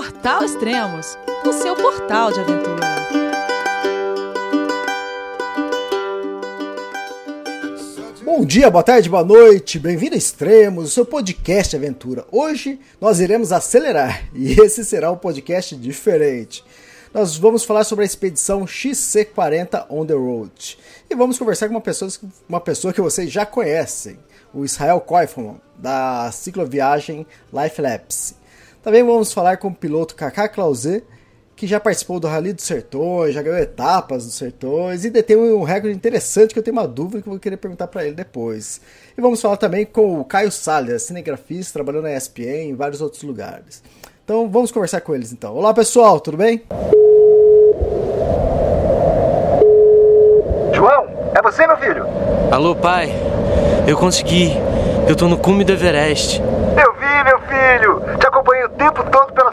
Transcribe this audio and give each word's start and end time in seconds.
Portal 0.00 0.42
Extremos, 0.42 1.18
o 1.44 1.52
seu 1.52 1.76
portal 1.76 2.32
de 2.32 2.40
aventura. 2.40 2.86
Bom 8.24 8.42
dia, 8.46 8.70
boa 8.70 8.82
tarde, 8.82 9.10
boa 9.10 9.22
noite, 9.22 9.78
bem-vindo 9.78 10.14
a 10.14 10.18
Extremos, 10.18 10.86
o 10.86 10.88
seu 10.88 11.04
podcast 11.04 11.76
aventura. 11.76 12.24
Hoje 12.32 12.80
nós 12.98 13.20
iremos 13.20 13.52
acelerar 13.52 14.26
e 14.34 14.52
esse 14.62 14.86
será 14.86 15.12
um 15.12 15.18
podcast 15.18 15.76
diferente. 15.76 16.64
Nós 17.12 17.36
vamos 17.36 17.62
falar 17.62 17.84
sobre 17.84 18.02
a 18.02 18.06
expedição 18.06 18.64
XC40 18.64 19.84
On 19.90 20.06
the 20.06 20.14
Road 20.14 20.78
e 21.10 21.14
vamos 21.14 21.38
conversar 21.38 21.68
com 21.68 21.74
uma 21.74 21.80
pessoa, 21.82 22.10
uma 22.48 22.60
pessoa 22.60 22.94
que 22.94 23.02
vocês 23.02 23.30
já 23.30 23.44
conhecem, 23.44 24.18
o 24.54 24.64
Israel 24.64 25.02
Koifman, 25.02 25.60
da 25.76 26.32
cicloviagem 26.32 27.26
Life 27.52 27.82
Lapse. 27.82 28.39
Também 28.82 29.02
vamos 29.04 29.32
falar 29.32 29.58
com 29.58 29.68
o 29.68 29.74
piloto 29.74 30.14
Kaká 30.14 30.48
Clauset, 30.48 31.04
que 31.54 31.66
já 31.66 31.78
participou 31.78 32.18
do 32.18 32.26
Rally 32.26 32.54
dos 32.54 32.64
Sertões, 32.64 33.34
já 33.34 33.42
ganhou 33.42 33.58
etapas 33.58 34.24
dos 34.24 34.34
Sertões 34.34 35.04
e 35.04 35.10
detém 35.10 35.36
um 35.36 35.62
recorde 35.62 35.94
interessante 35.94 36.54
que 36.54 36.58
eu 36.58 36.62
tenho 36.62 36.78
uma 36.78 36.88
dúvida 36.88 37.20
que 37.20 37.28
eu 37.28 37.32
vou 37.32 37.38
querer 37.38 37.58
perguntar 37.58 37.88
para 37.88 38.06
ele 38.06 38.14
depois. 38.14 38.80
E 39.16 39.20
vamos 39.20 39.38
falar 39.42 39.58
também 39.58 39.84
com 39.84 40.18
o 40.18 40.24
Caio 40.24 40.50
Salles, 40.50 41.02
cinegrafista, 41.02 41.74
trabalhando 41.74 42.04
na 42.04 42.16
ESPN 42.16 42.70
em 42.70 42.74
vários 42.74 43.02
outros 43.02 43.22
lugares. 43.22 43.82
Então 44.24 44.48
vamos 44.48 44.72
conversar 44.72 45.02
com 45.02 45.14
eles 45.14 45.30
então. 45.30 45.54
Olá 45.54 45.74
pessoal, 45.74 46.18
tudo 46.18 46.38
bem? 46.38 46.62
João, 50.72 51.06
é 51.34 51.42
você 51.42 51.66
meu 51.66 51.76
filho? 51.76 52.06
Alô 52.50 52.74
pai, 52.74 53.10
eu 53.86 53.98
consegui. 53.98 54.52
Eu 55.08 55.16
tô 55.16 55.26
no 55.26 55.36
cume 55.36 55.64
do 55.64 55.72
Everest. 55.72 56.40
Eu 56.40 56.92
vi 56.94 57.24
meu 57.24 57.40
filho, 57.40 58.18
te 58.18 58.26
acompanhei 58.28 58.64
o 58.64 58.68
tempo 58.68 59.02
todo 59.10 59.32
pela 59.32 59.52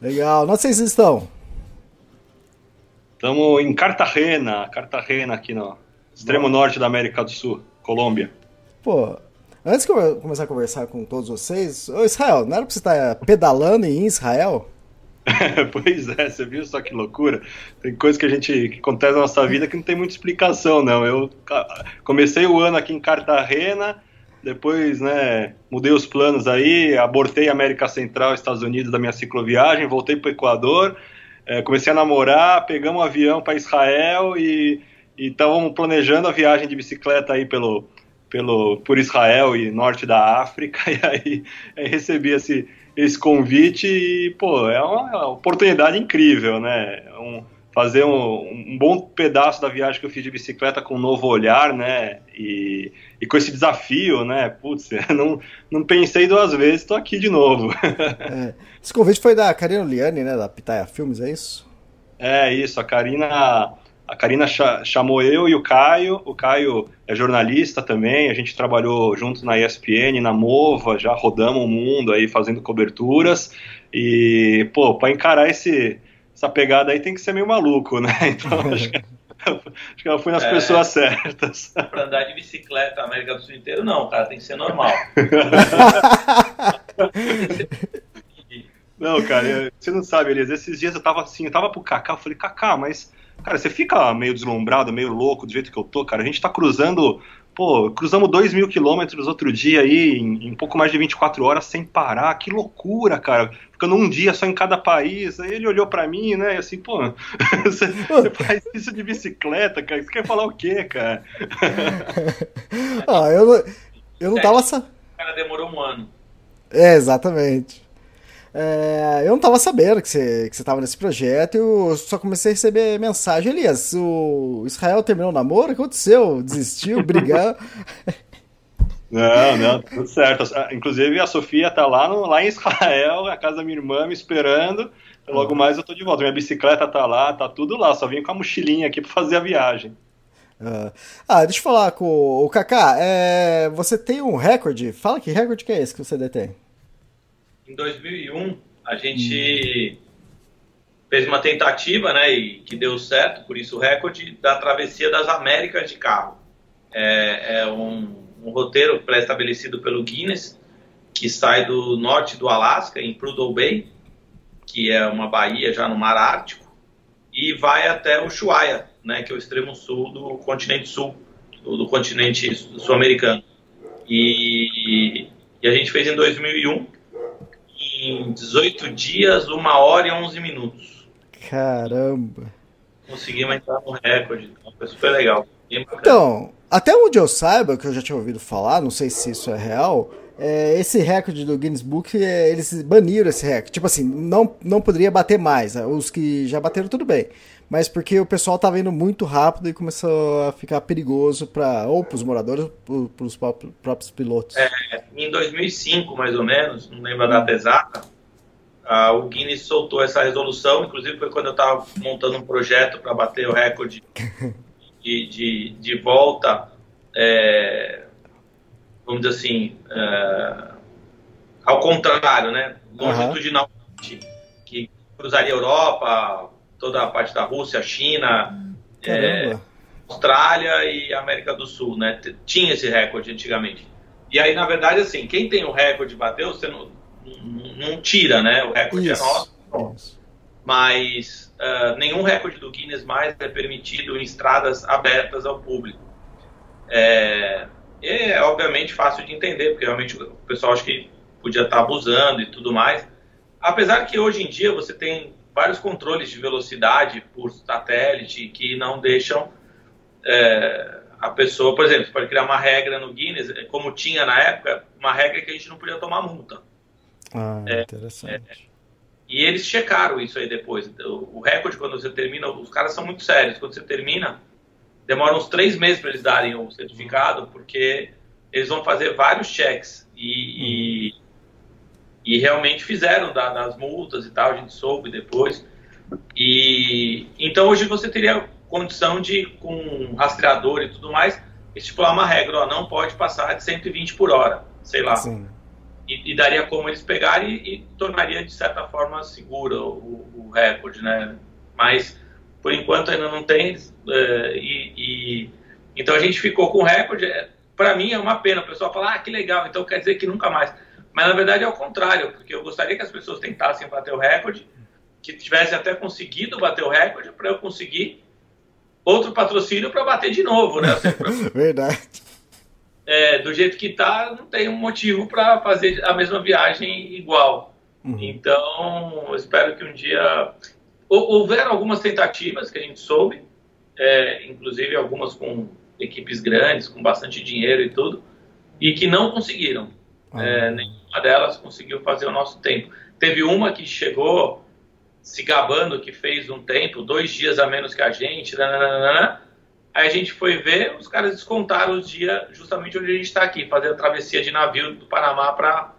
legal. 0.00 0.46
Não 0.46 0.56
sei 0.56 0.72
se 0.72 0.78
vocês 0.78 0.90
estão. 0.90 1.28
Estamos 3.14 3.62
em 3.62 3.74
Cartagena, 3.74 4.68
Cartagena 4.68 5.34
aqui 5.34 5.54
no 5.54 5.76
extremo 6.14 6.48
norte 6.48 6.78
da 6.78 6.86
América 6.86 7.24
do 7.24 7.30
Sul, 7.30 7.62
Colômbia. 7.82 8.30
Pô, 8.82 9.16
antes 9.64 9.86
que 9.86 9.92
eu 9.92 10.16
começar 10.16 10.44
a 10.44 10.46
conversar 10.46 10.86
com 10.86 11.04
todos 11.04 11.28
vocês, 11.28 11.88
ô 11.88 12.04
Israel, 12.04 12.44
não 12.44 12.56
era 12.56 12.66
pra 12.66 12.72
você 12.72 12.78
estar 12.78 13.14
pedalando 13.16 13.86
em 13.86 14.06
Israel? 14.06 14.68
pois 15.72 16.08
é, 16.08 16.28
você 16.28 16.44
viu 16.44 16.64
só 16.64 16.80
que 16.80 16.94
loucura? 16.94 17.42
Tem 17.82 17.94
coisa 17.94 18.18
que 18.18 18.26
a 18.26 18.28
gente 18.28 18.68
que 18.68 18.78
acontece 18.78 19.14
na 19.14 19.20
nossa 19.20 19.46
vida 19.46 19.66
que 19.66 19.76
não 19.76 19.82
tem 19.82 19.96
muita 19.96 20.12
explicação, 20.12 20.82
não. 20.82 21.04
Eu 21.04 21.30
comecei 22.04 22.46
o 22.46 22.60
ano 22.60 22.76
aqui 22.76 22.92
em 22.92 23.00
Cartagena, 23.00 24.02
depois, 24.46 25.00
né, 25.00 25.54
mudei 25.70 25.92
os 25.92 26.06
planos 26.06 26.46
aí, 26.46 26.96
abortei 26.96 27.48
América 27.48 27.88
Central, 27.88 28.32
Estados 28.32 28.62
Unidos 28.62 28.90
da 28.90 28.98
minha 28.98 29.12
cicloviagem, 29.12 29.86
voltei 29.86 30.16
para 30.16 30.28
o 30.28 30.32
Equador 30.32 30.96
é, 31.46 31.62
comecei 31.62 31.92
a 31.92 31.94
namorar, 31.94 32.66
pegamos 32.66 33.00
um 33.00 33.04
avião 33.04 33.40
para 33.40 33.54
Israel 33.54 34.36
e 34.36 34.82
estávamos 35.16 35.72
planejando 35.74 36.26
a 36.26 36.32
viagem 36.32 36.66
de 36.66 36.74
bicicleta 36.74 37.34
aí 37.34 37.46
pelo, 37.46 37.88
pelo, 38.28 38.78
por 38.78 38.98
Israel 38.98 39.54
e 39.54 39.70
norte 39.70 40.04
da 40.04 40.40
África, 40.40 40.80
e 40.90 40.98
aí, 41.06 41.44
aí 41.76 41.86
recebi 41.86 42.32
esse, 42.32 42.68
esse 42.96 43.16
convite 43.16 43.86
e, 43.86 44.34
pô, 44.36 44.68
é 44.68 44.82
uma, 44.82 45.10
é 45.10 45.16
uma 45.16 45.28
oportunidade 45.28 45.96
incrível, 45.96 46.58
né? 46.58 47.04
Um, 47.20 47.44
fazer 47.76 48.06
um, 48.06 48.70
um, 48.70 48.78
bom 48.78 48.98
pedaço 48.98 49.60
da 49.60 49.68
viagem 49.68 50.00
que 50.00 50.06
eu 50.06 50.10
fiz 50.10 50.24
de 50.24 50.30
bicicleta 50.30 50.80
com 50.80 50.94
um 50.94 50.98
novo 50.98 51.26
olhar, 51.26 51.74
né? 51.74 52.20
E, 52.34 52.90
e 53.20 53.26
com 53.26 53.36
esse 53.36 53.52
desafio, 53.52 54.24
né? 54.24 54.48
Putz, 54.48 54.88
não, 55.14 55.38
não 55.70 55.84
pensei 55.84 56.26
duas 56.26 56.54
vezes, 56.54 56.80
estou 56.80 56.96
aqui 56.96 57.18
de 57.18 57.28
novo. 57.28 57.68
É. 58.18 58.54
Esse 58.82 58.94
convite 58.94 59.20
foi 59.20 59.34
da 59.34 59.52
Karina 59.52 59.84
Liane, 59.84 60.24
né? 60.24 60.36
Da 60.36 60.48
Pitaia 60.48 60.86
Filmes, 60.86 61.20
é 61.20 61.30
isso? 61.30 61.68
É, 62.18 62.52
isso. 62.52 62.80
A 62.80 62.84
Karina, 62.84 63.74
a 64.08 64.16
Karina 64.16 64.46
chamou 64.46 65.20
eu 65.20 65.46
e 65.46 65.54
o 65.54 65.62
Caio. 65.62 66.22
O 66.24 66.34
Caio 66.34 66.88
é 67.06 67.14
jornalista 67.14 67.82
também. 67.82 68.30
A 68.30 68.34
gente 68.34 68.56
trabalhou 68.56 69.14
junto 69.16 69.44
na 69.44 69.58
ESPN, 69.58 70.20
na 70.22 70.32
Mova, 70.32 70.98
já 70.98 71.12
rodamos 71.12 71.62
o 71.64 71.68
mundo 71.68 72.12
aí 72.12 72.26
fazendo 72.26 72.62
coberturas. 72.62 73.52
E, 73.92 74.70
pô, 74.72 74.94
para 74.94 75.10
encarar 75.10 75.48
esse 75.48 76.00
essa 76.36 76.48
pegada 76.50 76.92
aí 76.92 77.00
tem 77.00 77.14
que 77.14 77.20
ser 77.20 77.32
meio 77.32 77.46
maluco, 77.46 77.98
né? 77.98 78.12
Então 78.28 78.60
acho 78.72 78.90
que, 78.90 78.98
acho 78.98 80.02
que 80.02 80.08
ela 80.08 80.18
foi 80.18 80.32
nas 80.32 80.44
é, 80.44 80.50
pessoas 80.50 80.88
certas. 80.88 81.72
Pra 81.90 82.04
andar 82.04 82.24
de 82.24 82.34
bicicleta 82.34 82.96
na 82.96 83.04
América 83.04 83.34
do 83.34 83.42
Sul 83.42 83.54
inteiro, 83.54 83.82
não, 83.82 84.10
cara, 84.10 84.26
tem 84.26 84.36
que 84.36 84.44
ser 84.44 84.56
normal. 84.56 84.92
não, 88.98 89.22
cara, 89.22 89.72
você 89.80 89.90
não 89.90 90.02
sabe, 90.02 90.32
Elias, 90.32 90.50
esses 90.50 90.78
dias 90.78 90.94
eu 90.94 91.02
tava 91.02 91.22
assim, 91.22 91.46
eu 91.46 91.50
tava 91.50 91.70
pro 91.70 91.80
Kaká, 91.80 92.12
eu 92.12 92.18
falei, 92.18 92.36
Kaká, 92.36 92.76
mas, 92.76 93.10
cara, 93.42 93.56
você 93.56 93.70
fica 93.70 94.12
meio 94.12 94.34
deslumbrado, 94.34 94.92
meio 94.92 95.08
louco 95.08 95.46
do 95.46 95.52
jeito 95.52 95.72
que 95.72 95.78
eu 95.78 95.84
tô, 95.84 96.04
cara, 96.04 96.22
a 96.22 96.26
gente 96.26 96.40
tá 96.40 96.50
cruzando 96.50 97.22
Pô, 97.56 97.90
cruzamos 97.90 98.30
2 98.30 98.52
mil 98.52 98.68
quilômetros 98.68 99.26
outro 99.26 99.50
dia 99.50 99.80
aí, 99.80 100.18
em, 100.18 100.48
em, 100.48 100.54
pouco 100.54 100.76
mais 100.76 100.92
de 100.92 100.98
24 100.98 101.42
horas, 101.42 101.64
sem 101.64 101.82
parar. 101.82 102.34
Que 102.34 102.50
loucura, 102.50 103.18
cara. 103.18 103.50
Ficando 103.72 103.94
um 103.94 104.10
dia 104.10 104.34
só 104.34 104.44
em 104.44 104.52
cada 104.52 104.76
país. 104.76 105.40
Aí 105.40 105.54
ele 105.54 105.66
olhou 105.66 105.86
para 105.86 106.06
mim, 106.06 106.36
né? 106.36 106.56
E 106.56 106.58
assim, 106.58 106.76
pô, 106.76 106.98
você, 107.64 107.86
você, 107.86 108.30
faz 108.30 108.62
isso 108.74 108.92
de 108.92 109.02
bicicleta, 109.02 109.82
cara. 109.82 110.02
Você 110.02 110.10
quer 110.10 110.26
falar 110.26 110.44
o 110.44 110.52
quê, 110.52 110.84
cara? 110.84 111.24
ah, 113.08 113.30
eu, 113.30 113.64
eu 114.20 114.30
não 114.32 114.42
tava. 114.42 114.62
Sa... 114.62 114.84
Cara, 115.16 115.32
demorou 115.32 115.70
um 115.70 115.80
ano. 115.80 116.10
É, 116.70 116.94
exatamente. 116.94 117.85
É, 118.58 119.20
eu 119.24 119.28
não 119.28 119.36
estava 119.36 119.58
sabendo 119.58 120.00
que 120.00 120.08
você, 120.08 120.48
que 120.48 120.56
você 120.56 120.64
tava 120.64 120.80
nesse 120.80 120.96
projeto, 120.96 121.56
eu 121.56 121.94
só 121.94 122.16
comecei 122.16 122.52
a 122.52 122.54
receber 122.54 122.98
mensagem. 122.98 123.52
Elias, 123.52 123.92
o 123.92 124.64
Israel 124.66 125.02
terminou 125.02 125.28
o 125.28 125.34
namoro? 125.34 125.64
O 125.64 125.74
que 125.74 125.82
aconteceu? 125.82 126.42
Desistiu? 126.42 127.02
Brigou? 127.02 127.54
Não, 129.08 129.56
não, 129.56 129.82
tudo 129.82 130.08
certo. 130.08 130.42
Inclusive 130.72 131.20
a 131.20 131.28
Sofia 131.28 131.70
tá 131.70 131.86
lá, 131.86 132.08
no, 132.08 132.26
lá 132.26 132.42
em 132.42 132.48
Israel, 132.48 133.26
na 133.26 133.36
casa 133.36 133.58
da 133.58 133.62
minha 133.62 133.78
irmã, 133.78 134.04
me 134.04 134.12
esperando. 134.12 134.90
Logo 135.28 135.52
uhum. 135.52 135.56
mais 135.56 135.76
eu 135.76 135.84
tô 135.84 135.94
de 135.94 136.02
volta. 136.02 136.22
Minha 136.24 136.34
bicicleta 136.34 136.88
tá 136.88 137.06
lá, 137.06 137.32
tá 137.32 137.48
tudo 137.48 137.76
lá. 137.76 137.94
Só 137.94 138.08
vim 138.08 138.20
com 138.20 138.32
a 138.32 138.34
mochilinha 138.34 138.88
aqui 138.88 139.00
para 139.00 139.10
fazer 139.10 139.36
a 139.36 139.40
viagem. 139.40 139.96
Uh, 140.60 140.90
ah, 141.28 141.44
deixa 141.44 141.60
eu 141.60 141.62
falar 141.62 141.92
com 141.92 142.04
o 142.44 142.48
Kaká. 142.50 142.96
É, 142.98 143.70
você 143.70 143.96
tem 143.96 144.20
um 144.20 144.34
recorde? 144.34 144.92
Fala 144.92 145.20
que 145.20 145.30
recorde 145.30 145.64
que 145.64 145.72
é 145.72 145.80
esse 145.80 145.94
que 145.94 146.04
você 146.04 146.18
detém? 146.18 146.52
Em 147.68 147.74
2001, 147.74 148.58
a 148.86 148.94
gente 148.94 149.98
fez 151.10 151.26
uma 151.26 151.40
tentativa, 151.40 152.12
né, 152.12 152.30
e 152.30 152.60
que 152.60 152.76
deu 152.76 152.96
certo, 152.96 153.44
por 153.44 153.58
isso 153.58 153.76
o 153.76 153.80
recorde, 153.80 154.38
da 154.40 154.56
travessia 154.56 155.10
das 155.10 155.28
Américas 155.28 155.90
de 155.90 155.96
carro. 155.96 156.38
É, 156.92 157.58
é 157.58 157.66
um, 157.66 158.24
um, 158.44 158.50
roteiro 158.50 159.00
pré-estabelecido 159.00 159.80
pelo 159.80 160.04
Guinness, 160.04 160.60
que 161.12 161.28
sai 161.28 161.66
do 161.66 161.96
norte 161.96 162.36
do 162.36 162.48
Alasca, 162.48 163.00
em 163.00 163.12
Prudhoe 163.12 163.52
Bay, 163.52 163.88
que 164.64 164.92
é 164.92 165.04
uma 165.04 165.26
baía 165.26 165.72
já 165.72 165.88
no 165.88 165.96
Mar 165.96 166.16
Ártico, 166.16 166.72
e 167.32 167.52
vai 167.54 167.88
até 167.88 168.20
o 168.20 168.26
Ushuaia, 168.26 168.88
né, 169.02 169.24
que 169.24 169.32
é 169.32 169.34
o 169.34 169.38
extremo 169.38 169.74
sul 169.74 170.12
do 170.12 170.38
continente 170.38 170.88
sul, 170.88 171.16
do, 171.64 171.76
do 171.76 171.88
continente 171.88 172.54
sul-americano. 172.54 173.42
E, 174.08 175.28
e 175.60 175.66
a 175.66 175.72
gente 175.72 175.90
fez 175.90 176.06
em 176.06 176.14
2001, 176.14 176.95
em 177.96 178.32
18 178.32 178.90
dias, 178.92 179.48
1 179.48 179.66
hora 179.66 180.08
e 180.08 180.10
11 180.10 180.40
minutos. 180.40 181.08
Caramba! 181.48 182.44
Conseguimos 183.08 183.56
entrar 183.56 183.80
no 183.80 183.92
recorde, 183.92 184.50
então 184.58 184.72
foi 184.76 184.86
super 184.86 185.10
legal. 185.12 185.46
Então, 185.70 186.50
até 186.70 186.94
onde 186.94 187.18
eu 187.18 187.28
saiba, 187.28 187.76
que 187.76 187.86
eu 187.86 187.92
já 187.92 188.02
tinha 188.02 188.16
ouvido 188.16 188.38
falar, 188.38 188.80
não 188.80 188.90
sei 188.90 189.10
se 189.10 189.30
isso 189.30 189.50
é 189.50 189.56
real, 189.56 190.10
é, 190.38 190.78
esse 190.78 190.98
recorde 190.98 191.44
do 191.44 191.56
Guinness 191.56 191.82
Book, 191.82 192.16
é, 192.16 192.50
eles 192.50 192.82
baniram 192.82 193.30
esse 193.30 193.46
recorde. 193.46 193.72
Tipo 193.72 193.86
assim, 193.86 194.04
não, 194.04 194.54
não 194.62 194.80
poderia 194.80 195.10
bater 195.10 195.38
mais. 195.38 195.76
Os 195.76 196.10
que 196.10 196.46
já 196.46 196.60
bateram, 196.60 196.88
tudo 196.88 197.04
bem 197.04 197.28
mas 197.68 197.88
porque 197.88 198.18
o 198.20 198.26
pessoal 198.26 198.56
estava 198.56 198.78
indo 198.78 198.92
muito 198.92 199.24
rápido 199.24 199.68
e 199.68 199.72
começou 199.72 200.44
a 200.44 200.52
ficar 200.52 200.80
perigoso 200.82 201.46
para 201.46 201.86
ou 201.86 202.04
para 202.04 202.14
os 202.14 202.22
moradores 202.22 202.70
ou 202.88 203.08
para 203.08 203.26
os 203.26 203.36
próprios 203.36 204.10
pilotos. 204.10 204.56
É, 204.56 204.70
em 205.16 205.30
2005, 205.30 206.16
mais 206.16 206.36
ou 206.36 206.44
menos, 206.44 206.88
não 206.90 207.00
lembro 207.00 207.24
a 207.24 207.26
data 207.26 207.52
exata, 207.52 208.02
a, 208.84 209.10
o 209.12 209.28
Guinness 209.28 209.62
soltou 209.62 210.02
essa 210.02 210.22
resolução, 210.22 210.84
inclusive 210.84 211.18
foi 211.18 211.30
quando 211.30 211.46
eu 211.46 211.52
estava 211.52 211.84
montando 211.96 212.38
um 212.38 212.42
projeto 212.42 213.00
para 213.00 213.12
bater 213.12 213.48
o 213.48 213.52
recorde 213.52 214.02
de, 215.02 215.26
de, 215.26 215.70
de 215.80 215.98
volta, 215.98 216.70
é, 217.16 218.04
vamos 219.04 219.22
dizer 219.22 219.34
assim, 219.34 219.76
é, 219.90 220.68
ao 221.64 221.80
contrário, 221.80 222.52
né? 222.52 222.76
Longitudinal, 222.96 223.68
uhum. 223.68 224.20
que 224.64 224.90
cruzaria 225.18 225.52
a 225.52 225.56
Europa, 225.56 226.50
toda 226.78 227.02
a 227.02 227.06
parte 227.06 227.34
da 227.34 227.44
Rússia, 227.44 227.82
China, 227.82 228.74
é, 229.02 229.56
Austrália 230.08 230.84
e 230.84 231.12
América 231.14 231.54
do 231.54 231.66
Sul, 231.66 231.96
né? 231.96 232.20
Tinha 232.44 232.72
esse 232.74 232.88
recorde 232.88 233.30
antigamente. 233.30 233.86
E 234.30 234.38
aí, 234.38 234.54
na 234.54 234.66
verdade, 234.66 235.00
assim, 235.00 235.26
quem 235.26 235.48
tem 235.48 235.64
o 235.64 235.72
recorde 235.72 236.14
bateu, 236.14 236.52
você 236.52 236.68
não, 236.68 236.90
não, 237.76 238.00
tira, 238.00 238.42
né? 238.42 238.64
O 238.64 238.72
recorde 238.72 239.08
é 239.08 239.12
Isso. 239.12 239.22
é 239.22 239.78
nosso. 239.78 240.20
Mas 240.64 241.54
uh, 241.60 241.96
nenhum 241.96 242.22
recorde 242.22 242.58
do 242.58 242.70
Guinness 242.70 243.04
mais 243.04 243.36
é 243.38 243.48
permitido 243.48 244.16
em 244.16 244.22
estradas 244.22 244.84
abertas 244.84 245.46
ao 245.46 245.60
público. 245.60 246.00
É, 246.88 247.68
é 248.02 248.42
obviamente 248.42 248.92
fácil 248.92 249.24
de 249.24 249.32
entender, 249.32 249.70
porque 249.70 249.84
realmente 249.84 250.20
o 250.20 250.34
pessoal 250.46 250.72
acha 250.72 250.84
que 250.84 251.08
podia 251.40 251.62
estar 251.62 251.80
abusando 251.80 252.42
e 252.42 252.46
tudo 252.46 252.72
mais. 252.72 253.06
Apesar 253.60 254.04
que 254.06 254.18
hoje 254.18 254.42
em 254.42 254.50
dia 254.50 254.72
você 254.72 254.92
tem 254.92 255.35
vários 255.56 255.78
controles 255.78 256.28
de 256.28 256.38
velocidade 256.38 257.24
por 257.34 257.50
satélite 257.50 258.46
que 258.48 258.76
não 258.76 259.00
deixam 259.00 259.50
é, 260.22 261.00
a 261.18 261.30
pessoa, 261.30 261.74
por 261.74 261.86
exemplo, 261.86 262.04
você 262.04 262.12
pode 262.12 262.28
criar 262.28 262.44
uma 262.44 262.58
regra 262.58 262.98
no 262.98 263.10
Guinness, 263.14 263.50
como 263.68 263.90
tinha 263.92 264.26
na 264.26 264.38
época, 264.38 264.84
uma 264.98 265.14
regra 265.14 265.40
que 265.40 265.50
a 265.50 265.54
gente 265.54 265.70
não 265.70 265.78
podia 265.78 265.96
tomar 265.96 266.20
multa. 266.20 266.60
Ah, 267.34 267.64
é, 267.66 267.80
interessante. 267.82 268.32
É, 268.34 268.56
e 269.26 269.44
eles 269.44 269.64
checaram 269.64 270.20
isso 270.20 270.38
aí 270.38 270.46
depois. 270.46 270.92
O, 271.00 271.38
o 271.38 271.40
recorde, 271.40 271.78
quando 271.78 271.98
você 271.98 272.10
termina, 272.10 272.50
os 272.50 272.68
caras 272.68 272.92
são 272.92 273.06
muito 273.06 273.24
sérios. 273.24 273.58
Quando 273.58 273.72
você 273.72 273.80
termina, 273.80 274.42
demora 275.06 275.34
uns 275.34 275.48
três 275.48 275.74
meses 275.74 276.00
para 276.00 276.10
eles 276.10 276.22
darem 276.22 276.54
o 276.54 276.70
certificado, 276.70 277.46
porque 277.48 278.10
eles 278.52 278.68
vão 278.68 278.84
fazer 278.84 279.14
vários 279.14 279.46
checks. 279.48 280.06
E, 280.14 280.20
e, 280.22 280.85
e 282.26 282.38
realmente 282.38 282.84
fizeram 282.84 283.32
da, 283.32 283.50
das 283.50 283.76
multas 283.78 284.26
e 284.26 284.30
tal, 284.30 284.50
a 284.50 284.56
gente 284.56 284.72
soube 284.72 285.10
depois. 285.10 285.64
E 286.36 287.28
então 287.38 287.68
hoje 287.68 287.84
você 287.86 288.08
teria 288.08 288.48
condição 288.68 289.20
de, 289.20 289.46
com 289.60 290.14
rastreador 290.16 290.82
e 290.82 290.88
tudo 290.88 291.12
mais, 291.12 291.40
estipular 291.74 292.12
uma 292.12 292.26
regra, 292.26 292.58
ó, 292.58 292.66
não 292.66 292.86
pode 292.86 293.14
passar 293.14 293.54
de 293.54 293.62
120 293.62 294.14
por 294.14 294.30
hora, 294.30 294.64
sei 294.82 295.02
lá. 295.02 295.14
E, 296.08 296.32
e, 296.32 296.36
daria 296.36 296.62
como 296.64 296.88
eles 296.88 297.02
pegarem 297.02 297.50
e, 297.50 297.74
e, 297.74 297.78
tornaria, 297.98 298.44
de 298.44 298.52
certa 298.52 298.86
forma, 298.86 299.22
seguro 299.24 299.88
o, 299.88 300.46
o, 300.46 300.50
recorde, 300.50 301.02
né? 301.02 301.36
Mas, 301.76 302.18
por 302.62 302.72
enquanto, 302.72 303.10
ainda 303.10 303.28
não 303.28 303.42
tem. 303.42 303.76
É, 304.08 304.56
e, 304.56 304.92
e, 304.96 305.50
então, 305.96 306.14
a 306.14 306.20
gente 306.20 306.40
ficou 306.40 306.70
com 306.70 306.78
o 306.78 306.84
recorde. 306.84 307.24
É, 307.24 307.48
Para 307.76 307.96
mim, 307.96 308.12
é 308.12 308.18
uma 308.18 308.36
pena. 308.36 308.60
O 308.60 308.66
pessoal 308.66 308.92
fala, 308.92 309.14
ah, 309.14 309.18
que 309.18 309.32
legal, 309.32 309.66
então 309.66 309.84
quer 309.84 309.98
dizer 309.98 310.14
que 310.14 310.28
nunca 310.28 310.48
mais. 310.48 310.72
Mas, 311.16 311.28
na 311.28 311.32
verdade, 311.32 311.64
é 311.64 311.66
o 311.66 311.72
contrário, 311.72 312.32
porque 312.32 312.54
eu 312.54 312.62
gostaria 312.62 312.94
que 312.94 313.00
as 313.00 313.10
pessoas 313.10 313.40
tentassem 313.40 313.88
bater 313.88 314.12
o 314.12 314.18
recorde, 314.18 314.68
que 315.22 315.32
tivessem 315.32 315.74
até 315.74 315.94
conseguido 315.94 316.58
bater 316.58 316.84
o 316.84 316.90
recorde, 316.90 317.32
para 317.32 317.48
eu 317.48 317.58
conseguir 317.58 318.22
outro 319.02 319.32
patrocínio 319.32 319.88
para 319.88 320.04
bater 320.04 320.30
de 320.30 320.42
novo, 320.42 320.78
né? 320.78 320.88
Verdade. 321.54 321.98
É, 323.06 323.38
do 323.38 323.54
jeito 323.54 323.78
que 323.78 323.94
tá, 323.94 324.36
não 324.38 324.44
tem 324.44 324.68
um 324.68 324.76
motivo 324.76 325.26
para 325.26 325.58
fazer 325.62 326.04
a 326.04 326.12
mesma 326.12 326.42
viagem 326.42 327.14
igual. 327.14 327.74
Uhum. 328.04 328.18
Então, 328.20 329.34
espero 329.34 329.74
que 329.74 329.84
um 329.84 329.94
dia. 329.94 330.52
Houveram 331.08 331.70
algumas 331.70 332.00
tentativas 332.00 332.70
que 332.70 332.76
a 332.76 332.82
gente 332.82 333.00
soube, 333.00 333.42
é, 333.98 334.46
inclusive 334.48 334.94
algumas 334.94 335.32
com 335.32 335.66
equipes 335.98 336.40
grandes, 336.40 336.88
com 336.88 337.02
bastante 337.02 337.42
dinheiro 337.42 337.80
e 337.80 337.88
tudo, 337.88 338.22
e 338.78 338.92
que 338.92 339.06
não 339.06 339.30
conseguiram. 339.30 339.88
Uhum. 340.32 340.42
É, 340.42 340.70
nenhuma 341.16 341.20
delas 341.20 341.56
conseguiu 341.56 342.00
fazer 342.00 342.26
o 342.26 342.30
nosso 342.30 342.60
tempo. 342.60 342.92
Teve 343.18 343.42
uma 343.42 343.72
que 343.72 343.86
chegou 343.86 344.64
se 345.22 345.42
gabando 345.42 346.00
que 346.00 346.12
fez 346.12 346.48
um 346.50 346.62
tempo, 346.62 347.02
dois 347.02 347.30
dias 347.30 347.58
a 347.58 347.66
menos 347.66 347.94
que 347.94 348.02
a 348.02 348.10
gente, 348.12 348.56
nananana. 348.56 349.42
aí 349.92 350.06
a 350.06 350.10
gente 350.10 350.32
foi 350.32 350.58
ver, 350.58 350.96
os 350.98 351.08
caras 351.08 351.32
descontaram 351.32 351.98
os 351.98 352.08
dias 352.08 352.42
justamente 352.52 352.96
onde 352.96 353.10
a 353.10 353.14
gente 353.14 353.24
está 353.24 353.42
aqui, 353.42 353.66
fazendo 353.66 353.94
a 353.94 353.96
travessia 353.96 354.42
de 354.42 354.52
navio 354.52 354.94
do 354.94 355.06
Panamá 355.06 355.52
para 355.52 355.92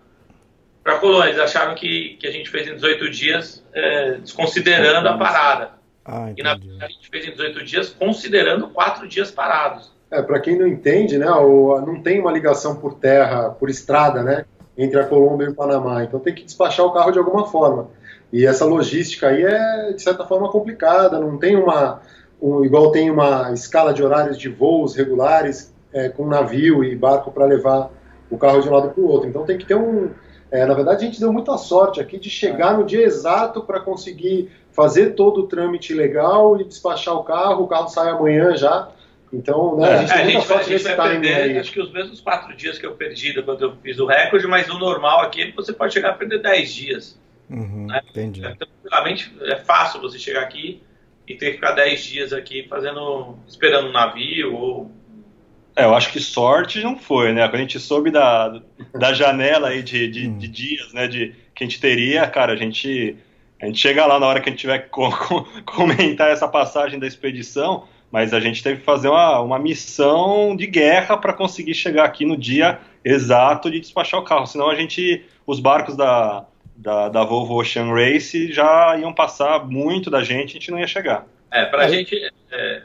para 0.81 0.99
Colônia. 0.99 1.31
Eles 1.31 1.41
acharam 1.41 1.75
que, 1.75 2.15
que 2.17 2.25
a 2.25 2.31
gente 2.31 2.49
fez 2.49 2.65
em 2.65 2.75
18 2.75 3.09
dias, 3.09 3.65
é, 3.73 4.13
desconsiderando 4.13 5.09
a 5.09 5.17
parada. 5.17 5.71
Ah, 6.05 6.31
e 6.37 6.41
na 6.41 6.55
verdade 6.55 6.85
a 6.85 6.87
gente 6.87 7.09
fez 7.09 7.27
em 7.27 7.31
18 7.31 7.65
dias, 7.65 7.89
considerando 7.89 8.69
quatro 8.69 9.05
dias 9.05 9.29
parados. 9.29 9.91
É, 10.09 10.21
para 10.21 10.39
quem 10.39 10.57
não 10.57 10.65
entende, 10.65 11.17
né, 11.17 11.25
não 11.25 12.01
tem 12.01 12.21
uma 12.21 12.31
ligação 12.31 12.77
por 12.77 12.93
terra, 12.93 13.49
por 13.49 13.69
estrada, 13.69 14.23
né, 14.23 14.45
entre 14.77 14.99
a 14.99 15.05
Colômbia 15.05 15.45
e 15.45 15.49
o 15.49 15.55
Panamá. 15.55 16.03
Então 16.03 16.19
tem 16.19 16.35
que 16.35 16.43
despachar 16.43 16.85
o 16.85 16.91
carro 16.91 17.11
de 17.11 17.17
alguma 17.17 17.47
forma. 17.47 17.89
E 18.31 18.45
essa 18.45 18.65
logística 18.65 19.29
aí 19.29 19.43
é, 19.43 19.93
de 19.93 20.01
certa 20.01 20.25
forma, 20.25 20.49
complicada, 20.49 21.19
não 21.19 21.37
tem 21.37 21.55
uma. 21.55 22.01
Um, 22.39 22.63
igual 22.63 22.91
tem 22.91 23.09
uma 23.09 23.51
escala 23.51 23.91
de 23.91 24.03
horários 24.03 24.37
de 24.37 24.47
voos 24.47 24.95
regulares 24.95 25.73
é, 25.91 26.07
com 26.07 26.27
navio 26.27 26.83
e 26.83 26.95
barco 26.95 27.31
para 27.31 27.45
levar 27.45 27.89
o 28.29 28.37
carro 28.37 28.61
de 28.61 28.69
um 28.69 28.73
lado 28.73 28.89
para 28.89 29.01
o 29.01 29.07
outro. 29.07 29.27
Então 29.27 29.45
tem 29.45 29.57
que 29.57 29.65
ter 29.65 29.75
um. 29.75 30.11
É, 30.51 30.65
na 30.65 30.73
verdade, 30.73 31.03
a 31.03 31.07
gente 31.07 31.19
deu 31.19 31.33
muita 31.33 31.57
sorte 31.57 31.99
aqui 31.99 32.19
de 32.19 32.29
chegar 32.29 32.77
no 32.77 32.85
dia 32.85 33.03
exato 33.03 33.61
para 33.63 33.79
conseguir 33.79 34.51
fazer 34.71 35.15
todo 35.15 35.41
o 35.41 35.47
trâmite 35.47 35.93
legal 35.93 36.59
e 36.59 36.63
despachar 36.63 37.15
o 37.15 37.23
carro. 37.23 37.63
O 37.63 37.67
carro 37.67 37.89
sai 37.89 38.09
amanhã 38.09 38.55
já. 38.55 38.89
Então, 39.31 39.77
né, 39.77 39.89
a 39.89 39.97
gente, 39.97 40.11
é, 40.11 40.15
a 40.15 40.25
gente, 40.25 40.47
vai, 40.47 40.57
a 40.57 40.63
gente 40.63 40.83
vai 40.83 40.95
perder, 40.95 41.35
aí. 41.35 41.57
acho 41.57 41.71
que 41.71 41.81
os 41.81 41.91
mesmos 41.91 42.21
quatro 42.21 42.55
dias 42.55 42.77
que 42.77 42.85
eu 42.85 42.95
perdi 42.95 43.41
quando 43.43 43.61
eu 43.61 43.75
fiz 43.83 43.99
o 43.99 44.05
recorde, 44.05 44.47
mas 44.47 44.69
o 44.69 44.79
normal 44.79 45.21
aqui 45.21 45.51
você 45.51 45.73
pode 45.73 45.93
chegar 45.93 46.11
a 46.11 46.13
perder 46.13 46.41
dez 46.41 46.73
dias. 46.73 47.19
Uhum, 47.49 47.87
né? 47.87 48.01
Entendi. 48.09 48.45
É, 48.45 48.55
tranquilamente 48.55 49.33
é 49.41 49.55
fácil 49.57 50.01
você 50.01 50.17
chegar 50.17 50.41
aqui 50.41 50.81
e 51.27 51.35
ter 51.35 51.47
que 51.47 51.55
ficar 51.55 51.71
10 51.71 52.03
dias 52.03 52.33
aqui 52.33 52.65
fazendo, 52.69 53.37
esperando 53.47 53.89
um 53.89 53.91
navio 53.91 54.55
ou 54.55 54.91
é, 55.77 55.83
eu 55.83 55.93
acho 55.93 56.11
que 56.11 56.19
sorte 56.19 56.81
não 56.81 56.97
foi, 56.97 57.31
né? 57.31 57.47
Quando 57.47 57.57
a 57.57 57.59
gente 57.59 57.79
soube 57.79 58.09
da, 58.09 58.59
da 58.95 59.13
janela 59.13 59.69
aí 59.69 59.83
de, 59.83 60.07
de, 60.07 60.27
de, 60.27 60.47
dias, 60.47 60.91
né, 60.91 61.07
de, 61.07 61.35
que 61.53 61.63
a 61.63 61.67
gente 61.67 61.79
teria, 61.79 62.25
cara, 62.25 62.53
a 62.53 62.55
gente, 62.55 63.15
a 63.61 63.67
gente 63.67 63.77
chega 63.77 64.03
lá 64.03 64.19
na 64.19 64.25
hora 64.25 64.41
que 64.41 64.49
a 64.49 64.51
gente 64.51 64.61
tiver 64.61 64.79
que 64.79 64.89
com, 64.89 65.11
com, 65.11 65.45
comentar 65.63 66.31
essa 66.31 66.47
passagem 66.47 66.97
da 66.97 67.05
expedição, 67.05 67.87
mas 68.11 68.33
a 68.33 68.39
gente 68.39 68.63
teve 68.63 68.79
que 68.79 68.85
fazer 68.85 69.09
uma, 69.09 69.39
uma 69.39 69.59
missão 69.59 70.55
de 70.55 70.65
guerra 70.65 71.17
para 71.17 71.33
conseguir 71.33 71.73
chegar 71.73 72.05
aqui 72.05 72.25
no 72.25 72.37
dia 72.37 72.79
exato 73.03 73.69
de 73.69 73.79
despachar 73.79 74.19
o 74.19 74.23
carro, 74.23 74.45
senão 74.45 74.69
a 74.69 74.75
gente, 74.75 75.25
os 75.45 75.59
barcos 75.59 75.95
da, 75.95 76.45
da, 76.75 77.09
da 77.09 77.23
Volvo 77.23 77.59
Ocean 77.59 77.93
Race 77.93 78.51
já 78.51 78.97
iam 78.97 79.13
passar 79.13 79.65
muito 79.65 80.09
da 80.09 80.23
gente, 80.23 80.51
a 80.51 80.53
gente 80.53 80.71
não 80.71 80.79
ia 80.79 80.87
chegar. 80.87 81.27
É, 81.51 81.65
pra 81.65 81.85
a 81.85 81.87
gente, 81.87 82.15
é, 82.51 82.83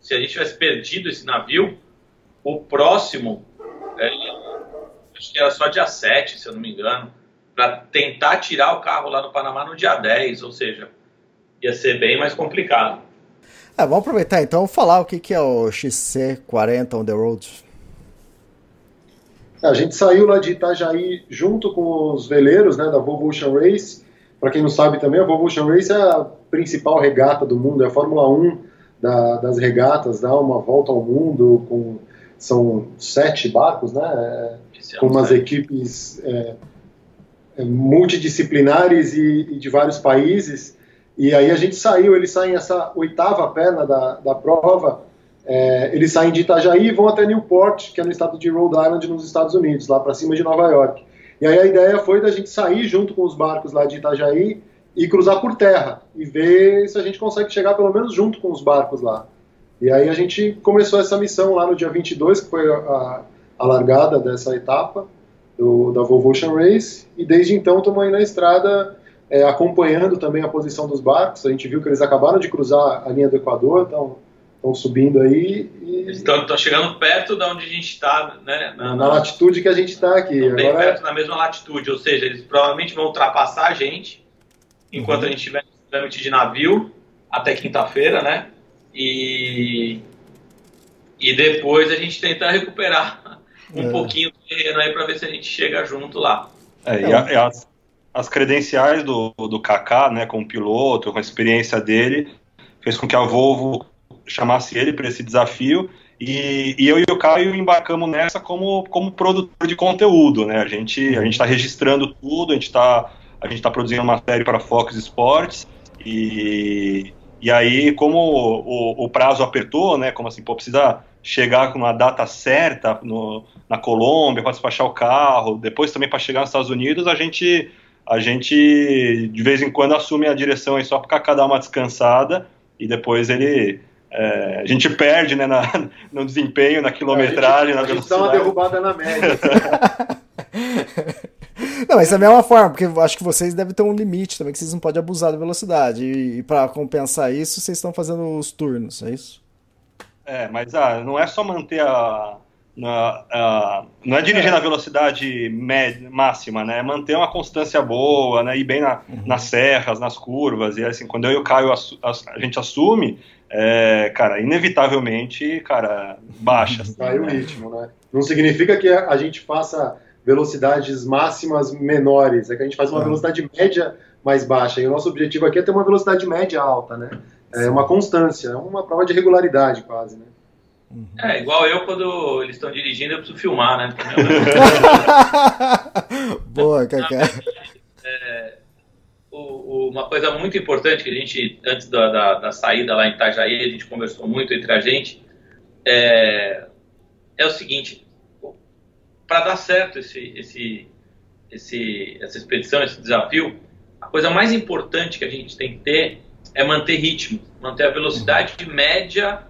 se 0.00 0.14
a 0.14 0.20
gente 0.20 0.32
tivesse 0.32 0.56
perdido 0.56 1.08
esse 1.08 1.24
navio, 1.24 1.78
o 2.42 2.60
próximo, 2.60 3.44
é, 3.98 4.08
acho 5.16 5.32
que 5.32 5.38
era 5.38 5.50
só 5.50 5.68
dia 5.68 5.86
7, 5.86 6.38
se 6.38 6.48
eu 6.48 6.52
não 6.52 6.60
me 6.60 6.72
engano, 6.72 7.12
para 7.54 7.78
tentar 7.78 8.38
tirar 8.38 8.74
o 8.74 8.80
carro 8.80 9.08
lá 9.08 9.20
no 9.20 9.32
Panamá 9.32 9.64
no 9.64 9.76
dia 9.76 9.96
10, 9.96 10.42
ou 10.42 10.52
seja, 10.52 10.88
ia 11.60 11.72
ser 11.72 11.98
bem 11.98 12.18
mais 12.18 12.34
complicado. 12.34 13.02
É, 13.78 13.82
vamos 13.82 13.98
aproveitar 13.98 14.42
então 14.42 14.64
e 14.64 14.68
falar 14.68 14.98
o 14.98 15.04
que, 15.04 15.20
que 15.20 15.32
é 15.32 15.40
o 15.40 15.66
XC40 15.66 16.94
on 16.94 17.04
the 17.04 17.12
road. 17.12 17.48
A 19.62 19.72
gente 19.72 19.94
saiu 19.94 20.26
lá 20.26 20.38
de 20.38 20.50
Itajaí 20.50 21.24
junto 21.30 21.72
com 21.72 22.12
os 22.12 22.26
veleiros 22.26 22.76
né, 22.76 22.86
da 22.86 22.98
Volvo 22.98 23.28
Ocean 23.28 23.52
Race. 23.52 24.02
Para 24.40 24.50
quem 24.50 24.62
não 24.62 24.68
sabe 24.68 25.00
também, 25.00 25.20
a 25.20 25.24
Volvo 25.24 25.46
Ocean 25.46 25.66
Race 25.66 25.92
é 25.92 25.94
a 25.94 26.26
principal 26.50 26.98
regata 26.98 27.46
do 27.46 27.56
mundo, 27.56 27.84
é 27.84 27.86
a 27.86 27.90
Fórmula 27.90 28.28
1 28.28 28.58
da, 29.00 29.36
das 29.36 29.58
regatas, 29.58 30.20
dá 30.20 30.36
uma 30.36 30.60
volta 30.60 30.90
ao 30.90 31.00
mundo 31.00 31.64
com 31.68 31.98
são 32.38 32.86
sete 32.98 33.48
barcos, 33.48 33.92
né? 33.92 34.58
Com 35.00 35.06
umas 35.08 35.30
equipes 35.32 36.20
é, 36.24 36.54
é, 37.56 37.64
multidisciplinares 37.64 39.14
e, 39.14 39.48
e, 39.52 39.58
de 39.58 39.68
vários 39.68 39.98
países. 39.98 40.77
E 41.18 41.34
aí 41.34 41.50
a 41.50 41.56
gente 41.56 41.74
saiu, 41.76 42.16
eles 42.16 42.30
saem 42.30 42.54
essa 42.54 42.92
oitava 42.94 43.48
perna 43.48 43.84
da, 43.84 44.14
da 44.14 44.34
prova 44.34 45.08
é, 45.48 45.94
eles 45.94 46.12
saem 46.12 46.30
de 46.30 46.42
Itajaí 46.42 46.88
e 46.88 46.92
vão 46.92 47.08
até 47.08 47.24
Newport, 47.24 47.94
que 47.94 48.00
é 48.02 48.04
no 48.04 48.10
estado 48.10 48.38
de 48.38 48.50
Rhode 48.50 48.78
Island, 48.78 49.08
nos 49.08 49.24
Estados 49.24 49.54
Unidos, 49.54 49.88
lá 49.88 49.98
para 49.98 50.12
cima 50.12 50.36
de 50.36 50.42
Nova 50.42 50.70
York. 50.70 51.02
E 51.40 51.46
aí 51.46 51.58
a 51.58 51.64
ideia 51.64 51.98
foi 52.00 52.20
da 52.20 52.30
gente 52.30 52.50
sair 52.50 52.86
junto 52.86 53.14
com 53.14 53.24
os 53.24 53.34
barcos 53.34 53.72
lá 53.72 53.86
de 53.86 53.96
Itajaí 53.96 54.62
e 54.94 55.08
cruzar 55.08 55.40
por 55.40 55.56
terra 55.56 56.02
e 56.14 56.26
ver 56.26 56.86
se 56.86 56.98
a 56.98 57.02
gente 57.02 57.18
consegue 57.18 57.50
chegar 57.50 57.72
pelo 57.72 57.90
menos 57.90 58.12
junto 58.12 58.38
com 58.42 58.52
os 58.52 58.60
barcos 58.60 59.00
lá. 59.00 59.26
E 59.80 59.90
aí 59.90 60.10
a 60.10 60.12
gente 60.12 60.58
começou 60.62 61.00
essa 61.00 61.16
missão 61.16 61.54
lá 61.54 61.66
no 61.66 61.74
dia 61.74 61.88
22, 61.88 62.42
que 62.42 62.50
foi 62.50 62.70
a, 62.70 63.22
a 63.58 63.66
largada 63.66 64.18
dessa 64.18 64.54
etapa 64.54 65.06
do, 65.56 65.92
da 65.92 66.02
Volvo 66.02 66.30
Ocean 66.30 66.52
Race, 66.52 67.06
e 67.16 67.24
desde 67.24 67.54
então 67.54 67.78
estamos 67.78 68.02
aí 68.02 68.10
na 68.10 68.20
estrada 68.20 68.98
é, 69.30 69.42
acompanhando 69.42 70.16
também 70.16 70.42
a 70.42 70.48
posição 70.48 70.86
dos 70.86 71.00
barcos. 71.00 71.44
A 71.44 71.50
gente 71.50 71.68
viu 71.68 71.82
que 71.82 71.88
eles 71.88 72.00
acabaram 72.00 72.38
de 72.38 72.48
cruzar 72.48 73.06
a 73.06 73.10
linha 73.10 73.28
do 73.28 73.36
Equador, 73.36 73.82
estão 73.82 74.74
subindo 74.74 75.20
aí. 75.20 75.70
E... 75.82 76.10
Estão 76.10 76.56
chegando 76.56 76.98
perto 76.98 77.36
de 77.36 77.44
onde 77.44 77.64
a 77.64 77.68
gente 77.68 77.92
está, 77.92 78.36
né? 78.44 78.74
Na, 78.76 78.96
na, 78.96 79.08
latitude 79.08 79.62
que 79.62 79.68
a 79.68 79.72
gente 79.72 79.92
está 79.92 80.16
aqui. 80.16 80.38
Agora... 80.38 80.54
Bem 80.54 80.74
perto, 80.74 81.02
na 81.02 81.12
mesma 81.12 81.36
latitude, 81.36 81.90
ou 81.90 81.98
seja, 81.98 82.26
eles 82.26 82.42
provavelmente 82.42 82.94
vão 82.94 83.06
ultrapassar 83.06 83.68
a 83.68 83.74
gente 83.74 84.26
enquanto 84.92 85.20
uhum. 85.20 85.26
a 85.26 85.30
gente 85.30 85.38
estiver 85.38 85.62
no 85.62 85.90
trâmite 85.90 86.22
de 86.22 86.30
navio 86.30 86.90
até 87.30 87.54
quinta-feira, 87.54 88.22
né? 88.22 88.48
E, 88.94 90.00
e 91.20 91.36
depois 91.36 91.90
a 91.90 91.96
gente 91.96 92.20
tenta 92.20 92.50
recuperar 92.50 93.40
um 93.74 93.88
é. 93.88 93.90
pouquinho 93.90 94.30
do 94.30 94.38
terreno 94.48 94.80
aí 94.80 94.92
para 94.92 95.06
ver 95.06 95.18
se 95.18 95.24
a 95.24 95.28
gente 95.28 95.46
chega 95.46 95.84
junto 95.84 96.18
lá. 96.18 96.50
É, 96.86 97.00
e, 97.00 97.12
a, 97.12 97.32
e 97.32 97.36
as, 97.36 97.68
as, 98.12 98.28
credenciais 98.28 99.02
do, 99.02 99.32
do 99.36 99.60
Kaká, 99.60 100.10
né, 100.10 100.26
como 100.26 100.46
piloto, 100.46 101.12
com 101.12 101.18
a 101.18 101.20
experiência 101.20 101.80
dele, 101.80 102.28
fez 102.80 102.96
com 102.96 103.06
que 103.06 103.16
a 103.16 103.20
Volvo 103.20 103.86
chamasse 104.26 104.76
ele 104.76 104.92
para 104.92 105.08
esse 105.08 105.22
desafio 105.22 105.88
e, 106.20 106.74
e, 106.78 106.88
eu 106.88 106.98
e 106.98 107.04
o 107.08 107.16
Caio 107.16 107.54
embarcamos 107.54 108.08
nessa 108.08 108.40
como, 108.40 108.84
como 108.88 109.12
produtor 109.12 109.68
de 109.68 109.76
conteúdo, 109.76 110.44
né? 110.46 110.60
A 110.60 110.66
gente 110.66 111.16
a 111.16 111.24
está 111.24 111.44
registrando 111.44 112.12
tudo, 112.14 112.50
a 112.50 112.54
gente 112.54 112.66
está 112.66 113.12
está 113.50 113.70
produzindo 113.70 114.02
uma 114.02 114.20
série 114.28 114.42
para 114.42 114.58
Fox 114.58 114.96
Sports 114.96 115.68
e, 116.04 117.12
e 117.40 117.50
aí 117.52 117.92
como 117.92 118.18
o, 118.18 119.04
o, 119.04 119.08
prazo 119.08 119.44
apertou, 119.44 119.96
né? 119.96 120.10
Como 120.10 120.26
assim, 120.28 120.42
pô, 120.42 120.56
precisa 120.56 121.04
chegar 121.22 121.72
com 121.72 121.78
uma 121.78 121.92
data 121.92 122.26
certa 122.26 122.98
no, 123.00 123.44
na 123.68 123.78
Colômbia 123.78 124.42
para 124.42 124.50
despachar 124.50 124.88
o 124.88 124.92
carro, 124.92 125.56
depois 125.56 125.92
também 125.92 126.08
para 126.08 126.18
chegar 126.18 126.40
nos 126.40 126.48
Estados 126.48 126.70
Unidos, 126.70 127.06
a 127.06 127.14
gente 127.14 127.70
a 128.08 128.18
gente 128.18 129.28
de 129.28 129.42
vez 129.42 129.60
em 129.60 129.70
quando 129.70 129.94
assume 129.94 130.26
a 130.26 130.34
direção 130.34 130.76
aí 130.76 130.84
só 130.84 130.98
para 130.98 131.20
cada 131.20 131.44
uma 131.44 131.58
descansada 131.58 132.46
e 132.78 132.86
depois 132.86 133.28
ele 133.28 133.80
é, 134.10 134.62
a 134.62 134.66
gente 134.66 134.88
perde 134.88 135.36
né, 135.36 135.46
na, 135.46 135.70
no 136.12 136.24
desempenho, 136.24 136.80
na 136.80 136.90
quilometragem, 136.90 137.74
a 137.74 137.76
gente, 137.76 137.76
na 137.76 137.82
velocidade. 137.82 137.92
A 137.92 138.00
gente 138.00 138.08
dá 138.08 138.16
uma 138.16 138.32
derrubada 138.32 138.80
na 138.80 138.94
média. 138.94 139.38
não, 141.88 141.96
mas 141.96 142.08
também 142.08 142.28
é 142.28 142.32
uma 142.32 142.42
forma, 142.42 142.70
porque 142.70 142.86
eu 142.86 143.00
acho 143.00 143.18
que 143.18 143.24
vocês 143.24 143.52
devem 143.52 143.74
ter 143.74 143.82
um 143.82 143.92
limite 143.92 144.38
também, 144.38 144.52
que 144.52 144.58
vocês 144.58 144.72
não 144.72 144.80
podem 144.80 145.00
abusar 145.00 145.32
da 145.32 145.38
velocidade. 145.38 146.04
E, 146.04 146.38
e 146.38 146.42
para 146.42 146.66
compensar 146.68 147.30
isso, 147.32 147.60
vocês 147.60 147.76
estão 147.76 147.92
fazendo 147.92 148.38
os 148.38 148.50
turnos, 148.50 149.02
é 149.02 149.10
isso? 149.10 149.42
É, 150.24 150.48
mas 150.48 150.74
ah, 150.74 151.02
não 151.04 151.18
é 151.18 151.26
só 151.26 151.44
manter 151.44 151.80
a. 151.80 152.38
Na, 152.78 153.24
a 153.28 153.84
não 154.04 154.16
é 154.16 154.22
dirigir 154.22 154.50
é. 154.50 154.52
na 154.52 154.60
velocidade 154.60 155.48
média, 155.48 156.08
máxima, 156.08 156.64
né? 156.64 156.78
É 156.78 156.82
manter 156.82 157.16
uma 157.16 157.30
constância 157.30 157.82
boa, 157.82 158.44
né? 158.44 158.56
Ir 158.56 158.62
bem 158.62 158.80
na, 158.80 159.00
uhum. 159.08 159.22
nas 159.26 159.42
serras, 159.42 159.98
nas 159.98 160.16
curvas. 160.16 160.76
E 160.76 160.84
assim, 160.84 161.04
quando 161.04 161.24
eu 161.24 161.32
e 161.32 161.36
o 161.36 161.42
Caio 161.42 161.72
a, 161.72 162.10
a 162.34 162.38
gente 162.38 162.56
assume, 162.56 163.18
é, 163.50 164.12
cara, 164.14 164.40
inevitavelmente, 164.40 165.58
cara, 165.60 166.18
baixa. 166.38 166.82
Assim, 166.82 166.94
Vai 166.96 167.18
o 167.18 167.26
ritmo, 167.26 167.68
né? 167.68 167.88
Não 168.12 168.22
significa 168.22 168.76
que 168.76 168.88
a 168.88 169.16
gente 169.16 169.40
faça 169.40 169.96
velocidades 170.24 171.04
máximas 171.04 171.72
menores, 171.72 172.48
é 172.48 172.54
que 172.54 172.62
a 172.62 172.64
gente 172.64 172.76
faz 172.76 172.92
uma 172.92 173.00
é. 173.00 173.04
velocidade 173.04 173.50
média 173.58 173.96
mais 174.24 174.44
baixa. 174.44 174.80
E 174.80 174.86
o 174.86 174.90
nosso 174.90 175.08
objetivo 175.08 175.46
aqui 175.46 175.58
é 175.58 175.62
ter 175.62 175.72
uma 175.72 175.82
velocidade 175.82 176.24
média 176.28 176.60
alta, 176.60 176.96
né? 176.96 177.10
É 177.52 177.68
uma 177.68 177.88
constância, 177.88 178.50
é 178.50 178.56
uma 178.56 178.86
prova 178.86 179.04
de 179.04 179.12
regularidade 179.12 179.82
quase, 179.82 180.16
né? 180.16 180.26
É, 181.18 181.40
igual 181.40 181.66
eu 181.66 181.84
quando 181.84 182.42
eles 182.42 182.56
estão 182.56 182.70
dirigindo, 182.70 183.12
eu 183.12 183.18
preciso 183.18 183.38
filmar, 183.38 183.76
né? 183.76 183.94
Boa, 186.48 186.86
Cacá. 186.86 187.28
É, 188.04 188.54
o, 189.30 189.36
o, 189.36 189.88
uma 189.90 190.08
coisa 190.08 190.30
muito 190.30 190.56
importante 190.56 191.04
que 191.04 191.10
a 191.10 191.14
gente, 191.14 191.60
antes 191.66 191.90
da, 191.90 192.10
da, 192.10 192.34
da, 192.34 192.52
saída 192.52 192.94
lá 192.94 193.06
em 193.06 193.12
Itajaí, 193.12 193.64
a 193.64 193.68
gente 193.68 193.84
conversou 193.84 194.26
muito 194.26 194.54
entre 194.54 194.72
a 194.72 194.80
gente, 194.80 195.22
é, 195.86 196.66
é 197.36 197.46
o 197.46 197.50
seguinte, 197.50 198.06
para 199.26 199.44
dar 199.44 199.56
certo 199.56 199.98
esse, 199.98 200.32
esse, 200.36 200.88
esse, 201.50 202.18
essa 202.22 202.38
expedição, 202.38 202.82
esse 202.82 203.00
desafio, 203.00 203.60
a 204.00 204.06
coisa 204.06 204.30
mais 204.30 204.52
importante 204.52 205.18
que 205.18 205.24
a 205.24 205.30
gente 205.30 205.54
tem 205.54 205.74
que 205.74 205.84
ter 205.84 206.22
é 206.54 206.64
manter 206.64 206.96
ritmo, 206.96 207.40
manter 207.60 207.84
a 207.84 207.90
velocidade 207.90 208.56
de 208.56 208.66
média 208.66 209.46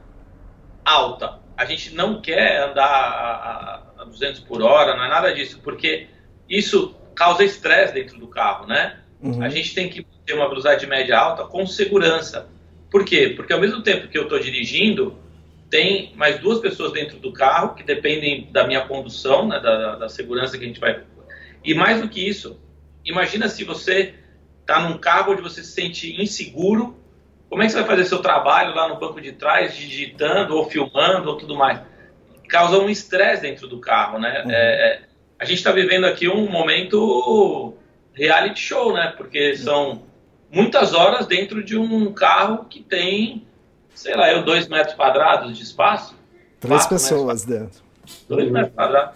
alta. 0.89 1.39
A 1.57 1.65
gente 1.65 1.95
não 1.95 2.21
quer 2.21 2.63
andar 2.63 2.87
a, 2.87 3.83
a, 3.99 4.03
a 4.03 4.05
200 4.05 4.41
por 4.41 4.63
hora, 4.63 4.97
não 4.97 5.05
é 5.05 5.09
nada 5.09 5.35
disso, 5.35 5.61
porque 5.63 6.07
isso 6.49 6.95
causa 7.15 7.45
estresse 7.45 7.95
dentro 7.95 8.19
do 8.19 8.29
carro, 8.29 8.67
né? 8.67 9.01
Uhum. 9.21 9.43
A 9.43 9.49
gente 9.49 9.75
tem 9.75 9.89
que 9.89 10.07
ter 10.25 10.35
uma 10.35 10.49
velocidade 10.49 10.87
média 10.87 11.19
alta 11.19 11.45
com 11.45 11.67
segurança. 11.67 12.49
Por 12.91 13.05
quê? 13.05 13.33
Porque 13.37 13.53
ao 13.53 13.61
mesmo 13.61 13.83
tempo 13.83 14.09
que 14.09 14.17
eu 14.17 14.23
estou 14.23 14.39
dirigindo, 14.39 15.19
tem 15.69 16.13
mais 16.17 16.39
duas 16.39 16.61
pessoas 16.61 16.93
dentro 16.93 17.19
do 17.19 17.33
carro 17.33 17.75
que 17.75 17.83
dependem 17.83 18.49
da 18.51 18.67
minha 18.67 18.83
condução, 18.87 19.47
né, 19.47 19.61
da, 19.61 19.97
da 19.97 20.09
segurança 20.09 20.57
que 20.57 20.65
a 20.65 20.67
gente 20.67 20.81
vai. 20.81 21.03
E 21.65 21.75
mais 21.75 22.01
do 22.01 22.09
que 22.09 22.27
isso, 22.27 22.59
imagina 23.05 23.49
se 23.49 23.65
você 23.65 24.15
está 24.61 24.89
num 24.89 24.99
carro 24.99 25.33
onde 25.33 25.43
você 25.43 25.63
se 25.63 25.73
sente 25.73 26.21
inseguro, 26.21 26.98
como 27.49 27.63
é 27.63 27.67
que 27.67 27.73
você 27.73 27.79
vai 27.79 27.87
fazer 27.87 28.05
seu 28.05 28.19
trabalho 28.19 28.75
lá 28.75 28.89
no 28.89 28.99
banco 28.99 29.21
de 29.21 29.33
trás, 29.33 29.77
digitando 29.77 30.57
ou 30.57 30.69
filmando 30.69 31.31
ou 31.31 31.37
tudo 31.37 31.57
mais? 31.57 31.81
Causa 32.49 32.79
um 32.79 32.89
estresse 32.89 33.43
dentro 33.43 33.67
do 33.67 33.79
carro, 33.81 34.19
né? 34.19 34.43
Uhum. 34.45 34.51
É, 34.51 34.55
é, 34.57 35.03
a 35.39 35.45
gente 35.45 35.59
está 35.59 35.73
vivendo 35.73 36.05
aqui 36.05 36.29
um 36.29 36.51
momento 36.51 37.75
reality 38.13 38.61
show, 38.61 38.93
né? 38.93 39.15
Porque 39.17 39.57
são 39.57 40.03
muitas 40.51 40.95
horas 40.95 41.27
dentro 41.27 41.63
de 41.63 41.77
um 41.77 42.13
carro 42.13 42.65
que 42.65 42.81
tem, 42.81 43.47
sei 43.95 44.15
lá, 44.15 44.31
eu, 44.33 44.43
dois 44.43 44.69
metros 44.69 44.95
quadrados 44.95 45.57
de 45.57 45.63
espaço. 45.63 46.17
Três 46.61 46.87
pessoas 46.87 47.45
dentro. 47.45 47.83
Dois 48.29 48.51
metros 48.51 48.75
quadrados. 48.75 49.15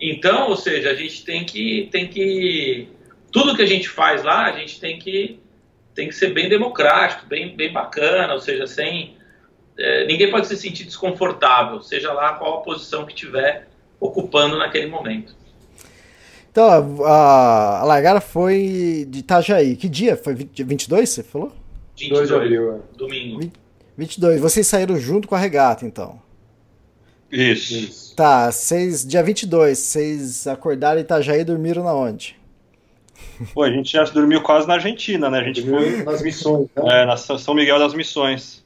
Então, 0.00 0.48
ou 0.48 0.56
seja, 0.56 0.90
a 0.90 0.94
gente 0.94 1.24
tem 1.24 1.44
que, 1.44 1.88
tem 1.90 2.08
que. 2.08 2.88
Tudo 3.32 3.56
que 3.56 3.62
a 3.62 3.66
gente 3.66 3.88
faz 3.88 4.22
lá, 4.22 4.46
a 4.46 4.52
gente 4.52 4.78
tem 4.78 4.98
que, 4.98 5.40
tem 5.96 6.08
que 6.08 6.14
ser 6.14 6.34
bem 6.34 6.48
democrático, 6.48 7.26
bem, 7.26 7.56
bem 7.56 7.72
bacana, 7.72 8.34
ou 8.34 8.38
seja, 8.38 8.66
sem. 8.66 9.16
É, 9.78 10.06
ninguém 10.06 10.30
pode 10.30 10.46
se 10.46 10.56
sentir 10.56 10.84
desconfortável, 10.84 11.82
seja 11.82 12.12
lá 12.12 12.34
qual 12.34 12.58
a 12.58 12.62
posição 12.62 13.06
que 13.06 13.14
tiver 13.14 13.66
ocupando 13.98 14.58
naquele 14.58 14.86
momento. 14.86 15.34
Então, 16.52 17.04
a, 17.04 17.80
a 17.80 17.84
largada 17.84 18.20
foi 18.20 19.06
de 19.08 19.20
Itajaí. 19.20 19.76
Que 19.76 19.88
dia? 19.88 20.16
Foi 20.16 20.34
22, 20.34 21.08
você 21.08 21.22
falou? 21.22 21.52
22 21.98 22.28
de 22.28 22.34
abril, 22.34 22.76
é. 22.76 22.96
domingo. 22.96 23.50
22. 23.96 24.40
Vocês 24.40 24.66
saíram 24.66 24.98
junto 24.98 25.26
com 25.26 25.34
a 25.34 25.38
regata, 25.38 25.84
então? 25.86 26.20
Isso. 27.30 27.74
Isso. 27.74 28.16
Tá, 28.16 28.50
vocês, 28.50 29.06
dia 29.06 29.22
22, 29.22 29.78
vocês 29.78 30.46
acordaram 30.46 30.98
em 30.98 31.02
Itajaí 31.02 31.40
e 31.40 31.44
dormiram 31.44 31.84
na 31.84 31.94
onde? 31.94 32.35
Pô, 33.52 33.62
a 33.62 33.70
gente 33.70 33.92
já 33.92 34.04
dormiu 34.04 34.40
quase 34.42 34.66
na 34.66 34.74
Argentina, 34.74 35.28
né? 35.28 35.40
A 35.40 35.44
gente 35.44 35.62
foi. 35.62 36.02
Nas 36.02 36.22
missões, 36.22 36.68
né? 36.76 37.02
É, 37.02 37.06
na 37.06 37.16
São 37.16 37.54
Miguel 37.54 37.78
das 37.78 37.94
Missões. 37.94 38.64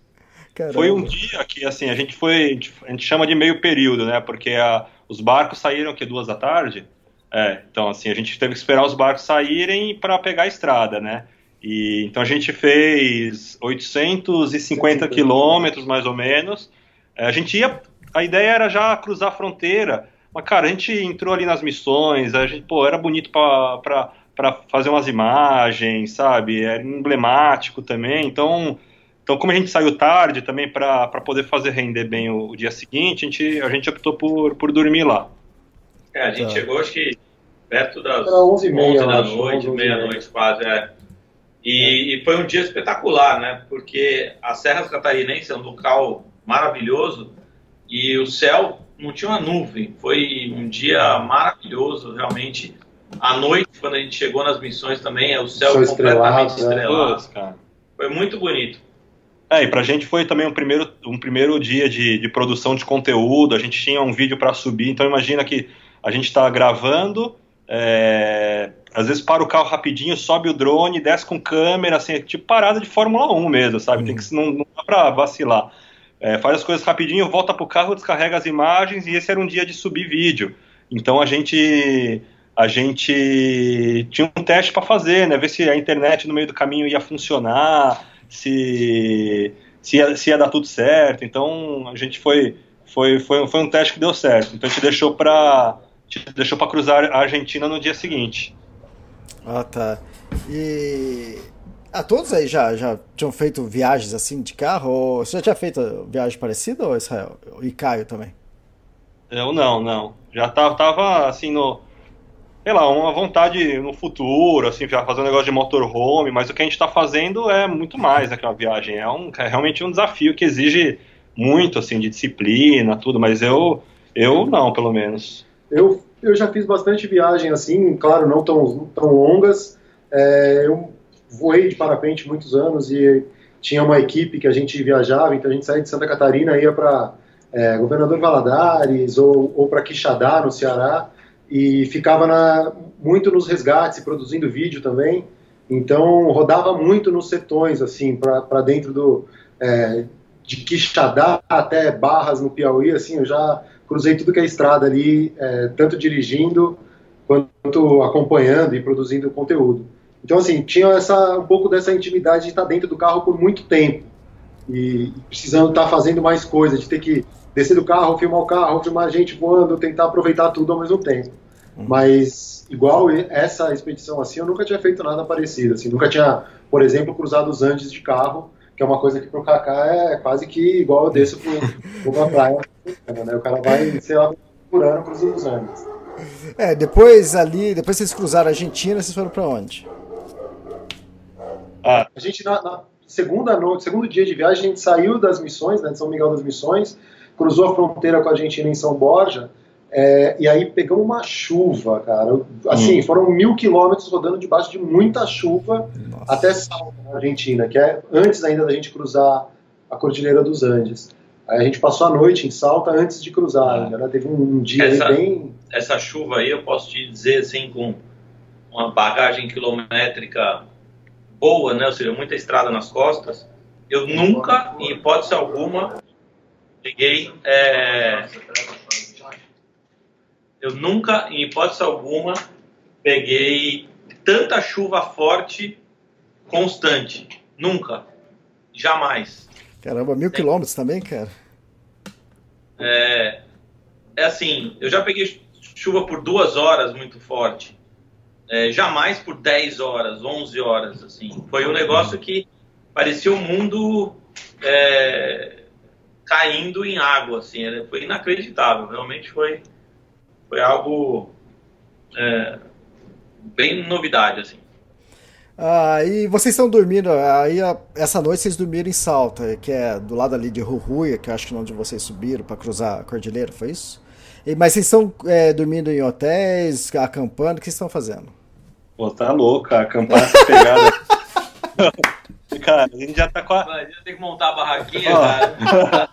Caramba. 0.55 0.75
Foi 0.75 0.91
um 0.91 1.03
dia 1.03 1.45
que, 1.45 1.65
assim, 1.65 1.91
a 1.91 1.95
gente 1.95 2.15
foi. 2.15 2.59
A 2.85 2.91
gente 2.91 3.05
chama 3.05 3.27
de 3.27 3.35
meio 3.35 3.61
período, 3.61 4.07
né? 4.07 4.21
Porque 4.21 4.51
a, 4.51 4.87
os 5.09 5.21
barcos 5.21 5.59
saíram 5.59 5.91
aqui 5.91 6.05
duas 6.05 6.27
da 6.27 6.35
tarde. 6.35 6.87
É, 7.33 7.63
então 7.71 7.89
assim, 7.89 8.11
a 8.11 8.15
gente 8.15 8.39
teve 8.39 8.53
que 8.53 8.59
esperar 8.59 8.85
os 8.85 8.95
barcos 8.95 9.23
saírem 9.23 9.95
para 9.95 10.19
pegar 10.19 10.45
a 10.45 10.47
estrada, 10.47 11.01
né? 11.01 11.27
E, 11.63 12.05
então 12.05 12.23
a 12.23 12.27
gente 12.27 12.53
fez 12.53 13.57
850 13.61 15.07
quilômetros, 15.09 15.85
mais 15.85 16.07
ou 16.07 16.15
menos. 16.15 16.71
É, 17.15 17.27
a 17.27 17.33
gente 17.33 17.57
ia, 17.57 17.81
a 18.13 18.25
ideia 18.25 18.51
era 18.51 18.69
já 18.69 18.97
cruzar 18.97 19.29
a 19.29 19.33
fronteira, 19.33 20.09
mas 20.35 20.45
cara, 20.45 20.67
a 20.67 20.71
gente 20.71 20.93
entrou 20.93 21.33
ali 21.33 21.47
nas 21.47 21.63
missões, 21.63 22.35
a 22.35 22.47
gente, 22.47 22.67
pô, 22.67 22.87
era 22.87 22.99
bonito 22.99 23.31
para 23.31 24.13
fazer 24.69 24.89
umas 24.89 25.09
imagens, 25.09 26.13
sabe? 26.13 26.65
Era 26.65 26.83
emblemático 26.83 27.83
também, 27.83 28.27
então... 28.27 28.79
Então, 29.23 29.39
como 29.39 29.53
a 29.53 29.55
gente 29.55 29.71
saiu 29.71 29.97
tarde 29.97 30.43
também 30.43 30.69
para 30.69 31.07
poder 31.25 31.45
fazer 31.45 31.71
render 31.71 32.03
bem 32.03 32.29
o, 32.31 32.49
o, 32.49 32.57
dia 32.57 32.71
seguinte, 32.73 33.25
a 33.25 33.31
gente, 33.31 33.63
a 33.63 33.69
gente 33.69 33.89
optou 33.89 34.15
por, 34.15 34.57
por 34.57 34.73
dormir 34.73 35.05
lá. 35.05 35.29
É, 36.13 36.23
a 36.23 36.31
gente 36.33 36.49
tá. 36.49 36.51
chegou, 36.51 36.81
acho 36.81 36.93
que 36.93 37.17
perto 37.69 38.03
das 38.03 38.27
11, 38.27 38.69
h 38.69 38.77
30 38.77 39.07
da 39.07 39.23
noite, 39.23 39.71
meia-noite 39.71 40.29
quase. 40.29 40.67
É. 40.67 40.91
E, 41.65 42.17
e, 42.17 42.25
foi 42.25 42.39
um 42.39 42.47
dia 42.47 42.63
espetacular, 42.63 43.39
né? 43.41 43.63
Porque 43.69 44.33
as 44.43 44.61
Serras 44.61 44.89
Catarinenses 44.89 45.51
é 45.51 45.57
um 45.57 45.63
local 45.63 46.25
maravilhoso 46.45 47.33
e 47.89 48.19
o 48.19 48.27
céu 48.27 48.81
não 48.99 49.13
tinha 49.13 49.31
uma 49.31 49.41
nuvem. 49.41 49.95
Foi 50.01 50.53
um 50.57 50.69
dia 50.69 51.21
maravilhoso, 51.21 52.15
realmente. 52.15 52.75
À 53.19 53.37
noite, 53.37 53.69
quando 53.81 53.95
a 53.95 53.99
gente 53.99 54.15
chegou 54.15 54.45
nas 54.45 54.61
missões 54.61 55.01
também, 55.01 55.37
o 55.39 55.49
céu, 55.49 55.71
o 55.71 55.85
céu 55.85 55.87
completamente 55.87 56.51
estrelado. 56.51 57.17
estrelado. 57.17 57.59
Foi 57.97 58.09
muito 58.09 58.39
bonito. 58.39 58.79
É, 59.51 59.65
e 59.65 59.69
pra 59.69 59.83
gente 59.83 60.07
foi 60.07 60.25
também 60.25 60.47
um 60.47 60.53
primeiro, 60.53 60.89
um 61.05 61.19
primeiro 61.19 61.59
dia 61.59 61.89
de, 61.89 62.19
de 62.19 62.29
produção 62.29 62.77
de 62.77 62.85
conteúdo, 62.85 63.55
a 63.55 63.59
gente 63.59 63.83
tinha 63.83 64.01
um 64.01 64.13
vídeo 64.13 64.39
para 64.39 64.55
subir, 64.55 64.89
então 64.89 65.05
imagina 65.05 65.45
que 65.45 65.69
a 66.01 66.11
gente 66.13 66.27
está 66.27 66.49
gravando, 66.49 67.35
é, 67.67 68.71
às 68.95 69.09
vezes 69.09 69.21
para 69.21 69.43
o 69.43 69.49
carro 69.49 69.69
rapidinho, 69.69 70.17
sobe 70.17 70.49
o 70.49 70.55
drone, 70.55 71.01
desce 71.01 71.27
com 71.27 71.41
câmera, 71.41 71.97
assim, 71.97 72.13
é 72.13 72.21
tipo 72.21 72.45
parada 72.45 72.79
de 72.79 72.87
Fórmula 72.87 73.33
1 73.33 73.49
mesmo, 73.49 73.81
sabe? 73.81 74.05
Tem 74.05 74.15
que, 74.15 74.33
não, 74.33 74.53
não 74.53 74.67
dá 74.77 74.85
pra 74.85 75.11
vacilar. 75.11 75.73
É, 76.21 76.39
faz 76.39 76.59
as 76.59 76.65
coisas 76.65 76.87
rapidinho, 76.87 77.29
volta 77.29 77.53
pro 77.53 77.67
carro, 77.67 77.97
descarrega 77.97 78.37
as 78.37 78.47
imagens 78.47 79.05
e 79.07 79.17
esse 79.17 79.31
era 79.33 79.41
um 79.41 79.47
dia 79.47 79.67
de 79.67 79.75
subir 79.75 80.09
vídeo. 80.09 80.55
Então 80.89 81.21
a 81.21 81.27
gente 81.27 82.23
a 82.57 82.69
gente 82.69 84.07
tinha 84.11 84.31
um 84.37 84.43
teste 84.43 84.73
para 84.73 84.83
fazer, 84.83 85.27
né? 85.27 85.37
Ver 85.39 85.49
se 85.49 85.69
a 85.69 85.77
internet 85.77 86.29
no 86.29 86.35
meio 86.35 86.47
do 86.47 86.55
caminho 86.55 86.87
ia 86.87 87.01
funcionar, 87.01 88.05
se 88.29 89.53
se 89.83 89.97
ia, 89.97 90.17
se 90.17 90.31
ia 90.31 90.39
dar 90.39 90.49
tudo 90.49 90.67
certo. 90.67 91.25
Então 91.25 91.89
a 91.89 91.97
gente 91.97 92.19
foi 92.19 92.57
foi, 92.85 93.21
foi, 93.21 93.47
foi 93.47 93.61
um 93.61 93.71
teste 93.71 93.95
que 93.95 94.01
deu 94.01 94.13
certo. 94.13 94.55
Então 94.55 94.69
a 94.69 94.73
gente 94.73 94.83
deixou 94.83 95.15
para 95.15 95.79
deixou 96.35 96.59
para 96.59 96.67
cruzar 96.67 97.05
a 97.05 97.19
Argentina 97.19 97.69
no 97.69 97.81
dia 97.81 97.95
seguinte. 97.95 98.55
Ah, 99.47 99.65
tá. 99.65 99.99
E 100.49 101.39
ah, 101.93 102.05
todos 102.05 102.33
aí 102.33 102.47
já, 102.47 102.77
já 102.77 102.97
tinham 103.17 103.33
feito 103.33 103.65
viagens 103.65 104.15
assim 104.15 104.43
de 104.43 104.55
carro? 104.55 104.91
Ou 104.91 105.25
você 105.25 105.39
já 105.39 105.43
tinha 105.43 105.55
feito 105.57 106.07
viagem 106.09 106.39
parecida, 106.39 106.87
ou 106.87 106.97
Israel? 106.97 107.37
E 107.63 107.73
Caio 107.73 108.05
também? 108.05 108.33
Eu 109.29 109.53
não, 109.53 109.83
não. 109.83 110.15
Já 110.33 110.49
tava, 110.49 110.77
tava 110.77 111.29
assim 111.29 111.51
no. 111.51 111.81
Sei 112.63 112.73
lá, 112.75 112.89
uma 112.91 113.13
vontade 113.13 113.79
no 113.79 113.93
futuro, 113.95 114.69
assim, 114.69 114.87
fazer 114.87 115.21
um 115.21 115.25
negócio 115.25 115.47
de 115.47 115.51
motorhome, 115.51 116.31
mas 116.31 116.51
o 116.51 116.55
que 116.55 116.61
a 116.61 116.65
gente 116.65 116.73
está 116.73 116.87
fazendo 116.87 117.51
é 117.51 117.67
muito 117.67 117.97
mais 117.97 118.29
daquela 118.29 118.53
viagem. 118.53 118.99
É, 118.99 119.09
um, 119.09 119.33
é 119.39 119.49
realmente 119.49 119.83
um 119.83 119.91
desafio 119.91 120.35
que 120.35 120.45
exige 120.45 120.99
muito, 121.35 121.79
assim, 121.79 121.99
de 121.99 122.11
disciplina, 122.11 122.97
tudo, 122.97 123.19
mas 123.19 123.41
eu, 123.41 123.83
eu 124.15 124.45
não, 124.47 124.73
pelo 124.73 124.93
menos. 124.93 125.47
Eu, 125.71 126.03
eu 126.23 126.37
já 126.37 126.49
fiz 126.53 126.67
bastante 126.67 127.07
viagem 127.07 127.51
assim, 127.51 127.97
claro, 127.97 128.29
não 128.29 128.45
tão, 128.45 128.91
tão 128.95 129.07
longas. 129.07 129.79
É, 130.13 130.67
eu 130.67 130.93
voei 131.31 131.69
de 131.69 131.77
parapente 131.77 132.29
muitos 132.29 132.55
anos 132.55 132.91
e 132.91 133.25
tinha 133.61 133.83
uma 133.83 133.99
equipe 133.99 134.39
que 134.39 134.47
a 134.47 134.53
gente 134.53 134.83
viajava, 134.83 135.35
então 135.35 135.51
a 135.51 135.55
gente 135.55 135.65
saía 135.65 135.83
de 135.83 135.89
Santa 135.89 136.07
Catarina, 136.07 136.59
ia 136.59 136.73
para 136.73 137.15
é, 137.53 137.79
Governador 137.79 138.19
Valadares 138.19 139.19
ou, 139.19 139.53
ou 139.57 139.69
para 139.69 139.83
Quixadá, 139.83 140.41
no 140.41 140.51
Ceará, 140.51 141.09
e 141.51 141.87
ficava 141.87 142.27
na, 142.27 142.73
muito 143.03 143.31
nos 143.31 143.49
resgates 143.49 144.01
produzindo 144.01 144.51
vídeo 144.51 144.81
também. 144.81 145.25
Então 145.69 146.31
rodava 146.31 146.73
muito 146.77 147.11
nos 147.11 147.29
setões, 147.29 147.83
assim, 147.83 148.17
para 148.17 148.61
dentro 148.61 148.93
do. 148.93 149.25
É, 149.61 150.05
de 150.43 150.57
Quixadá 150.57 151.41
até 151.49 151.93
Barras 151.93 152.41
no 152.41 152.51
Piauí, 152.51 152.91
assim, 152.91 153.19
eu 153.19 153.25
já 153.25 153.63
cruzei 153.87 154.17
tudo 154.17 154.33
que 154.33 154.41
é 154.41 154.45
estrada 154.45 154.87
ali, 154.87 155.33
é, 155.39 155.69
tanto 155.77 155.97
dirigindo 155.97 156.77
quanto 157.27 158.03
acompanhando 158.03 158.75
e 158.75 158.83
produzindo 158.83 159.31
conteúdo. 159.31 159.87
Então, 160.25 160.39
assim, 160.39 160.63
tinha 160.63 160.89
essa, 160.89 161.39
um 161.39 161.47
pouco 161.47 161.69
dessa 161.69 161.93
intimidade 161.93 162.45
de 162.45 162.51
estar 162.51 162.65
dentro 162.65 162.89
do 162.89 162.97
carro 162.97 163.21
por 163.23 163.41
muito 163.41 163.63
tempo 163.65 164.05
e 164.69 165.13
precisando 165.29 165.71
estar 165.71 165.89
fazendo 165.89 166.21
mais 166.21 166.45
coisas, 166.45 166.81
de 166.81 166.89
ter 166.89 167.01
que 167.01 167.25
descer 167.55 167.75
do 167.75 167.85
carro, 167.85 168.19
filmar 168.19 168.41
o 168.41 168.47
carro, 168.47 168.83
filmar 168.83 169.07
a 169.07 169.11
gente 169.11 169.37
voando, 169.37 169.77
tentar 169.77 170.05
aproveitar 170.07 170.51
tudo 170.51 170.73
ao 170.73 170.81
mesmo 170.81 170.99
tempo. 170.99 171.31
Uhum. 171.81 171.87
Mas, 171.89 172.67
igual 172.71 173.11
essa 173.11 173.73
expedição 173.73 174.21
assim, 174.21 174.41
eu 174.41 174.47
nunca 174.47 174.65
tinha 174.65 174.79
feito 174.79 175.03
nada 175.03 175.25
parecido. 175.25 175.75
Assim, 175.75 175.89
nunca 175.89 176.09
tinha, 176.09 176.45
por 176.71 176.83
exemplo, 176.83 177.15
cruzado 177.15 177.51
os 177.51 177.63
Andes 177.63 177.91
de 177.91 178.01
carro, 178.01 178.51
que 178.77 178.83
é 178.83 178.87
uma 178.87 179.01
coisa 179.01 179.21
que 179.21 179.27
pro 179.27 179.43
Kaká 179.43 179.87
é 179.87 180.17
quase 180.17 180.47
que 180.47 180.81
igual 180.81 181.07
eu 181.07 181.11
desço 181.11 181.39
pro, 181.39 181.51
uma 182.11 182.29
praia. 182.29 182.61
Né? 182.85 183.35
O 183.35 183.41
cara 183.41 183.61
vai, 183.63 184.01
sei 184.01 184.17
lá, 184.17 184.33
por 184.71 184.85
ano 184.85 185.03
cruzando 185.03 185.35
os 185.35 185.47
Andes. 185.47 185.89
É, 186.59 186.75
depois 186.75 187.35
ali, 187.35 187.75
depois 187.75 187.97
vocês 187.97 188.13
cruzaram 188.13 188.49
a 188.49 188.51
Argentina, 188.51 189.03
vocês 189.03 189.15
foram 189.15 189.31
para 189.31 189.47
onde? 189.47 189.89
Ah. 191.83 192.07
A 192.15 192.21
gente, 192.21 192.45
na, 192.45 192.63
na, 192.63 192.83
segunda 193.07 193.59
noite, 193.59 193.85
segundo 193.85 194.07
dia 194.07 194.25
de 194.25 194.35
viagem, 194.35 194.65
a 194.65 194.69
gente 194.69 194.81
saiu 194.81 195.19
das 195.19 195.41
missões, 195.41 195.81
né, 195.81 195.91
de 195.91 195.99
São 195.99 196.11
Miguel 196.11 196.31
das 196.31 196.43
Missões, 196.43 196.99
cruzou 197.39 197.71
a 197.71 197.75
fronteira 197.75 198.21
com 198.21 198.29
a 198.29 198.33
Argentina 198.33 198.69
em 198.69 198.75
São 198.75 198.95
Borja, 198.95 199.51
é, 199.93 200.37
e 200.39 200.49
aí 200.49 200.67
pegamos 200.67 201.05
uma 201.05 201.23
chuva, 201.23 202.01
cara. 202.01 202.41
Assim, 202.69 203.01
hum. 203.01 203.03
foram 203.03 203.31
mil 203.31 203.57
quilômetros 203.57 204.09
rodando 204.09 204.39
debaixo 204.39 204.71
de 204.71 204.79
muita 204.79 205.27
chuva 205.27 205.91
Nossa. 206.09 206.33
até 206.33 206.55
Salta, 206.55 206.95
na 207.05 207.17
Argentina, 207.17 207.67
que 207.67 207.79
é 207.79 208.01
antes 208.13 208.45
ainda 208.45 208.65
da 208.65 208.73
gente 208.73 208.91
cruzar 208.91 209.49
a 209.91 209.97
Cordilheira 209.97 210.45
dos 210.45 210.63
Andes. 210.63 211.11
Aí 211.49 211.59
a 211.59 211.65
gente 211.65 211.81
passou 211.81 212.07
a 212.07 212.11
noite 212.11 212.47
em 212.47 212.51
Salta 212.51 212.93
antes 212.93 213.23
de 213.23 213.33
cruzar 213.33 213.67
ah. 213.67 213.85
ainda, 213.85 213.99
né? 213.99 214.09
Teve 214.09 214.29
um, 214.29 214.41
um 214.41 214.63
dia 214.63 214.85
essa, 214.85 215.09
bem... 215.09 215.53
Essa 215.73 215.99
chuva 215.99 216.37
aí, 216.37 216.51
eu 216.51 216.63
posso 216.63 216.91
te 216.91 217.09
dizer, 217.09 217.39
assim, 217.39 217.71
com 217.71 217.95
uma 218.71 218.93
bagagem 218.93 219.49
quilométrica 219.49 220.63
boa, 221.41 221.75
né? 221.75 221.87
Ou 221.87 221.93
seja, 221.93 222.13
muita 222.13 222.37
estrada 222.37 222.71
nas 222.71 222.93
costas. 222.93 223.49
Eu 223.89 224.07
nunca, 224.07 224.77
em 224.79 224.93
hipótese 224.93 225.35
alguma, 225.35 226.01
peguei. 226.81 227.33
É... 227.43 228.29
Eu 230.61 230.75
nunca, 230.75 231.29
em 231.31 231.45
hipótese 231.45 231.83
alguma, 231.83 232.35
peguei 233.03 233.89
tanta 234.25 234.61
chuva 234.61 235.03
forte 235.03 235.79
constante. 236.49 237.43
Nunca. 237.57 238.07
Jamais. 238.73 239.49
Caramba, 239.81 240.15
mil 240.15 240.31
quilômetros 240.31 240.75
também, 240.75 241.01
cara? 241.01 241.31
É, 242.79 243.43
é 244.17 244.25
assim, 244.25 244.77
eu 244.81 244.91
já 244.91 245.03
peguei 245.03 245.41
chuva 245.75 246.07
por 246.07 246.23
duas 246.23 246.57
horas 246.57 246.95
muito 246.95 247.19
forte 247.19 247.79
é, 248.51 248.73
jamais 248.73 249.21
por 249.21 249.37
10 249.37 249.79
horas, 249.79 250.25
11 250.25 250.61
horas, 250.61 251.05
assim. 251.05 251.47
Foi 251.49 251.67
um 251.69 251.73
negócio 251.73 252.19
que 252.19 252.49
parecia 252.93 253.31
o 253.33 253.37
um 253.37 253.41
mundo 253.41 254.17
é, 254.61 255.61
caindo 256.25 256.85
em 256.85 256.99
água, 256.99 257.39
assim. 257.39 257.63
Foi 257.89 258.03
inacreditável, 258.03 258.89
realmente 258.89 259.31
foi, 259.31 259.63
foi 260.51 260.61
algo 260.61 261.31
é, 262.19 262.59
bem 263.57 263.87
novidade, 263.87 264.41
assim. 264.41 264.59
Ah, 265.57 266.03
e 266.03 266.27
vocês 266.27 266.55
estão 266.55 266.69
dormindo, 266.69 267.11
aí 267.13 267.59
essa 267.95 268.21
noite 268.21 268.41
vocês 268.41 268.57
dormiram 268.57 268.89
em 268.89 268.95
Salta, 268.95 269.57
que 269.57 269.71
é 269.71 270.01
do 270.01 270.15
lado 270.15 270.35
ali 270.35 270.51
de 270.51 270.61
Ruruia, 270.61 271.19
que 271.19 271.31
eu 271.31 271.35
acho 271.35 271.47
que 271.47 271.55
é 271.55 271.57
onde 271.57 271.73
vocês 271.73 272.03
subiram 272.03 272.43
para 272.43 272.57
cruzar 272.57 273.01
a 273.01 273.05
cordilheira, 273.05 273.53
foi 273.53 273.71
isso? 273.71 274.03
E, 274.45 274.57
mas 274.57 274.73
vocês 274.73 274.87
estão 274.87 275.13
é, 275.27 275.53
dormindo 275.53 275.91
em 275.91 276.03
hotéis, 276.03 276.93
acampando, 276.97 277.59
o 277.59 277.61
que 277.61 277.67
vocês 277.67 277.75
estão 277.75 277.91
fazendo? 277.91 278.33
Pô, 278.97 279.11
tá 279.11 279.31
louco, 279.33 279.73
a 279.75 279.85
campana 279.85 280.27
tá 280.27 280.47
pegada. 280.47 280.93
cara, 282.65 282.85
a 282.85 282.97
gente 282.97 283.17
já 283.17 283.29
tá 283.29 283.43
com 283.43 283.53
a. 283.53 283.65
Vai, 283.65 283.91
já 283.91 284.03
tem 284.03 284.15
que 284.15 284.21
montar 284.21 284.49
a 284.49 284.53
barraquinha, 284.57 285.13
cara. 285.13 286.09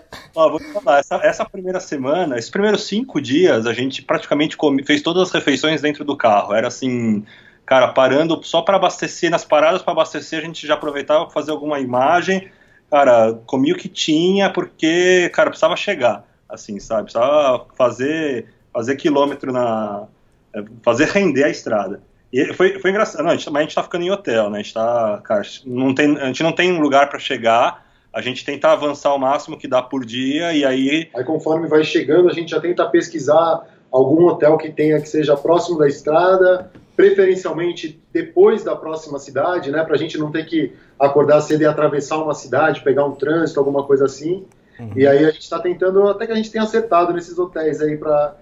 Ó, 0.36 0.50
vou 0.50 0.60
te 0.60 0.70
falar, 0.70 0.98
essa, 0.98 1.16
essa, 1.22 1.44
primeira 1.46 1.80
semana, 1.80 2.36
esses 2.36 2.50
primeiros 2.50 2.86
cinco 2.86 3.22
dias, 3.22 3.66
a 3.66 3.72
gente 3.72 4.02
praticamente 4.02 4.54
come, 4.54 4.84
fez 4.84 5.00
todas 5.00 5.22
as 5.22 5.30
refeições 5.30 5.80
dentro 5.80 6.04
do 6.04 6.14
carro. 6.14 6.52
Era 6.52 6.68
assim, 6.68 7.24
cara, 7.64 7.88
parando 7.88 8.38
só 8.44 8.60
para 8.60 8.76
abastecer, 8.76 9.30
nas 9.30 9.46
paradas 9.46 9.80
para 9.80 9.92
abastecer, 9.92 10.38
a 10.38 10.42
gente 10.42 10.66
já 10.66 10.74
aproveitava 10.74 11.24
para 11.24 11.32
fazer 11.32 11.52
alguma 11.52 11.80
imagem. 11.80 12.50
Cara, 12.90 13.32
comia 13.46 13.72
o 13.72 13.78
que 13.78 13.88
tinha, 13.88 14.50
porque, 14.50 15.30
cara, 15.32 15.48
precisava 15.48 15.74
chegar, 15.74 16.22
assim, 16.46 16.78
sabe? 16.78 17.04
Precisava 17.04 17.66
fazer, 17.74 18.46
fazer 18.74 18.96
quilômetro 18.96 19.50
na. 19.50 20.06
fazer 20.82 21.08
render 21.08 21.44
a 21.44 21.48
estrada. 21.48 22.02
E 22.30 22.52
foi, 22.52 22.78
foi 22.78 22.90
engraçado. 22.90 23.22
Não, 23.24 23.30
a 23.30 23.36
gente, 23.36 23.48
mas 23.48 23.60
a 23.60 23.62
gente 23.62 23.74
tá 23.74 23.82
ficando 23.82 24.04
em 24.04 24.10
hotel, 24.10 24.50
né? 24.50 24.58
A 24.58 24.62
gente 24.62 24.74
tá. 24.74 25.18
Cara, 25.24 25.42
não 25.64 25.94
tem, 25.94 26.18
a 26.18 26.26
gente 26.26 26.42
não 26.42 26.52
tem 26.52 26.78
lugar 26.78 27.08
para 27.08 27.18
chegar. 27.18 27.85
A 28.16 28.22
gente 28.22 28.46
tenta 28.46 28.72
avançar 28.72 29.12
o 29.12 29.18
máximo 29.18 29.58
que 29.58 29.68
dá 29.68 29.82
por 29.82 30.02
dia 30.02 30.50
e 30.54 30.64
aí. 30.64 31.10
Aí 31.14 31.22
conforme 31.22 31.68
vai 31.68 31.84
chegando, 31.84 32.30
a 32.30 32.32
gente 32.32 32.52
já 32.52 32.58
tenta 32.58 32.88
pesquisar 32.88 33.66
algum 33.92 34.24
hotel 34.24 34.56
que 34.56 34.70
tenha 34.70 34.98
que 34.98 35.06
seja 35.06 35.36
próximo 35.36 35.76
da 35.76 35.86
estrada, 35.86 36.72
preferencialmente 36.96 38.00
depois 38.10 38.64
da 38.64 38.74
próxima 38.74 39.18
cidade, 39.18 39.70
né? 39.70 39.84
Pra 39.84 39.98
gente 39.98 40.16
não 40.16 40.32
ter 40.32 40.46
que 40.46 40.72
acordar 40.98 41.42
cedo 41.42 41.60
e 41.60 41.66
atravessar 41.66 42.16
uma 42.16 42.32
cidade, 42.32 42.82
pegar 42.82 43.04
um 43.04 43.12
trânsito, 43.12 43.60
alguma 43.60 43.84
coisa 43.84 44.06
assim. 44.06 44.46
Uhum. 44.80 44.92
E 44.96 45.06
aí 45.06 45.22
a 45.22 45.30
gente 45.30 45.42
está 45.42 45.58
tentando, 45.58 46.08
até 46.08 46.24
que 46.24 46.32
a 46.32 46.36
gente 46.36 46.50
tenha 46.50 46.64
acertado 46.64 47.12
nesses 47.12 47.38
hotéis 47.38 47.82
aí 47.82 47.98
para 47.98 48.34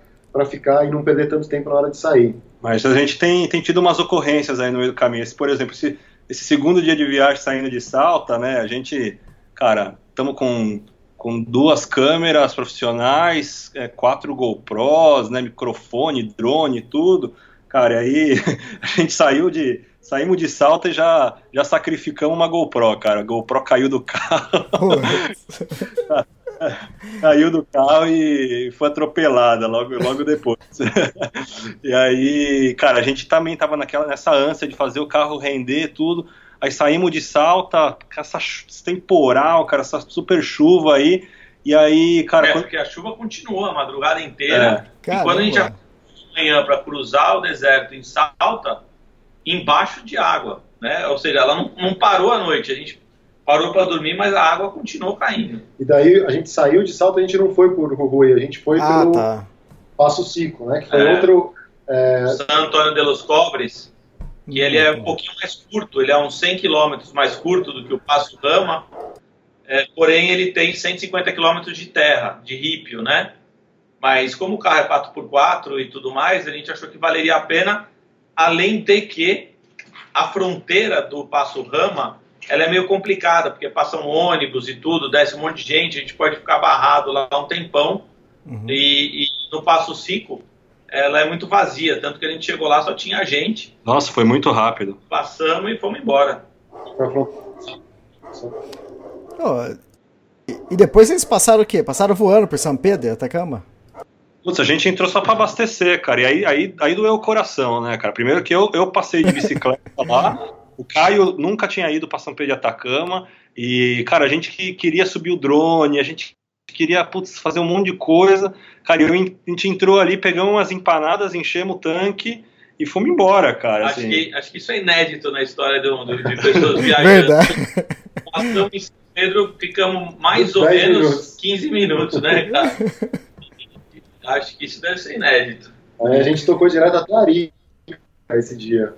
ficar 0.48 0.86
e 0.86 0.90
não 0.92 1.02
perder 1.02 1.28
tanto 1.28 1.48
tempo 1.48 1.68
na 1.68 1.74
hora 1.74 1.90
de 1.90 1.96
sair. 1.96 2.36
Mas 2.62 2.86
a 2.86 2.94
gente 2.94 3.18
tem, 3.18 3.48
tem 3.48 3.60
tido 3.60 3.78
umas 3.78 3.98
ocorrências 3.98 4.60
aí 4.60 4.70
no 4.70 4.78
meio 4.78 4.92
do 4.92 4.96
caminho. 4.96 5.24
Esse, 5.24 5.34
por 5.34 5.48
exemplo, 5.48 5.74
esse, 5.74 5.98
esse 6.28 6.44
segundo 6.44 6.80
dia 6.80 6.94
de 6.94 7.04
viagem 7.04 7.42
saindo 7.42 7.68
de 7.68 7.80
Salta, 7.80 8.38
né? 8.38 8.60
A 8.60 8.68
gente, 8.68 9.18
cara, 9.54 9.98
estamos 10.08 10.34
com, 10.34 10.80
com 11.16 11.42
duas 11.42 11.84
câmeras 11.84 12.54
profissionais, 12.54 13.70
é, 13.74 13.88
quatro 13.88 14.34
GoPros, 14.34 15.30
né? 15.30 15.42
Microfone, 15.42 16.34
drone, 16.36 16.82
tudo. 16.82 17.34
Cara, 17.68 18.00
aí 18.00 18.34
a 18.80 18.86
gente 18.86 19.12
saiu 19.12 19.50
de. 19.50 19.84
Saímos 20.00 20.36
de 20.36 20.50
salta 20.50 20.90
e 20.90 20.92
já, 20.92 21.38
já 21.50 21.64
sacrificamos 21.64 22.36
uma 22.36 22.46
GoPro, 22.46 22.98
cara. 22.98 23.20
A 23.20 23.22
GoPro 23.22 23.64
caiu 23.64 23.88
do 23.88 24.02
carro. 24.02 24.66
caiu 27.20 27.50
do 27.50 27.64
carro 27.64 28.06
e 28.06 28.70
foi 28.72 28.88
atropelada 28.88 29.66
logo, 29.66 29.94
logo 30.02 30.24
depois. 30.24 30.58
e 31.82 31.94
aí, 31.94 32.74
cara, 32.74 32.98
a 32.98 33.02
gente 33.02 33.26
também 33.26 33.56
tava 33.56 33.76
naquela, 33.76 34.06
nessa 34.06 34.32
ânsia 34.32 34.68
de 34.68 34.76
fazer 34.76 35.00
o 35.00 35.06
carro 35.06 35.38
render 35.38 35.88
tudo. 35.88 36.26
Aí 36.64 36.72
saímos 36.72 37.10
de 37.10 37.20
salta, 37.20 37.94
essa 38.16 38.38
temporal, 38.82 39.66
cara, 39.66 39.82
essa 39.82 40.00
super 40.00 40.42
chuva 40.42 40.94
aí. 40.96 41.28
E 41.62 41.74
aí, 41.74 42.24
cara. 42.24 42.48
É, 42.48 42.52
quando... 42.52 42.62
porque 42.62 42.78
a 42.78 42.86
chuva 42.86 43.12
continuou 43.12 43.66
a 43.66 43.74
madrugada 43.74 44.22
inteira. 44.22 44.90
É. 45.06 45.14
E 45.14 45.22
quando 45.22 45.40
a 45.40 45.42
gente 45.42 45.56
já 45.56 45.70
manhã 46.34 46.64
para 46.64 46.78
cruzar 46.78 47.36
o 47.36 47.42
deserto 47.42 47.94
em 47.94 48.02
Salta, 48.02 48.80
embaixo 49.44 50.06
de 50.06 50.16
água, 50.16 50.62
né? 50.80 51.06
Ou 51.08 51.18
seja, 51.18 51.40
ela 51.40 51.54
não, 51.54 51.70
não 51.76 51.94
parou 51.94 52.32
à 52.32 52.38
noite. 52.38 52.72
A 52.72 52.74
gente 52.74 52.98
parou 53.44 53.70
para 53.70 53.84
dormir, 53.84 54.16
mas 54.16 54.32
a 54.32 54.42
água 54.42 54.70
continuou 54.70 55.16
caindo. 55.16 55.60
E 55.78 55.84
daí 55.84 56.24
a 56.24 56.30
gente 56.30 56.48
saiu 56.48 56.82
de 56.82 56.94
Salta, 56.94 57.18
a 57.18 57.22
gente 57.22 57.36
não 57.36 57.54
foi 57.54 57.74
por 57.74 57.92
Rui, 57.94 58.32
a 58.32 58.38
gente 58.38 58.58
foi 58.58 58.80
ah, 58.80 59.00
pelo 59.00 59.12
tá. 59.12 59.46
Passo 59.98 60.24
Cico, 60.24 60.64
né? 60.64 60.80
Que 60.80 60.88
foi 60.88 61.06
é. 61.06 61.12
outro. 61.12 61.54
É... 61.86 62.26
San 62.28 62.46
Antônio 62.48 62.94
de 62.94 63.02
los 63.02 63.20
Cobres, 63.20 63.93
que 64.48 64.60
ele 64.60 64.76
é 64.76 64.90
um 64.90 65.02
pouquinho 65.02 65.32
mais 65.40 65.54
curto, 65.54 66.00
ele 66.00 66.12
é 66.12 66.18
uns 66.18 66.38
100 66.38 66.58
quilômetros 66.58 67.12
mais 67.12 67.36
curto 67.36 67.72
do 67.72 67.84
que 67.84 67.94
o 67.94 67.98
Passo 67.98 68.38
Rama, 68.42 68.86
é, 69.66 69.86
porém 69.96 70.30
ele 70.30 70.52
tem 70.52 70.74
150 70.74 71.32
quilômetros 71.32 71.76
de 71.76 71.86
terra, 71.86 72.40
de 72.44 72.54
rípio, 72.54 73.02
né? 73.02 73.32
Mas 74.00 74.34
como 74.34 74.56
o 74.56 74.58
carro 74.58 74.80
é 74.80 74.88
4x4 74.88 75.80
e 75.80 75.86
tudo 75.86 76.12
mais, 76.12 76.46
a 76.46 76.50
gente 76.50 76.70
achou 76.70 76.90
que 76.90 76.98
valeria 76.98 77.36
a 77.36 77.40
pena, 77.40 77.88
além 78.36 78.82
de 78.82 79.00
que 79.02 79.54
a 80.12 80.28
fronteira 80.28 81.00
do 81.00 81.26
Passo 81.26 81.62
Rama 81.62 82.20
ela 82.48 82.64
é 82.64 82.70
meio 82.70 82.86
complicada, 82.86 83.50
porque 83.50 83.68
passa 83.68 83.98
um 83.98 84.06
ônibus 84.06 84.68
e 84.68 84.74
tudo, 84.74 85.10
desce 85.10 85.34
um 85.34 85.40
monte 85.40 85.64
de 85.64 85.72
gente, 85.72 85.96
a 85.96 86.00
gente 86.00 86.14
pode 86.14 86.36
ficar 86.36 86.58
barrado 86.58 87.10
lá 87.10 87.28
um 87.32 87.46
tempão. 87.46 88.04
Uhum. 88.44 88.66
E, 88.68 89.24
e, 89.24 89.26
no 89.50 89.62
Passo 89.62 89.94
Cico, 89.94 90.42
ela 90.94 91.20
é 91.20 91.28
muito 91.28 91.48
vazia, 91.48 92.00
tanto 92.00 92.20
que 92.20 92.24
a 92.24 92.30
gente 92.30 92.46
chegou 92.46 92.68
lá 92.68 92.80
só 92.82 92.94
tinha 92.94 93.24
gente. 93.24 93.76
Nossa, 93.84 94.12
foi 94.12 94.24
muito 94.24 94.50
rápido. 94.52 94.96
Passamos 95.10 95.70
e 95.70 95.78
fomos 95.78 96.00
embora. 96.00 96.44
Oh, 99.38 99.74
e, 100.70 100.76
depois 100.76 101.10
eles 101.10 101.24
passaram 101.24 101.62
o 101.62 101.66
quê? 101.66 101.82
Passaram 101.82 102.14
voando 102.14 102.46
por 102.46 102.58
São 102.58 102.76
Pedro 102.76 103.08
e 103.08 103.10
Atacama? 103.10 103.64
Putz, 104.44 104.60
a 104.60 104.64
gente 104.64 104.88
entrou 104.88 105.08
só 105.08 105.20
para 105.20 105.32
abastecer, 105.32 106.00
cara. 106.00 106.20
E 106.20 106.26
aí, 106.26 106.46
aí, 106.46 106.74
aí 106.80 106.94
doeu 106.94 107.14
o 107.14 107.18
coração, 107.18 107.80
né, 107.80 107.96
cara? 107.96 108.12
Primeiro 108.12 108.42
que 108.42 108.54
eu, 108.54 108.70
eu 108.74 108.90
passei 108.92 109.24
de 109.24 109.32
bicicleta 109.32 109.80
lá, 110.06 110.38
o 110.76 110.84
Caio 110.84 111.36
nunca 111.38 111.66
tinha 111.66 111.90
ido 111.90 112.06
para 112.06 112.18
São 112.18 112.34
Pedro 112.34 112.54
de 112.54 112.58
Atacama. 112.58 113.26
E, 113.56 114.04
cara, 114.06 114.24
a 114.24 114.28
gente 114.28 114.50
que 114.50 114.74
queria 114.74 115.06
subir 115.06 115.30
o 115.30 115.36
drone, 115.36 115.98
a 115.98 116.02
gente 116.02 116.36
queria 116.66 117.04
putz, 117.04 117.38
fazer 117.38 117.60
um 117.60 117.64
monte 117.64 117.90
de 117.90 117.96
coisa. 117.96 118.54
Cara, 118.84 119.02
eu, 119.02 119.12
a 119.12 119.16
gente 119.16 119.68
entrou 119.68 120.00
ali, 120.00 120.16
pegamos 120.16 120.52
umas 120.52 120.70
empanadas, 120.70 121.34
enchemos 121.34 121.76
o 121.76 121.78
tanque 121.78 122.44
e 122.78 122.86
fomos 122.86 123.08
embora, 123.08 123.54
cara. 123.54 123.86
Acho, 123.86 124.00
assim. 124.00 124.10
que, 124.10 124.34
acho 124.34 124.52
que 124.52 124.58
isso 124.58 124.72
é 124.72 124.78
inédito 124.78 125.30
na 125.30 125.42
história 125.42 125.80
do, 125.80 126.04
do, 126.04 126.16
de 126.16 126.36
pessoas 126.42 126.80
viajando. 126.82 127.08
Verdade. 127.08 127.86
Passamos 128.32 128.70
em 128.72 128.80
São 128.80 128.96
Pedro, 129.14 129.54
ficamos 129.58 130.14
mais 130.18 130.54
ou 130.56 130.68
menos 130.68 130.98
minutos. 130.98 131.36
15 131.36 131.70
minutos, 131.70 132.20
né, 132.20 132.50
cara? 132.50 132.76
Acho 134.26 134.56
que 134.56 134.64
isso 134.64 134.80
deve 134.80 134.98
ser 134.98 135.16
inédito. 135.16 135.72
Aí 136.00 136.18
a 136.18 136.22
gente 136.22 136.44
tocou 136.44 136.68
direto 136.68 136.96
até 136.96 137.14
Arica 137.14 137.52
esse 138.30 138.56
dia. 138.56 138.94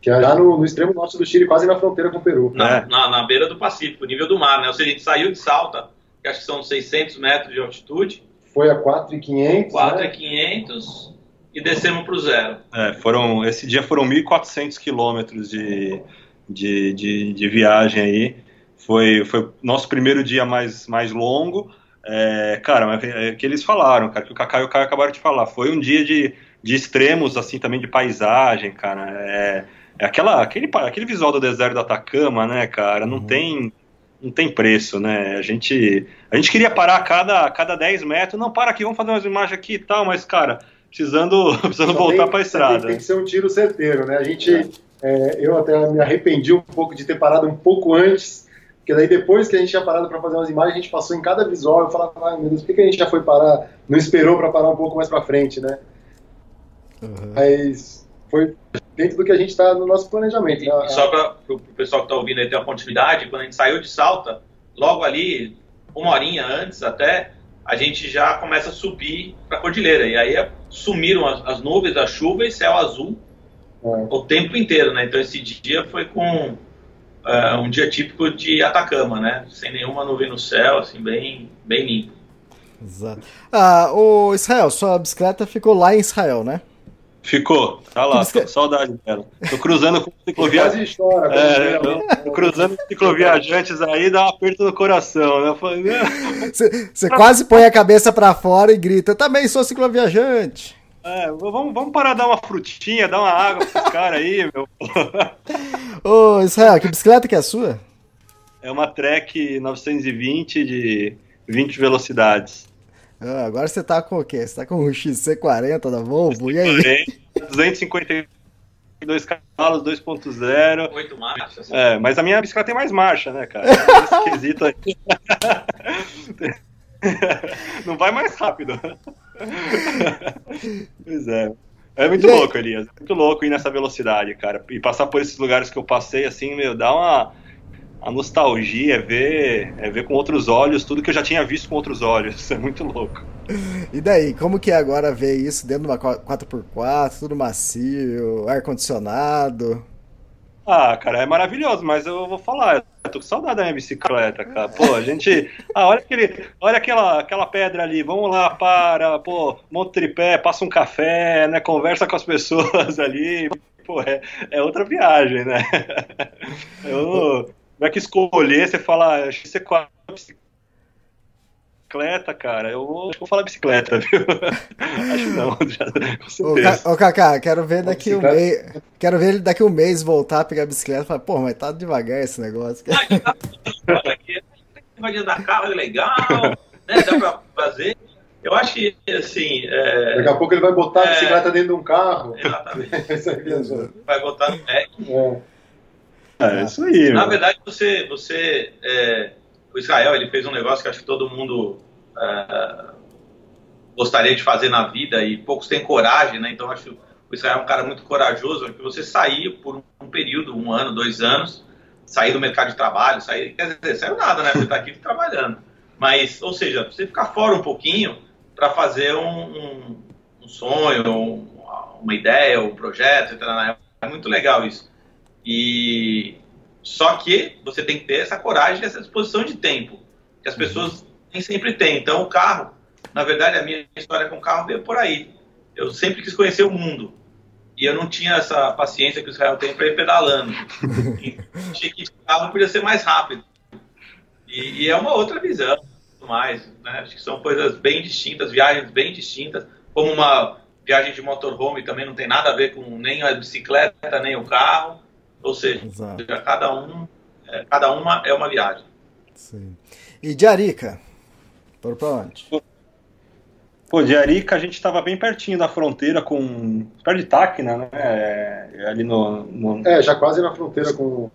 Que 0.00 0.10
é 0.10 0.20
já 0.20 0.34
no, 0.34 0.56
no, 0.56 0.64
extremo 0.64 0.94
norte 0.94 1.16
do 1.18 1.26
Chile, 1.26 1.46
quase 1.46 1.66
na 1.66 1.78
fronteira 1.78 2.10
com 2.10 2.18
o 2.18 2.22
Peru. 2.22 2.52
Na, 2.54 2.78
é. 2.78 2.86
na, 2.86 3.10
na, 3.10 3.22
beira 3.24 3.48
do 3.48 3.56
Pacífico, 3.56 4.06
nível 4.06 4.26
do 4.26 4.38
mar, 4.38 4.60
né? 4.60 4.68
Ou 4.68 4.72
seja, 4.72 4.88
a 4.88 4.92
gente 4.92 5.02
saiu 5.02 5.30
de 5.30 5.38
Salta, 5.38 5.88
que 6.22 6.28
acho 6.28 6.40
que 6.40 6.46
são 6.46 6.62
600 6.62 7.18
metros 7.18 7.52
de 7.52 7.60
altitude. 7.60 8.22
Foi 8.52 8.70
a 8.70 8.76
4,500. 8.76 9.72
4,500 9.72 11.08
né? 11.08 11.16
e 11.54 11.62
descemos 11.62 12.04
para 12.04 12.14
o 12.14 12.18
zero. 12.18 12.56
É, 12.74 12.92
foram, 12.94 13.44
esse 13.44 13.66
dia 13.66 13.82
foram 13.82 14.04
1.400 14.04 14.78
quilômetros 14.78 15.50
de, 15.50 16.00
de, 16.48 16.92
de, 16.92 17.32
de, 17.32 17.48
viagem 17.48 18.02
aí. 18.02 18.36
Foi, 18.76 19.24
foi 19.24 19.50
nosso 19.62 19.88
primeiro 19.88 20.22
dia 20.22 20.44
mais, 20.44 20.86
mais 20.86 21.12
longo. 21.12 21.70
É, 22.04 22.60
cara, 22.62 22.98
é 23.02 23.32
que 23.32 23.44
eles 23.44 23.62
falaram, 23.62 24.10
cara, 24.10 24.24
que 24.24 24.32
o 24.32 24.34
Kaká 24.34 24.60
e 24.60 24.64
o 24.64 24.68
Caio 24.68 24.84
acabaram 24.84 25.12
de 25.12 25.20
falar. 25.20 25.46
Foi 25.46 25.70
um 25.70 25.78
dia 25.78 26.04
de, 26.04 26.34
de 26.62 26.74
extremos, 26.74 27.36
assim, 27.36 27.58
também 27.58 27.80
de 27.80 27.86
paisagem, 27.86 28.72
cara. 28.72 29.10
É, 29.20 29.64
é 29.98 30.04
aquela, 30.06 30.42
aquele, 30.42 30.68
aquele 30.74 31.06
visual 31.06 31.30
do 31.30 31.38
deserto 31.38 31.74
do 31.74 31.80
Atacama, 31.80 32.46
né, 32.46 32.66
cara? 32.66 33.06
Não 33.06 33.18
uhum. 33.18 33.26
tem 33.26 33.72
não 34.22 34.30
tem 34.30 34.52
preço, 34.52 35.00
né? 35.00 35.36
A 35.36 35.42
gente, 35.42 36.06
a 36.30 36.36
gente 36.36 36.50
queria 36.50 36.70
parar 36.70 36.96
a 36.96 37.02
cada, 37.02 37.50
cada 37.50 37.76
10 37.76 38.02
metros. 38.04 38.38
Não, 38.38 38.50
para 38.50 38.70
aqui, 38.70 38.82
vamos 38.82 38.96
fazer 38.96 39.10
umas 39.10 39.24
imagens 39.24 39.52
aqui 39.52 39.74
e 39.74 39.78
tal, 39.78 40.04
mas, 40.04 40.24
cara, 40.24 40.58
precisando, 40.88 41.56
precisando 41.62 41.94
voltar 41.94 42.26
para 42.28 42.38
a 42.38 42.42
estrada. 42.42 42.86
Tem 42.86 42.96
que 42.96 43.02
ser 43.02 43.14
um 43.14 43.24
tiro 43.24 43.48
certeiro, 43.48 44.06
né? 44.06 44.18
A 44.18 44.24
gente, 44.24 44.54
é. 44.54 44.68
É, 45.02 45.38
eu 45.40 45.56
até 45.58 45.90
me 45.90 46.00
arrependi 46.00 46.52
um 46.52 46.60
pouco 46.60 46.94
de 46.94 47.04
ter 47.04 47.18
parado 47.18 47.46
um 47.46 47.56
pouco 47.56 47.94
antes 47.94 48.50
porque 48.90 48.94
daí 48.94 49.06
depois 49.06 49.46
que 49.46 49.54
a 49.54 49.58
gente 49.60 49.68
tinha 49.68 49.84
parado 49.84 50.08
para 50.08 50.20
fazer 50.20 50.36
umas 50.36 50.50
imagens, 50.50 50.72
a 50.72 50.80
gente 50.80 50.90
passou 50.90 51.16
em 51.16 51.22
cada 51.22 51.46
visual 51.46 51.86
e 51.86 51.92
falava, 51.92 52.12
ai 52.24 52.40
meu 52.40 52.48
Deus, 52.48 52.62
por 52.62 52.74
que 52.74 52.80
a 52.80 52.84
gente 52.84 52.96
já 52.96 53.08
foi 53.08 53.22
parar, 53.22 53.70
não 53.88 53.96
esperou 53.96 54.36
para 54.36 54.50
parar 54.50 54.70
um 54.70 54.76
pouco 54.76 54.96
mais 54.96 55.08
para 55.08 55.22
frente, 55.22 55.60
né? 55.60 55.78
Uhum. 57.00 57.32
Mas 57.34 58.08
foi 58.28 58.56
dentro 59.00 59.16
do 59.16 59.24
que 59.24 59.32
a 59.32 59.36
gente 59.36 59.50
está 59.50 59.74
no 59.74 59.86
nosso 59.86 60.10
planejamento. 60.10 60.64
Né? 60.64 60.86
E, 60.86 60.88
só 60.90 61.08
para 61.08 61.36
o 61.48 61.58
pessoal 61.58 62.02
que 62.02 62.06
está 62.06 62.16
ouvindo 62.16 62.38
aí 62.38 62.48
ter 62.48 62.56
uma 62.56 62.64
continuidade, 62.64 63.28
quando 63.28 63.42
a 63.42 63.44
gente 63.44 63.56
saiu 63.56 63.80
de 63.80 63.88
Salta, 63.88 64.42
logo 64.76 65.02
ali, 65.02 65.56
uma 65.94 66.10
horinha 66.10 66.46
antes 66.46 66.82
até, 66.82 67.32
a 67.64 67.76
gente 67.76 68.08
já 68.10 68.34
começa 68.34 68.68
a 68.68 68.72
subir 68.72 69.34
para 69.48 69.58
a 69.58 69.60
cordilheira. 69.60 70.06
E 70.06 70.16
aí 70.16 70.48
sumiram 70.68 71.26
as, 71.26 71.46
as, 71.46 71.62
nuvens, 71.62 71.96
a 71.96 72.06
chuva 72.06 72.44
e 72.44 72.52
céu 72.52 72.76
azul 72.76 73.18
é. 73.82 73.88
o 74.10 74.22
tempo 74.22 74.56
inteiro, 74.56 74.92
né? 74.92 75.04
Então 75.04 75.18
esse 75.18 75.40
dia 75.40 75.84
foi 75.86 76.04
com 76.04 76.50
uh, 76.50 77.60
um 77.60 77.70
dia 77.70 77.88
típico 77.88 78.30
de 78.30 78.62
Atacama, 78.62 79.18
né? 79.18 79.46
Sem 79.48 79.72
nenhuma 79.72 80.04
nuvem 80.04 80.28
no 80.28 80.38
céu, 80.38 80.78
assim, 80.78 81.00
bem, 81.00 81.50
bem 81.64 81.86
limpo. 81.86 82.12
Exato. 82.82 83.22
Ah, 83.52 83.92
o 83.92 84.34
Israel, 84.34 84.70
sua 84.70 84.98
bicicleta 84.98 85.46
ficou 85.46 85.74
lá 85.74 85.94
em 85.94 86.00
Israel, 86.00 86.44
né? 86.44 86.62
Ficou, 87.22 87.82
tá 87.92 88.06
lá, 88.06 88.24
tô 88.24 88.40
com 88.40 88.48
saudade 88.48 88.98
dela. 89.04 89.26
Tô 89.50 89.58
cruzando 89.58 90.00
com 90.00 90.10
cicloviajantes. 90.26 90.96
É, 91.30 91.78
tô 92.24 92.32
cruzando 92.32 92.76
com 92.76 92.86
cicloviajantes 92.88 93.80
aí, 93.82 94.10
dá 94.10 94.24
um 94.24 94.28
aperto 94.28 94.64
no 94.64 94.72
coração, 94.72 95.44
né? 95.44 95.54
Você 96.92 97.08
quase 97.10 97.44
põe 97.44 97.64
a 97.64 97.70
cabeça 97.70 98.12
para 98.12 98.34
fora 98.34 98.72
e 98.72 98.78
grita: 98.78 99.12
Eu 99.12 99.16
também 99.16 99.46
sou 99.48 99.62
cicloviajante. 99.62 100.76
É, 101.02 101.30
vamos, 101.30 101.72
vamos 101.72 101.92
parar 101.92 102.14
dar 102.14 102.26
uma 102.26 102.38
frutinha, 102.38 103.08
dar 103.08 103.20
uma 103.20 103.30
água 103.30 103.66
pra 103.66 103.80
esse 103.80 103.90
cara 103.90 104.16
aí, 104.16 104.50
meu. 104.52 104.68
Ô, 106.04 106.42
Israel, 106.42 106.78
que 106.78 106.88
bicicleta 106.88 107.26
que 107.26 107.34
é 107.34 107.38
a 107.38 107.42
sua? 107.42 107.80
É 108.62 108.70
uma 108.70 108.86
Trek 108.86 109.58
920 109.60 110.64
de 110.64 111.16
20 111.48 111.78
velocidades. 111.78 112.69
Ah, 113.20 113.44
agora 113.44 113.68
você 113.68 113.84
tá 113.84 114.00
com 114.00 114.18
o 114.18 114.24
quê? 114.24 114.46
Você 114.46 114.56
tá 114.56 114.66
com 114.66 114.76
o 114.76 114.88
XC40 114.88 115.90
da 115.90 116.00
Volvo, 116.00 116.50
e 116.50 116.58
aí? 116.58 117.04
252 117.50 119.26
cavalos, 119.26 119.82
2.0. 119.82 120.90
8 120.90 121.18
marchas. 121.18 121.70
É, 121.70 121.98
mas 121.98 122.18
a 122.18 122.22
minha 122.22 122.40
bicicleta 122.40 122.66
tem 122.66 122.74
mais 122.74 122.90
marcha, 122.90 123.30
né, 123.30 123.46
cara? 123.46 123.66
Esse 123.70 124.30
quesito 124.30 124.64
aí. 124.64 124.74
Não 127.84 127.98
vai 127.98 128.10
mais 128.10 128.34
rápido. 128.36 128.80
pois 131.04 131.28
é. 131.28 131.52
É 131.96 132.08
muito 132.08 132.26
louco, 132.26 132.56
Elias. 132.56 132.86
É 132.86 133.00
muito 133.00 133.14
louco 133.14 133.44
ir 133.44 133.50
nessa 133.50 133.70
velocidade, 133.70 134.34
cara. 134.34 134.64
E 134.70 134.80
passar 134.80 135.08
por 135.08 135.20
esses 135.20 135.36
lugares 135.36 135.68
que 135.68 135.76
eu 135.76 135.84
passei, 135.84 136.24
assim, 136.24 136.54
meu, 136.54 136.74
dá 136.74 136.94
uma, 136.94 137.32
uma 138.00 138.12
nostalgia, 138.12 138.96
é 138.96 138.98
ver, 138.98 139.74
é 139.78 139.90
ver 139.90 140.04
com 140.04 140.14
outros 140.14 140.48
olhos 140.48 140.84
tudo 140.84 141.02
que 141.02 141.10
eu 141.10 141.14
já 141.14 141.22
tinha 141.22 141.44
visto 141.44 141.68
com 141.68 141.74
outros 141.76 142.02
olhos. 142.02 142.50
É 142.50 142.58
muito 142.58 142.84
louco. 142.84 143.26
E 143.92 144.00
daí, 144.00 144.34
como 144.34 144.60
que 144.60 144.70
é 144.70 144.76
agora 144.76 145.14
ver 145.14 145.36
isso 145.36 145.66
dentro 145.66 145.82
de 145.84 145.88
uma 145.88 145.98
4x4, 145.98 147.18
tudo 147.18 147.36
macio, 147.36 148.48
ar-condicionado? 148.48 149.84
Ah, 150.66 150.96
cara, 150.96 151.22
é 151.22 151.26
maravilhoso, 151.26 151.84
mas 151.84 152.06
eu 152.06 152.28
vou 152.28 152.38
falar, 152.38 152.84
eu 153.04 153.10
tô 153.10 153.18
com 153.18 153.22
saudade 153.26 153.56
da 153.56 153.62
minha 153.64 153.74
bicicleta, 153.74 154.44
cara. 154.44 154.68
Pô, 154.68 154.94
a 154.94 155.02
gente. 155.02 155.50
Ah, 155.74 155.88
olha, 155.88 155.98
aquele, 155.98 156.48
olha 156.60 156.76
aquela, 156.78 157.20
aquela 157.20 157.46
pedra 157.46 157.82
ali, 157.82 158.02
vamos 158.02 158.30
lá, 158.30 158.50
para, 158.54 159.18
pô, 159.18 159.58
monta 159.70 159.92
tripé, 159.92 160.38
passa 160.38 160.64
um 160.64 160.68
café, 160.68 161.48
né? 161.48 161.60
Conversa 161.60 162.06
com 162.06 162.14
as 162.14 162.24
pessoas 162.24 162.98
ali. 163.00 163.48
Pô, 163.84 164.00
é, 164.02 164.20
é 164.50 164.62
outra 164.62 164.84
viagem, 164.84 165.44
né? 165.44 165.58
Eu, 166.84 167.52
não 167.80 167.88
é 167.88 167.90
que 167.90 167.98
escolher, 167.98 168.68
você 168.68 168.78
fala, 168.78 169.24
acho 169.24 169.40
que 169.40 169.48
você 169.48 169.58
bicicleta, 171.90 172.34
cara, 172.34 172.70
eu 172.70 172.86
vou, 172.86 173.10
vou 173.18 173.26
falar 173.26 173.42
bicicleta, 173.42 173.98
viu? 173.98 174.20
Acho 174.78 175.30
não, 175.30 175.58
já, 175.66 175.86
com 176.18 176.30
certeza. 176.30 176.88
Ô, 176.88 176.96
Kaká, 176.96 177.40
quero 177.40 177.64
ver 177.64 177.82
daqui 177.82 178.14
um 178.14 178.20
mês. 178.20 178.72
Quero 178.98 179.18
ver 179.18 179.28
ele 179.30 179.38
daqui 179.40 179.62
um 179.64 179.70
mês 179.70 180.02
voltar 180.02 180.40
a 180.40 180.44
pegar 180.44 180.62
a 180.62 180.66
bicicleta 180.66 181.02
e 181.02 181.06
falar, 181.06 181.20
pô, 181.20 181.38
mas 181.38 181.54
tá 181.54 181.72
devagar 181.72 182.22
esse 182.22 182.40
negócio. 182.40 182.84
Vai 184.98 185.16
andar 185.16 185.42
carro 185.44 185.72
é 185.72 185.74
legal, 185.74 186.16
né? 186.86 187.02
Dá 187.02 187.18
pra 187.18 187.40
fazer. 187.56 187.96
Eu 188.42 188.54
acho 188.54 188.74
que, 188.74 188.94
assim. 189.08 189.66
É... 189.66 190.16
Daqui 190.16 190.28
a 190.28 190.36
pouco 190.36 190.54
ele 190.54 190.60
vai 190.60 190.72
botar 190.72 191.02
a 191.02 191.06
bicicleta 191.06 191.48
é... 191.48 191.52
dentro 191.52 191.68
de 191.68 191.74
um 191.74 191.82
carro. 191.82 192.36
Exatamente. 192.38 192.90
vai 194.06 194.20
botar 194.20 194.50
no 194.50 194.58
deck. 194.58 194.90
É. 195.08 195.36
É, 196.40 196.64
isso 196.64 196.84
aí. 196.84 197.10
Na 197.10 197.26
verdade, 197.26 197.58
você. 197.64 198.06
você 198.08 198.72
é... 198.82 199.32
O 199.72 199.78
Israel 199.78 200.16
ele 200.16 200.28
fez 200.30 200.44
um 200.46 200.50
negócio 200.50 200.82
que 200.82 200.88
acho 200.88 200.98
que 200.98 201.06
todo 201.06 201.30
mundo 201.30 201.78
é, 202.18 202.86
gostaria 203.96 204.34
de 204.34 204.42
fazer 204.42 204.68
na 204.68 204.88
vida 204.88 205.22
e 205.22 205.36
poucos 205.36 205.68
têm 205.68 205.84
coragem, 205.84 206.40
né? 206.40 206.50
Então 206.50 206.70
acho 206.70 206.84
que 206.84 206.90
o 206.90 207.34
Israel 207.34 207.58
é 207.58 207.62
um 207.62 207.66
cara 207.66 207.84
muito 207.84 208.02
corajoso, 208.02 208.72
que 208.72 208.82
você 208.82 209.04
sair 209.04 209.50
por 209.62 209.82
um 210.00 210.10
período, 210.10 210.56
um 210.56 210.72
ano, 210.72 210.92
dois 210.92 211.20
anos, 211.20 211.64
sair 212.04 212.32
do 212.32 212.40
mercado 212.40 212.70
de 212.70 212.76
trabalho, 212.76 213.20
sair, 213.20 213.54
quer 213.54 213.78
dizer, 213.78 213.94
saiu 213.94 214.16
nada, 214.16 214.42
né? 214.42 214.50
Você 214.52 214.64
está 214.64 214.74
aqui 214.76 214.92
trabalhando. 214.98 215.58
Mas, 215.96 216.42
ou 216.42 216.52
seja, 216.52 216.84
você 216.90 217.06
ficar 217.06 217.26
fora 217.26 217.54
um 217.54 217.62
pouquinho 217.62 218.18
para 218.56 218.70
fazer 218.70 219.14
um, 219.14 219.44
um, 219.44 220.02
um 220.42 220.48
sonho, 220.48 221.08
um, 221.08 221.46
uma 222.02 222.14
ideia, 222.14 222.60
um 222.60 222.74
projeto, 222.74 223.34
etc. 223.34 223.46
Né? 223.46 223.76
É 224.00 224.08
muito 224.08 224.28
legal 224.28 224.66
isso. 224.66 224.89
E 225.44 226.36
só 226.82 227.16
que 227.16 227.58
você 227.64 227.82
tem 227.82 227.98
que 227.98 228.04
ter 228.04 228.20
essa 228.20 228.38
coragem, 228.38 228.84
essa 228.84 229.00
disposição 229.00 229.44
de 229.44 229.56
tempo, 229.56 230.00
que 230.42 230.48
as 230.48 230.54
pessoas 230.54 231.06
nem 231.32 231.42
sempre 231.42 231.74
têm. 231.74 231.98
Então, 231.98 232.22
o 232.22 232.26
carro, 232.26 232.74
na 233.14 233.24
verdade, 233.24 233.58
a 233.58 233.62
minha 233.62 233.86
história 233.96 234.28
com 234.28 234.36
o 234.36 234.40
carro 234.40 234.66
veio 234.66 234.82
por 234.82 234.96
aí. 234.96 235.30
Eu 235.74 235.90
sempre 235.90 236.22
quis 236.22 236.34
conhecer 236.34 236.62
o 236.62 236.70
mundo 236.70 237.14
e 237.76 237.86
eu 237.86 237.94
não 237.94 238.08
tinha 238.08 238.34
essa 238.34 238.72
paciência 238.72 239.22
que 239.22 239.28
o 239.28 239.32
Israel 239.32 239.56
tem 239.56 239.74
para 239.74 239.86
ir 239.86 239.96
pedalando. 239.96 240.52
e 241.22 241.38
achei 241.70 241.90
que 241.90 242.04
carro 242.26 242.52
podia 242.52 242.68
ser 242.68 242.82
mais 242.82 243.02
rápido. 243.02 243.42
E, 244.46 244.82
e 244.84 244.90
é 244.90 244.96
uma 244.96 245.14
outra 245.14 245.40
visão, 245.40 245.78
mais. 246.26 246.66
Né? 246.82 246.90
Acho 247.00 247.16
que 247.16 247.22
são 247.22 247.40
coisas 247.40 247.76
bem 247.76 248.02
distintas, 248.02 248.52
viagens 248.52 248.90
bem 248.90 249.12
distintas, 249.12 249.66
como 249.94 250.12
uma 250.12 250.60
viagem 250.84 251.12
de 251.12 251.22
motorhome 251.22 251.82
também 251.82 252.04
não 252.04 252.14
tem 252.14 252.26
nada 252.26 252.50
a 252.50 252.56
ver 252.56 252.74
com 252.74 252.98
nem 252.98 253.22
a 253.22 253.32
bicicleta 253.32 254.20
nem 254.20 254.36
o 254.36 254.44
carro. 254.44 254.99
Ou 255.42 255.54
seja, 255.54 255.84
Exato. 255.84 256.26
cada 256.26 256.74
um, 256.74 257.08
é, 257.48 257.64
cada 257.64 257.92
uma 257.92 258.22
é 258.24 258.32
uma 258.32 258.48
viagem. 258.48 258.84
Sim. 259.34 259.76
E 260.22 260.34
de 260.34 260.46
Arica, 260.46 261.00
foram 261.80 261.96
para 261.96 262.08
onde? 262.08 262.46
Pô, 263.90 264.02
de 264.02 264.16
Arica 264.16 264.54
a 264.54 264.58
gente 264.58 264.74
estava 264.74 265.02
bem 265.02 265.16
pertinho 265.16 265.58
da 265.58 265.68
fronteira 265.68 266.22
com. 266.22 266.86
perto 267.02 267.18
de 267.18 267.24
Tacna, 267.24 267.76
né? 267.76 267.88
É, 267.92 268.86
ali 268.86 269.02
no, 269.02 269.42
no, 269.44 269.88
É, 269.88 270.00
já 270.00 270.14
quase 270.14 270.40
na 270.40 270.54
fronteira 270.54 270.92
com. 270.92 271.30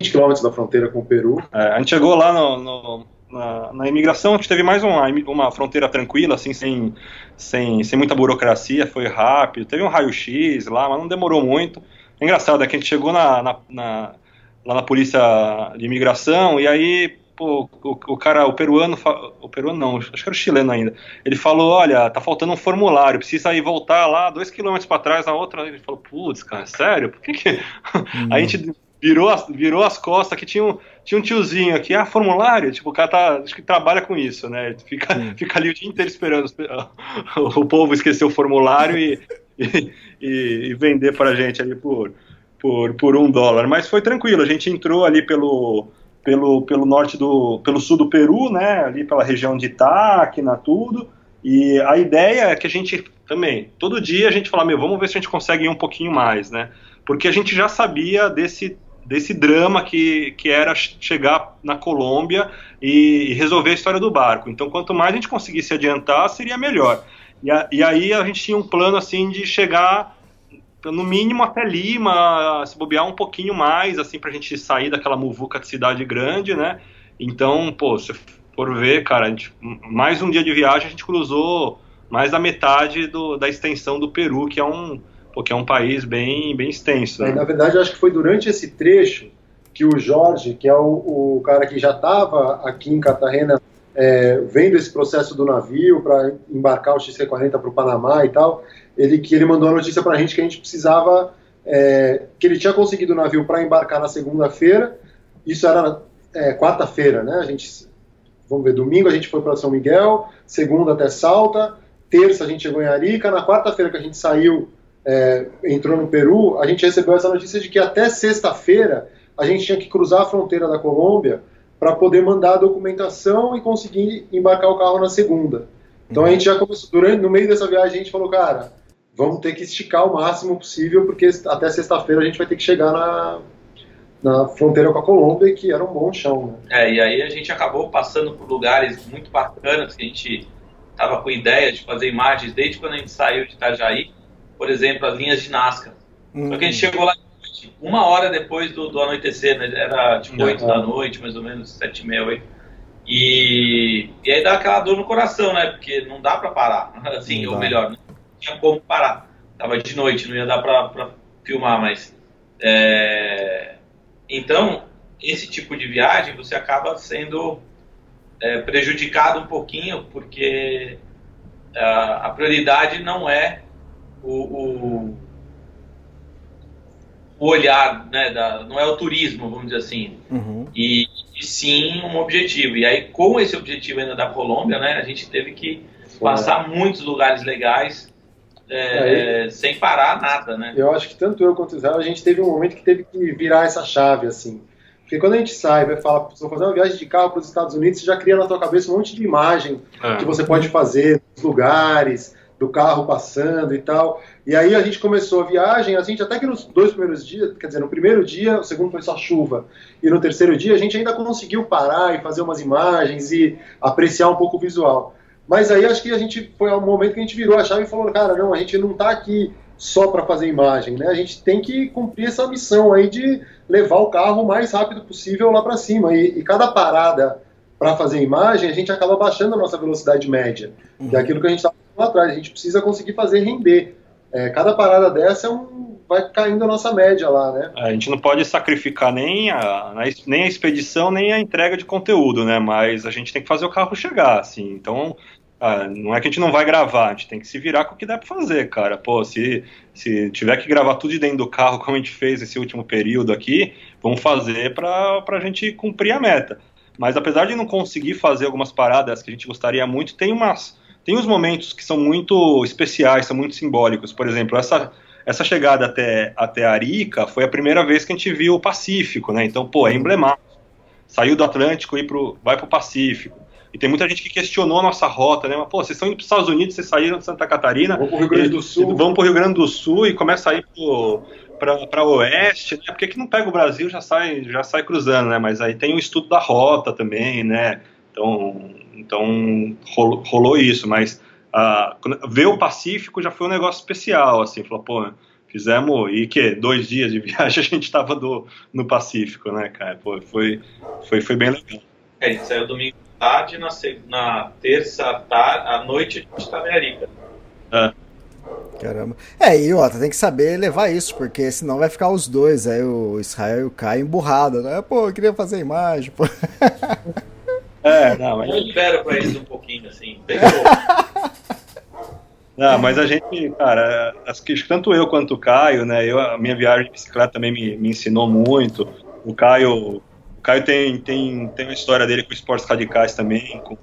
20 0.00 0.10
quilômetros 0.10 0.42
da 0.42 0.52
fronteira 0.52 0.88
com 0.88 1.00
o 1.00 1.04
Peru. 1.04 1.42
É, 1.52 1.68
a 1.68 1.78
gente 1.78 1.90
chegou 1.90 2.14
lá 2.14 2.32
no, 2.32 2.56
no, 2.56 3.06
na, 3.30 3.72
na, 3.72 3.88
imigração, 3.88 4.34
a 4.34 4.36
gente 4.36 4.48
teve 4.48 4.62
mais 4.62 4.82
uma, 4.84 5.06
uma 5.08 5.50
fronteira 5.50 5.88
tranquila, 5.88 6.36
assim, 6.36 6.54
sem, 6.54 6.94
sem, 7.36 7.82
sem 7.82 7.98
muita 7.98 8.14
burocracia, 8.14 8.86
foi 8.86 9.06
rápido. 9.06 9.66
Teve 9.66 9.82
um 9.82 9.88
raio-x 9.88 10.66
lá, 10.66 10.88
mas 10.88 10.98
não 10.98 11.08
demorou 11.08 11.44
muito. 11.44 11.82
É 12.20 12.24
engraçado, 12.24 12.62
é 12.62 12.66
que 12.66 12.76
a 12.76 12.78
gente 12.78 12.88
chegou 12.88 13.12
na, 13.12 13.42
na, 13.42 13.56
na 13.68 14.14
lá 14.64 14.74
na 14.74 14.82
polícia 14.82 15.20
de 15.76 15.86
imigração 15.86 16.60
e 16.60 16.66
aí 16.66 17.16
pô, 17.38 17.70
o, 17.82 17.90
o, 17.90 18.16
cara, 18.16 18.46
o 18.46 18.52
peruano, 18.52 18.98
o 19.40 19.48
peruano 19.48 19.78
não, 19.78 19.96
acho 19.96 20.10
que 20.10 20.22
era 20.22 20.30
o 20.30 20.34
chileno 20.34 20.72
ainda, 20.72 20.92
ele 21.24 21.36
falou, 21.36 21.70
olha, 21.70 22.10
tá 22.10 22.20
faltando 22.20 22.52
um 22.52 22.56
formulário, 22.56 23.20
precisa 23.20 23.54
ir 23.54 23.60
voltar 23.60 24.06
lá 24.06 24.28
dois 24.28 24.50
quilômetros 24.50 24.86
para 24.86 24.98
trás 24.98 25.26
na 25.26 25.32
outra, 25.32 25.66
ele 25.66 25.78
falou, 25.78 26.00
putz, 26.00 26.42
cara, 26.42 26.66
sério? 26.66 27.10
Por 27.10 27.20
que 27.20 27.32
que... 27.32 27.48
Hum. 27.94 28.28
a 28.30 28.40
gente 28.40 28.72
virou 29.00 29.28
as, 29.28 29.46
virou 29.48 29.82
as 29.82 29.96
costas, 29.96 30.38
que 30.38 30.44
tinha 30.44 30.64
um, 30.64 30.78
tinha 31.04 31.18
um 31.18 31.22
tiozinho 31.22 31.74
aqui, 31.74 31.94
ah, 31.94 32.04
formulário, 32.04 32.70
tipo, 32.72 32.90
o 32.90 32.92
cara 32.92 33.08
tá, 33.08 33.38
acho 33.38 33.54
que 33.54 33.62
trabalha 33.62 34.02
com 34.02 34.16
isso, 34.16 34.50
né, 34.50 34.74
fica, 34.84 35.14
fica 35.36 35.58
ali 35.58 35.70
o 35.70 35.74
dia 35.74 35.88
inteiro 35.88 36.10
esperando 36.10 36.52
o 37.36 37.64
povo 37.66 37.94
esquecer 37.94 38.24
o 38.24 38.30
formulário 38.30 38.98
e, 38.98 39.18
e, 40.20 40.70
e 40.70 40.74
vender 40.74 41.16
pra 41.16 41.34
gente 41.34 41.60
ali 41.60 41.74
por, 41.74 42.12
por, 42.60 42.94
por 42.94 43.16
um 43.16 43.30
dólar, 43.30 43.66
mas 43.66 43.88
foi 43.88 44.00
tranquilo, 44.00 44.42
a 44.42 44.46
gente 44.46 44.70
entrou 44.70 45.04
ali 45.04 45.22
pelo 45.22 45.88
pelo, 46.28 46.60
pelo 46.60 46.84
norte 46.84 47.16
do, 47.16 47.58
pelo 47.60 47.80
sul 47.80 47.96
do 47.96 48.10
Peru, 48.10 48.50
né, 48.52 48.84
ali 48.84 49.02
pela 49.02 49.24
região 49.24 49.56
de 49.56 49.70
Tacna, 49.70 50.56
tudo, 50.56 51.08
e 51.42 51.80
a 51.80 51.96
ideia 51.96 52.50
é 52.50 52.54
que 52.54 52.66
a 52.66 52.70
gente 52.70 53.02
também, 53.26 53.70
todo 53.78 54.00
dia 54.00 54.28
a 54.28 54.30
gente 54.30 54.50
fala, 54.50 54.64
meu, 54.64 54.78
vamos 54.78 55.00
ver 55.00 55.08
se 55.08 55.16
a 55.16 55.20
gente 55.20 55.30
consegue 55.30 55.64
ir 55.64 55.70
um 55.70 55.74
pouquinho 55.74 56.12
mais, 56.12 56.50
né, 56.50 56.70
porque 57.06 57.28
a 57.28 57.32
gente 57.32 57.54
já 57.54 57.66
sabia 57.66 58.28
desse, 58.28 58.76
desse 59.06 59.32
drama 59.32 59.82
que, 59.82 60.32
que 60.32 60.50
era 60.50 60.74
chegar 60.74 61.56
na 61.62 61.76
Colômbia 61.76 62.50
e, 62.82 63.28
e 63.30 63.32
resolver 63.32 63.70
a 63.70 63.74
história 63.74 63.98
do 63.98 64.10
barco, 64.10 64.50
então 64.50 64.68
quanto 64.68 64.92
mais 64.92 65.12
a 65.12 65.14
gente 65.14 65.28
conseguisse 65.28 65.72
adiantar, 65.72 66.28
seria 66.28 66.58
melhor, 66.58 67.04
e, 67.42 67.50
a, 67.50 67.68
e 67.70 67.82
aí 67.82 68.12
a 68.12 68.24
gente 68.24 68.42
tinha 68.42 68.56
um 68.56 68.62
plano, 68.62 68.96
assim, 68.96 69.30
de 69.30 69.46
chegar 69.46 70.16
no 70.84 71.04
mínimo 71.04 71.42
até 71.42 71.64
Lima, 71.64 72.64
se 72.66 72.78
bobear 72.78 73.06
um 73.06 73.12
pouquinho 73.12 73.54
mais, 73.54 73.98
assim, 73.98 74.18
pra 74.18 74.30
gente 74.30 74.56
sair 74.56 74.90
daquela 74.90 75.16
muvuca 75.16 75.58
de 75.58 75.66
cidade 75.66 76.04
grande, 76.04 76.54
né? 76.54 76.80
Então, 77.18 77.72
pô, 77.72 77.98
se 77.98 78.12
for 78.54 78.74
ver, 78.76 79.02
cara, 79.02 79.26
a 79.26 79.28
gente, 79.28 79.52
mais 79.60 80.22
um 80.22 80.30
dia 80.30 80.42
de 80.42 80.52
viagem 80.52 80.86
a 80.86 80.90
gente 80.90 81.04
cruzou 81.04 81.80
mais 82.08 82.30
da 82.30 82.38
metade 82.38 83.06
do, 83.06 83.36
da 83.36 83.48
extensão 83.48 83.98
do 83.98 84.10
Peru, 84.10 84.46
que 84.46 84.60
é 84.60 84.64
um, 84.64 85.00
pô, 85.32 85.42
que 85.42 85.52
é 85.52 85.56
um 85.56 85.64
país 85.64 86.04
bem, 86.04 86.56
bem 86.56 86.70
extenso. 86.70 87.22
Né? 87.22 87.30
É, 87.30 87.34
na 87.34 87.44
verdade, 87.44 87.76
eu 87.76 87.82
acho 87.82 87.92
que 87.92 87.98
foi 87.98 88.10
durante 88.10 88.48
esse 88.48 88.70
trecho 88.70 89.30
que 89.74 89.84
o 89.84 89.98
Jorge, 89.98 90.54
que 90.54 90.68
é 90.68 90.74
o, 90.74 91.36
o 91.36 91.42
cara 91.44 91.66
que 91.66 91.78
já 91.78 91.90
estava 91.90 92.62
aqui 92.64 92.90
em 92.90 93.00
Cartagena, 93.00 93.60
é, 93.98 94.38
vendo 94.42 94.76
esse 94.76 94.92
processo 94.92 95.34
do 95.34 95.44
navio 95.44 96.00
para 96.00 96.32
embarcar 96.48 96.94
o 96.94 97.00
XC-40 97.00 97.50
para 97.50 97.68
o 97.68 97.72
Panamá 97.72 98.24
e 98.24 98.28
tal, 98.28 98.62
ele 98.96 99.18
que 99.18 99.34
ele 99.34 99.44
mandou 99.44 99.68
a 99.68 99.72
notícia 99.72 100.00
para 100.00 100.12
a 100.12 100.16
gente 100.16 100.36
que 100.36 100.40
a 100.40 100.44
gente 100.44 100.60
precisava, 100.60 101.34
é, 101.66 102.26
que 102.38 102.46
ele 102.46 102.56
tinha 102.56 102.72
conseguido 102.72 103.12
o 103.12 103.16
navio 103.16 103.44
para 103.44 103.60
embarcar 103.60 104.00
na 104.00 104.06
segunda-feira, 104.06 104.96
isso 105.44 105.66
era 105.66 106.00
é, 106.32 106.54
quarta-feira, 106.54 107.24
né? 107.24 107.38
A 107.40 107.42
gente, 107.42 107.88
vamos 108.48 108.64
ver, 108.64 108.72
domingo 108.72 109.08
a 109.08 109.10
gente 109.10 109.26
foi 109.26 109.42
para 109.42 109.56
São 109.56 109.68
Miguel, 109.68 110.28
segunda 110.46 110.92
até 110.92 111.08
Salta, 111.08 111.74
terça 112.08 112.44
a 112.44 112.46
gente 112.46 112.62
chegou 112.62 112.80
em 112.80 112.86
Arica, 112.86 113.32
na 113.32 113.44
quarta-feira 113.44 113.90
que 113.90 113.96
a 113.96 114.00
gente 114.00 114.16
saiu, 114.16 114.68
é, 115.04 115.48
entrou 115.64 115.96
no 115.96 116.06
Peru, 116.06 116.60
a 116.60 116.68
gente 116.68 116.86
recebeu 116.86 117.16
essa 117.16 117.28
notícia 117.28 117.58
de 117.58 117.68
que 117.68 117.80
até 117.80 118.08
sexta-feira 118.08 119.08
a 119.36 119.44
gente 119.44 119.66
tinha 119.66 119.78
que 119.78 119.88
cruzar 119.88 120.22
a 120.22 120.26
fronteira 120.26 120.68
da 120.68 120.78
Colômbia 120.78 121.42
para 121.78 121.94
poder 121.94 122.22
mandar 122.22 122.54
a 122.54 122.58
documentação 122.58 123.56
e 123.56 123.60
conseguir 123.60 124.26
embarcar 124.32 124.70
o 124.70 124.78
carro 124.78 124.98
na 124.98 125.08
segunda. 125.08 125.68
Então 126.10 126.24
a 126.24 126.30
gente 126.30 126.44
já 126.44 126.58
começou, 126.58 126.90
durante, 126.90 127.20
no 127.20 127.30
meio 127.30 127.46
dessa 127.46 127.68
viagem 127.68 128.00
a 128.00 128.02
gente 128.02 128.10
falou, 128.10 128.28
cara, 128.30 128.72
vamos 129.14 129.40
ter 129.40 129.54
que 129.54 129.62
esticar 129.62 130.06
o 130.06 130.14
máximo 130.14 130.56
possível, 130.56 131.06
porque 131.06 131.28
até 131.46 131.68
sexta-feira 131.70 132.22
a 132.22 132.24
gente 132.24 132.38
vai 132.38 132.46
ter 132.46 132.56
que 132.56 132.62
chegar 132.62 132.92
na, 132.92 133.40
na 134.22 134.48
fronteira 134.48 134.92
com 134.92 134.98
a 134.98 135.02
Colômbia, 135.02 135.54
que 135.54 135.72
era 135.72 135.84
um 135.84 135.92
bom 135.92 136.12
chão. 136.12 136.58
Né? 136.64 136.84
É, 136.84 136.94
e 136.94 137.00
aí 137.00 137.22
a 137.22 137.28
gente 137.28 137.52
acabou 137.52 137.90
passando 137.90 138.32
por 138.32 138.48
lugares 138.48 139.06
muito 139.06 139.30
bacanas, 139.30 139.94
que 139.94 140.02
a 140.02 140.06
gente 140.06 140.48
estava 140.90 141.22
com 141.22 141.30
ideia 141.30 141.70
de 141.70 141.84
fazer 141.84 142.08
imagens 142.08 142.52
desde 142.52 142.78
quando 142.78 142.94
a 142.94 142.98
gente 142.98 143.10
saiu 143.10 143.46
de 143.46 143.54
Itajaí, 143.54 144.10
por 144.56 144.68
exemplo, 144.68 145.06
as 145.06 145.16
linhas 145.16 145.42
de 145.42 145.50
Nazca. 145.50 145.94
Uhum. 146.34 146.48
Só 146.48 146.56
que 146.56 146.64
a 146.64 146.70
gente 146.70 146.80
chegou 146.80 147.04
lá 147.04 147.14
uma 147.80 148.06
hora 148.06 148.30
depois 148.30 148.72
do, 148.72 148.88
do 148.88 149.00
anoitecer, 149.00 149.58
né? 149.58 149.70
era 149.74 150.20
tipo 150.20 150.42
oito 150.42 150.66
da 150.66 150.78
noite, 150.78 151.20
mais 151.20 151.36
ou 151.36 151.42
menos, 151.42 151.70
sete 151.70 152.02
e 152.02 152.06
meia, 152.06 152.24
oito. 152.24 152.44
E, 153.06 154.10
e 154.22 154.30
aí 154.30 154.42
dá 154.42 154.54
aquela 154.54 154.80
dor 154.80 154.96
no 154.96 155.04
coração, 155.04 155.54
né? 155.54 155.70
Porque 155.70 156.02
não 156.02 156.20
dá 156.20 156.36
para 156.36 156.50
parar, 156.50 156.92
assim, 157.16 157.46
ou 157.46 157.58
melhor, 157.58 157.90
né? 157.90 157.96
tinha 158.38 158.58
como 158.58 158.80
parar. 158.80 159.28
Tava 159.56 159.78
de 159.78 159.96
noite, 159.96 160.28
não 160.28 160.36
ia 160.36 160.46
dar 160.46 160.62
para 160.62 161.10
filmar, 161.44 161.80
mas. 161.80 162.14
É... 162.60 163.76
Então, 164.28 164.84
esse 165.22 165.48
tipo 165.48 165.76
de 165.76 165.86
viagem 165.86 166.36
você 166.36 166.54
acaba 166.54 166.96
sendo 166.98 167.60
é, 168.40 168.60
prejudicado 168.60 169.40
um 169.40 169.46
pouquinho, 169.46 170.04
porque 170.12 170.98
a, 171.74 172.26
a 172.26 172.30
prioridade 172.30 173.02
não 173.02 173.28
é 173.28 173.62
o, 174.22 174.32
o, 174.32 175.18
o 177.38 177.48
olhar, 177.48 178.08
né, 178.10 178.32
da, 178.32 178.64
não 178.64 178.78
é 178.78 178.86
o 178.86 178.96
turismo, 178.96 179.48
vamos 179.48 179.66
dizer 179.66 179.76
assim, 179.76 180.18
uhum. 180.30 180.66
e, 180.74 181.06
e, 181.38 181.46
sim 181.46 182.02
um 182.02 182.16
objetivo. 182.16 182.76
E 182.76 182.84
aí, 182.84 183.04
com 183.04 183.38
esse 183.38 183.56
objetivo 183.56 184.00
ainda 184.00 184.16
da 184.16 184.26
Colômbia, 184.26 184.78
né, 184.78 184.94
a 184.94 185.02
gente 185.02 185.28
teve 185.30 185.52
que 185.52 185.84
passar 186.20 186.68
muitos 186.68 187.00
lugares 187.00 187.44
legais 187.44 188.12
é, 188.70 189.44
Aí, 189.44 189.50
sem 189.50 189.78
parar 189.78 190.20
nada, 190.20 190.56
né? 190.56 190.74
Eu 190.76 190.92
acho 190.92 191.08
que 191.08 191.14
tanto 191.14 191.42
eu 191.42 191.54
quanto 191.54 191.72
o 191.72 191.76
Israel, 191.76 191.96
a 191.96 192.02
gente 192.02 192.22
teve 192.22 192.40
um 192.40 192.50
momento 192.50 192.76
que 192.76 192.82
teve 192.82 193.04
que 193.04 193.32
virar 193.32 193.64
essa 193.64 193.82
chave, 193.84 194.26
assim. 194.26 194.60
Porque 195.00 195.18
quando 195.18 195.34
a 195.34 195.38
gente 195.38 195.54
sai, 195.54 195.86
vai 195.86 195.96
falar, 195.96 196.28
vou 196.38 196.50
fazer 196.50 196.64
uma 196.64 196.74
viagem 196.74 196.98
de 196.98 197.06
carro 197.06 197.30
para 197.30 197.40
os 197.40 197.48
Estados 197.48 197.74
Unidos, 197.74 198.00
você 198.00 198.06
já 198.06 198.16
cria 198.18 198.36
na 198.36 198.46
tua 198.46 198.60
cabeça 198.60 198.92
um 198.92 198.96
monte 198.98 199.16
de 199.16 199.24
imagem 199.24 199.80
é. 200.02 200.16
que 200.16 200.24
você 200.26 200.44
pode 200.44 200.68
fazer, 200.68 201.22
lugares, 201.42 202.36
do 202.58 202.68
carro 202.68 203.06
passando 203.06 203.74
e 203.74 203.80
tal. 203.80 204.20
E 204.46 204.56
aí 204.56 204.74
a 204.74 204.82
gente 204.82 204.98
começou 204.98 205.42
a 205.42 205.46
viagem, 205.46 205.96
a 205.96 206.02
gente 206.02 206.22
até 206.22 206.38
que 206.38 206.46
nos 206.46 206.64
dois 206.64 206.90
primeiros 206.90 207.26
dias, 207.26 207.56
quer 207.56 207.68
dizer, 207.68 207.80
no 207.80 207.88
primeiro 207.88 208.24
dia, 208.24 208.58
o 208.58 208.64
segundo 208.64 208.90
foi 208.90 209.02
só 209.02 209.16
chuva, 209.16 209.66
e 210.02 210.10
no 210.10 210.20
terceiro 210.20 210.56
dia 210.56 210.74
a 210.74 210.78
gente 210.78 210.96
ainda 210.96 211.12
conseguiu 211.12 211.64
parar 211.64 212.14
e 212.14 212.22
fazer 212.22 212.42
umas 212.42 212.60
imagens 212.60 213.30
e 213.30 213.58
apreciar 213.80 214.28
um 214.28 214.36
pouco 214.36 214.56
o 214.56 214.60
visual. 214.60 215.14
Mas 215.46 215.70
aí 215.70 215.86
acho 215.86 216.02
que 216.02 216.12
a 216.12 216.18
gente 216.18 216.52
foi 216.58 216.70
um 216.70 216.80
momento 216.80 217.14
que 217.14 217.20
a 217.20 217.22
gente 217.22 217.36
virou 217.36 217.56
a 217.56 217.64
chave 217.64 217.84
e 217.84 217.86
falou, 217.86 218.12
cara, 218.12 218.36
não, 218.36 218.52
a 218.52 218.58
gente 218.58 218.76
não 218.76 218.90
está 218.90 219.10
aqui 219.10 219.52
só 219.78 220.08
para 220.08 220.26
fazer 220.26 220.48
imagem, 220.48 220.98
né? 220.98 221.06
A 221.06 221.14
gente 221.14 221.42
tem 221.42 221.62
que 221.62 221.88
cumprir 221.88 222.26
essa 222.26 222.46
missão 222.48 222.92
aí 222.92 223.08
de 223.08 223.40
levar 223.68 223.98
o 223.98 224.10
carro 224.10 224.42
o 224.42 224.46
mais 224.46 224.72
rápido 224.72 225.02
possível 225.02 225.50
lá 225.50 225.62
para 225.62 225.76
cima. 225.76 226.14
E, 226.14 226.38
e, 226.38 226.42
cada 226.42 226.68
parada 226.68 227.40
para 227.78 227.96
fazer 227.96 228.20
imagem, 228.20 228.68
a 228.68 228.72
gente 228.72 228.90
acaba 228.90 229.16
baixando 229.16 229.54
a 229.54 229.58
nossa 229.58 229.78
velocidade 229.78 230.28
média. 230.28 230.72
Uhum. 230.98 231.08
Que 231.08 231.16
é 231.16 231.20
aquilo 231.20 231.40
que 231.40 231.46
a 231.46 231.50
gente 231.50 231.60
estava 231.60 231.76
atrás. 232.06 232.32
A 232.32 232.34
gente 232.34 232.50
precisa 232.50 232.82
conseguir 232.82 233.14
fazer 233.14 233.40
render. 233.40 233.96
É, 234.32 234.50
cada 234.50 234.74
parada 234.74 235.10
dessa 235.10 235.46
é 235.46 235.50
um, 235.50 235.98
vai 236.08 236.30
caindo 236.30 236.64
a 236.64 236.66
nossa 236.66 236.92
média 236.92 237.28
lá, 237.28 237.52
né? 237.52 237.72
A 237.76 237.90
gente 237.92 238.10
não 238.10 238.18
pode 238.18 238.44
sacrificar 238.44 239.12
nem 239.12 239.50
a, 239.50 239.94
nem 240.26 240.44
a 240.44 240.48
expedição, 240.48 241.10
nem 241.10 241.32
a 241.32 241.38
entrega 241.38 241.76
de 241.76 241.84
conteúdo, 241.84 242.44
né? 242.44 242.58
Mas 242.58 243.04
a 243.04 243.10
gente 243.10 243.32
tem 243.32 243.42
que 243.42 243.48
fazer 243.48 243.64
o 243.64 243.70
carro 243.70 243.94
chegar, 243.94 244.40
assim. 244.40 244.70
Então, 244.72 245.16
ah, 245.60 245.88
não 245.88 246.14
é 246.14 246.20
que 246.20 246.28
a 246.28 246.30
gente 246.30 246.40
não 246.40 246.52
vai 246.52 246.64
gravar, 246.64 247.08
a 247.08 247.10
gente 247.10 247.26
tem 247.26 247.40
que 247.40 247.46
se 247.46 247.58
virar 247.58 247.84
com 247.84 247.94
o 247.94 247.98
que 247.98 248.06
der 248.06 248.18
pra 248.18 248.26
fazer, 248.26 248.70
cara. 248.70 248.96
Pô, 248.96 249.24
se, 249.24 249.64
se 249.92 250.30
tiver 250.30 250.56
que 250.56 250.68
gravar 250.68 250.94
tudo 250.94 251.10
de 251.10 251.18
dentro 251.18 251.38
do 251.38 251.48
carro, 251.48 251.80
como 251.80 251.96
a 251.96 251.98
gente 251.98 252.12
fez 252.12 252.40
esse 252.40 252.58
último 252.58 252.84
período 252.84 253.32
aqui, 253.32 253.74
vamos 254.00 254.20
fazer 254.20 254.72
pra, 254.72 255.20
pra 255.22 255.40
gente 255.40 255.72
cumprir 255.72 256.12
a 256.12 256.20
meta. 256.20 256.60
Mas 256.96 257.16
apesar 257.16 257.46
de 257.46 257.56
não 257.56 257.66
conseguir 257.66 258.14
fazer 258.14 258.46
algumas 258.46 258.70
paradas 258.70 259.20
que 259.20 259.30
a 259.30 259.32
gente 259.32 259.46
gostaria 259.46 259.86
muito, 259.86 260.16
tem 260.16 260.32
umas. 260.32 260.77
Tem 261.08 261.16
uns 261.16 261.24
momentos 261.24 261.72
que 261.72 261.82
são 261.82 261.96
muito 261.96 262.62
especiais, 262.66 263.24
são 263.24 263.34
muito 263.34 263.54
simbólicos. 263.54 264.12
Por 264.12 264.28
exemplo, 264.28 264.58
essa, 264.58 264.92
essa 265.24 265.42
chegada 265.42 265.86
até, 265.86 266.34
até 266.36 266.66
Arica 266.66 267.26
foi 267.26 267.44
a 267.44 267.48
primeira 267.48 267.82
vez 267.82 268.04
que 268.04 268.12
a 268.12 268.14
gente 268.14 268.30
viu 268.30 268.56
o 268.56 268.60
Pacífico, 268.60 269.32
né? 269.32 269.42
Então, 269.42 269.66
pô, 269.66 269.88
é 269.88 269.94
emblemático. 269.94 270.60
Saiu 271.06 271.34
do 271.34 271.42
Atlântico 271.42 271.96
e 271.96 272.02
pro, 272.02 272.36
vai 272.44 272.58
pro 272.58 272.66
Pacífico. 272.66 273.38
E 273.72 273.78
tem 273.78 273.88
muita 273.88 274.06
gente 274.06 274.22
que 274.22 274.28
questionou 274.28 274.80
a 274.80 274.82
nossa 274.82 275.06
rota, 275.06 275.48
né? 275.48 275.56
Mas, 275.56 275.68
pô, 275.70 275.82
vocês 275.82 275.96
estão 275.96 276.08
indo 276.08 276.16
para 276.16 276.20
os 276.20 276.26
Estados 276.26 276.48
Unidos, 276.50 276.74
vocês 276.74 276.86
saíram 276.86 277.16
de 277.16 277.24
Santa 277.24 277.46
Catarina. 277.46 277.96
Vamos 277.96 278.10
para 278.10 278.16
o 278.16 278.20
Rio 278.20 278.28
Grande 278.28 278.50
do 278.50 278.60
Sul. 278.60 278.94
Vamos 278.94 279.14
para 279.14 279.22
o 279.22 279.24
Rio 279.24 279.32
Grande 279.32 279.54
do 279.54 279.66
Sul 279.66 280.06
e 280.06 280.12
começa 280.12 280.50
a 280.50 280.56
ir 280.56 280.66
para 281.58 282.04
oeste, 282.04 282.76
né? 282.76 282.82
Porque 282.88 283.06
que 283.06 283.16
não 283.16 283.26
pega 283.26 283.48
o 283.48 283.52
Brasil 283.52 283.88
já 283.88 284.02
sai, 284.02 284.44
já 284.44 284.62
sai 284.62 284.82
cruzando, 284.82 285.30
né? 285.30 285.38
Mas 285.38 285.62
aí 285.62 285.74
tem 285.74 285.94
o 285.94 285.98
estudo 285.98 286.28
da 286.28 286.38
rota 286.38 286.92
também, 286.92 287.42
né? 287.42 287.80
Então, 288.18 288.70
então 288.94 289.76
rolou, 289.94 290.22
rolou 290.26 290.56
isso, 290.58 290.88
mas 290.88 291.22
uh, 291.54 292.28
ver 292.28 292.46
o 292.46 292.58
Pacífico 292.58 293.22
já 293.22 293.30
foi 293.30 293.46
um 293.46 293.50
negócio 293.50 293.78
especial, 293.78 294.42
assim, 294.42 294.64
falou, 294.64 294.82
pô, 294.82 295.10
fizemos, 295.46 296.10
e 296.12 296.26
que, 296.26 296.56
dois 296.56 296.88
dias 296.88 297.12
de 297.12 297.20
viagem 297.20 297.62
a 297.62 297.66
gente 297.66 297.84
estava 297.84 298.14
no 298.72 298.86
Pacífico, 298.86 299.52
né, 299.52 299.68
cara, 299.68 299.96
pô, 300.02 300.20
foi, 300.20 300.60
foi, 301.08 301.20
foi 301.20 301.36
bem 301.36 301.50
legal. 301.50 301.80
É, 302.20 302.30
a 302.30 302.32
gente 302.32 302.46
saiu 302.46 302.66
domingo 302.66 302.96
tarde, 303.18 303.58
na, 303.58 303.68
na 304.08 304.52
terça 304.60 305.14
tarde, 305.28 305.68
à 305.68 305.84
noite 305.84 306.18
a 306.18 306.22
gente 306.22 306.44
está 306.44 306.68
em 306.68 306.72
Arica. 306.72 307.08
É. 307.70 307.92
Caramba. 308.80 309.16
É, 309.40 309.60
e 309.60 309.74
outra, 309.74 309.98
tem 309.98 310.08
que 310.08 310.16
saber 310.16 310.56
levar 310.56 310.88
isso, 310.88 311.14
porque 311.16 311.50
senão 311.50 311.78
vai 311.78 311.88
ficar 311.88 312.10
os 312.10 312.28
dois, 312.28 312.66
aí 312.66 312.82
o 312.82 313.18
Israel 313.20 313.60
e 313.60 313.64
o 313.64 313.70
Caio 313.70 314.02
emburrado, 314.02 314.62
né? 314.62 314.80
Pô, 314.82 315.08
eu 315.08 315.12
queria 315.12 315.34
fazer 315.34 315.58
imagem, 315.58 316.12
pô. 316.12 316.24
É, 317.88 318.18
não, 318.18 318.38
mas... 318.38 318.50
Eu 318.50 318.58
espero 318.58 319.04
pra 319.04 319.16
eles 319.16 319.36
um 319.36 319.44
pouquinho, 319.44 319.88
assim, 319.88 320.20
Não, 322.56 322.76
mas 322.76 322.98
a 322.98 323.06
gente, 323.06 323.50
cara, 323.56 324.12
acho 324.26 324.42
que 324.42 324.60
tanto 324.66 324.92
eu 324.92 325.06
quanto 325.06 325.34
o 325.34 325.38
Caio, 325.38 325.84
né? 325.84 326.04
Eu, 326.04 326.18
a 326.18 326.36
minha 326.36 326.56
viagem 326.56 326.86
de 326.86 326.90
bicicleta 326.90 327.34
também 327.34 327.52
me, 327.52 327.76
me 327.76 327.90
ensinou 327.90 328.28
muito. 328.28 328.88
O 329.24 329.32
Caio 329.32 330.02
Caio 330.48 330.64
tem, 330.64 330.96
tem, 330.96 331.46
tem 331.48 331.66
uma 331.66 331.74
história 331.74 332.06
dele 332.06 332.22
com 332.22 332.32
esportes 332.32 332.66
radicais 332.66 333.14
também, 333.14 333.60
com, 333.64 333.76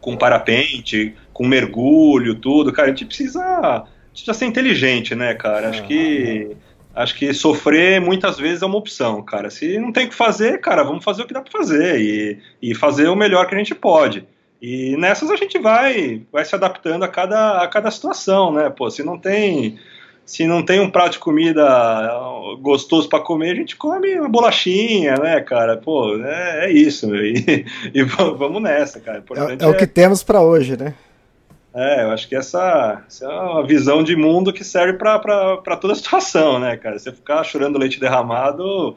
com 0.00 0.16
parapente, 0.16 1.16
com 1.32 1.44
mergulho, 1.44 2.36
tudo. 2.36 2.72
Cara, 2.72 2.86
a 2.86 2.90
gente 2.90 3.06
precisa, 3.06 3.42
a 3.42 3.84
gente 4.12 4.24
precisa 4.24 4.34
ser 4.34 4.46
inteligente, 4.46 5.16
né, 5.16 5.34
cara? 5.34 5.70
Acho 5.70 5.82
que 5.82 6.56
acho 6.94 7.14
que 7.16 7.32
sofrer 7.34 8.00
muitas 8.00 8.38
vezes 8.38 8.62
é 8.62 8.66
uma 8.66 8.78
opção, 8.78 9.22
cara. 9.22 9.50
Se 9.50 9.78
não 9.78 9.92
tem 9.92 10.06
o 10.06 10.08
que 10.08 10.14
fazer, 10.14 10.60
cara, 10.60 10.82
vamos 10.82 11.04
fazer 11.04 11.22
o 11.22 11.26
que 11.26 11.34
dá 11.34 11.40
para 11.40 11.50
fazer 11.50 12.00
e, 12.00 12.38
e 12.62 12.74
fazer 12.74 13.08
o 13.08 13.16
melhor 13.16 13.46
que 13.46 13.54
a 13.54 13.58
gente 13.58 13.74
pode. 13.74 14.26
E 14.62 14.96
nessas 14.96 15.30
a 15.30 15.36
gente 15.36 15.58
vai, 15.58 16.22
vai 16.32 16.44
se 16.44 16.54
adaptando 16.54 17.02
a 17.02 17.08
cada, 17.08 17.62
a 17.62 17.68
cada 17.68 17.90
situação, 17.90 18.52
né? 18.52 18.70
Pô, 18.70 18.90
se 18.90 19.02
não 19.02 19.18
tem 19.18 19.78
se 20.24 20.46
não 20.46 20.64
tem 20.64 20.80
um 20.80 20.90
prato 20.90 21.12
de 21.12 21.18
comida 21.18 22.10
gostoso 22.60 23.08
para 23.08 23.20
comer, 23.20 23.50
a 23.50 23.54
gente 23.56 23.76
come 23.76 24.18
uma 24.18 24.28
bolachinha, 24.28 25.16
né, 25.16 25.40
cara? 25.42 25.76
Pô, 25.76 26.16
é, 26.24 26.66
é 26.66 26.72
isso. 26.72 27.14
E, 27.14 27.66
e, 27.92 28.02
vamos 28.02 28.62
nessa, 28.62 29.00
cara. 29.00 29.22
É, 29.60 29.64
é, 29.64 29.66
o 29.66 29.76
que 29.76 29.86
temos 29.86 30.22
para 30.22 30.40
hoje, 30.40 30.76
né? 30.76 30.94
É, 31.74 32.04
eu 32.04 32.10
acho 32.12 32.28
que 32.28 32.36
essa, 32.36 33.02
essa, 33.06 33.24
é 33.24 33.28
uma 33.28 33.66
visão 33.66 34.04
de 34.04 34.14
mundo 34.14 34.52
que 34.52 34.62
serve 34.62 34.96
para 34.96 35.76
toda 35.80 35.92
a 35.92 35.96
situação, 35.96 36.60
né, 36.60 36.76
cara? 36.76 36.98
Você 36.98 37.10
ficar 37.10 37.42
chorando 37.42 37.78
leite 37.78 37.98
derramado, 37.98 38.96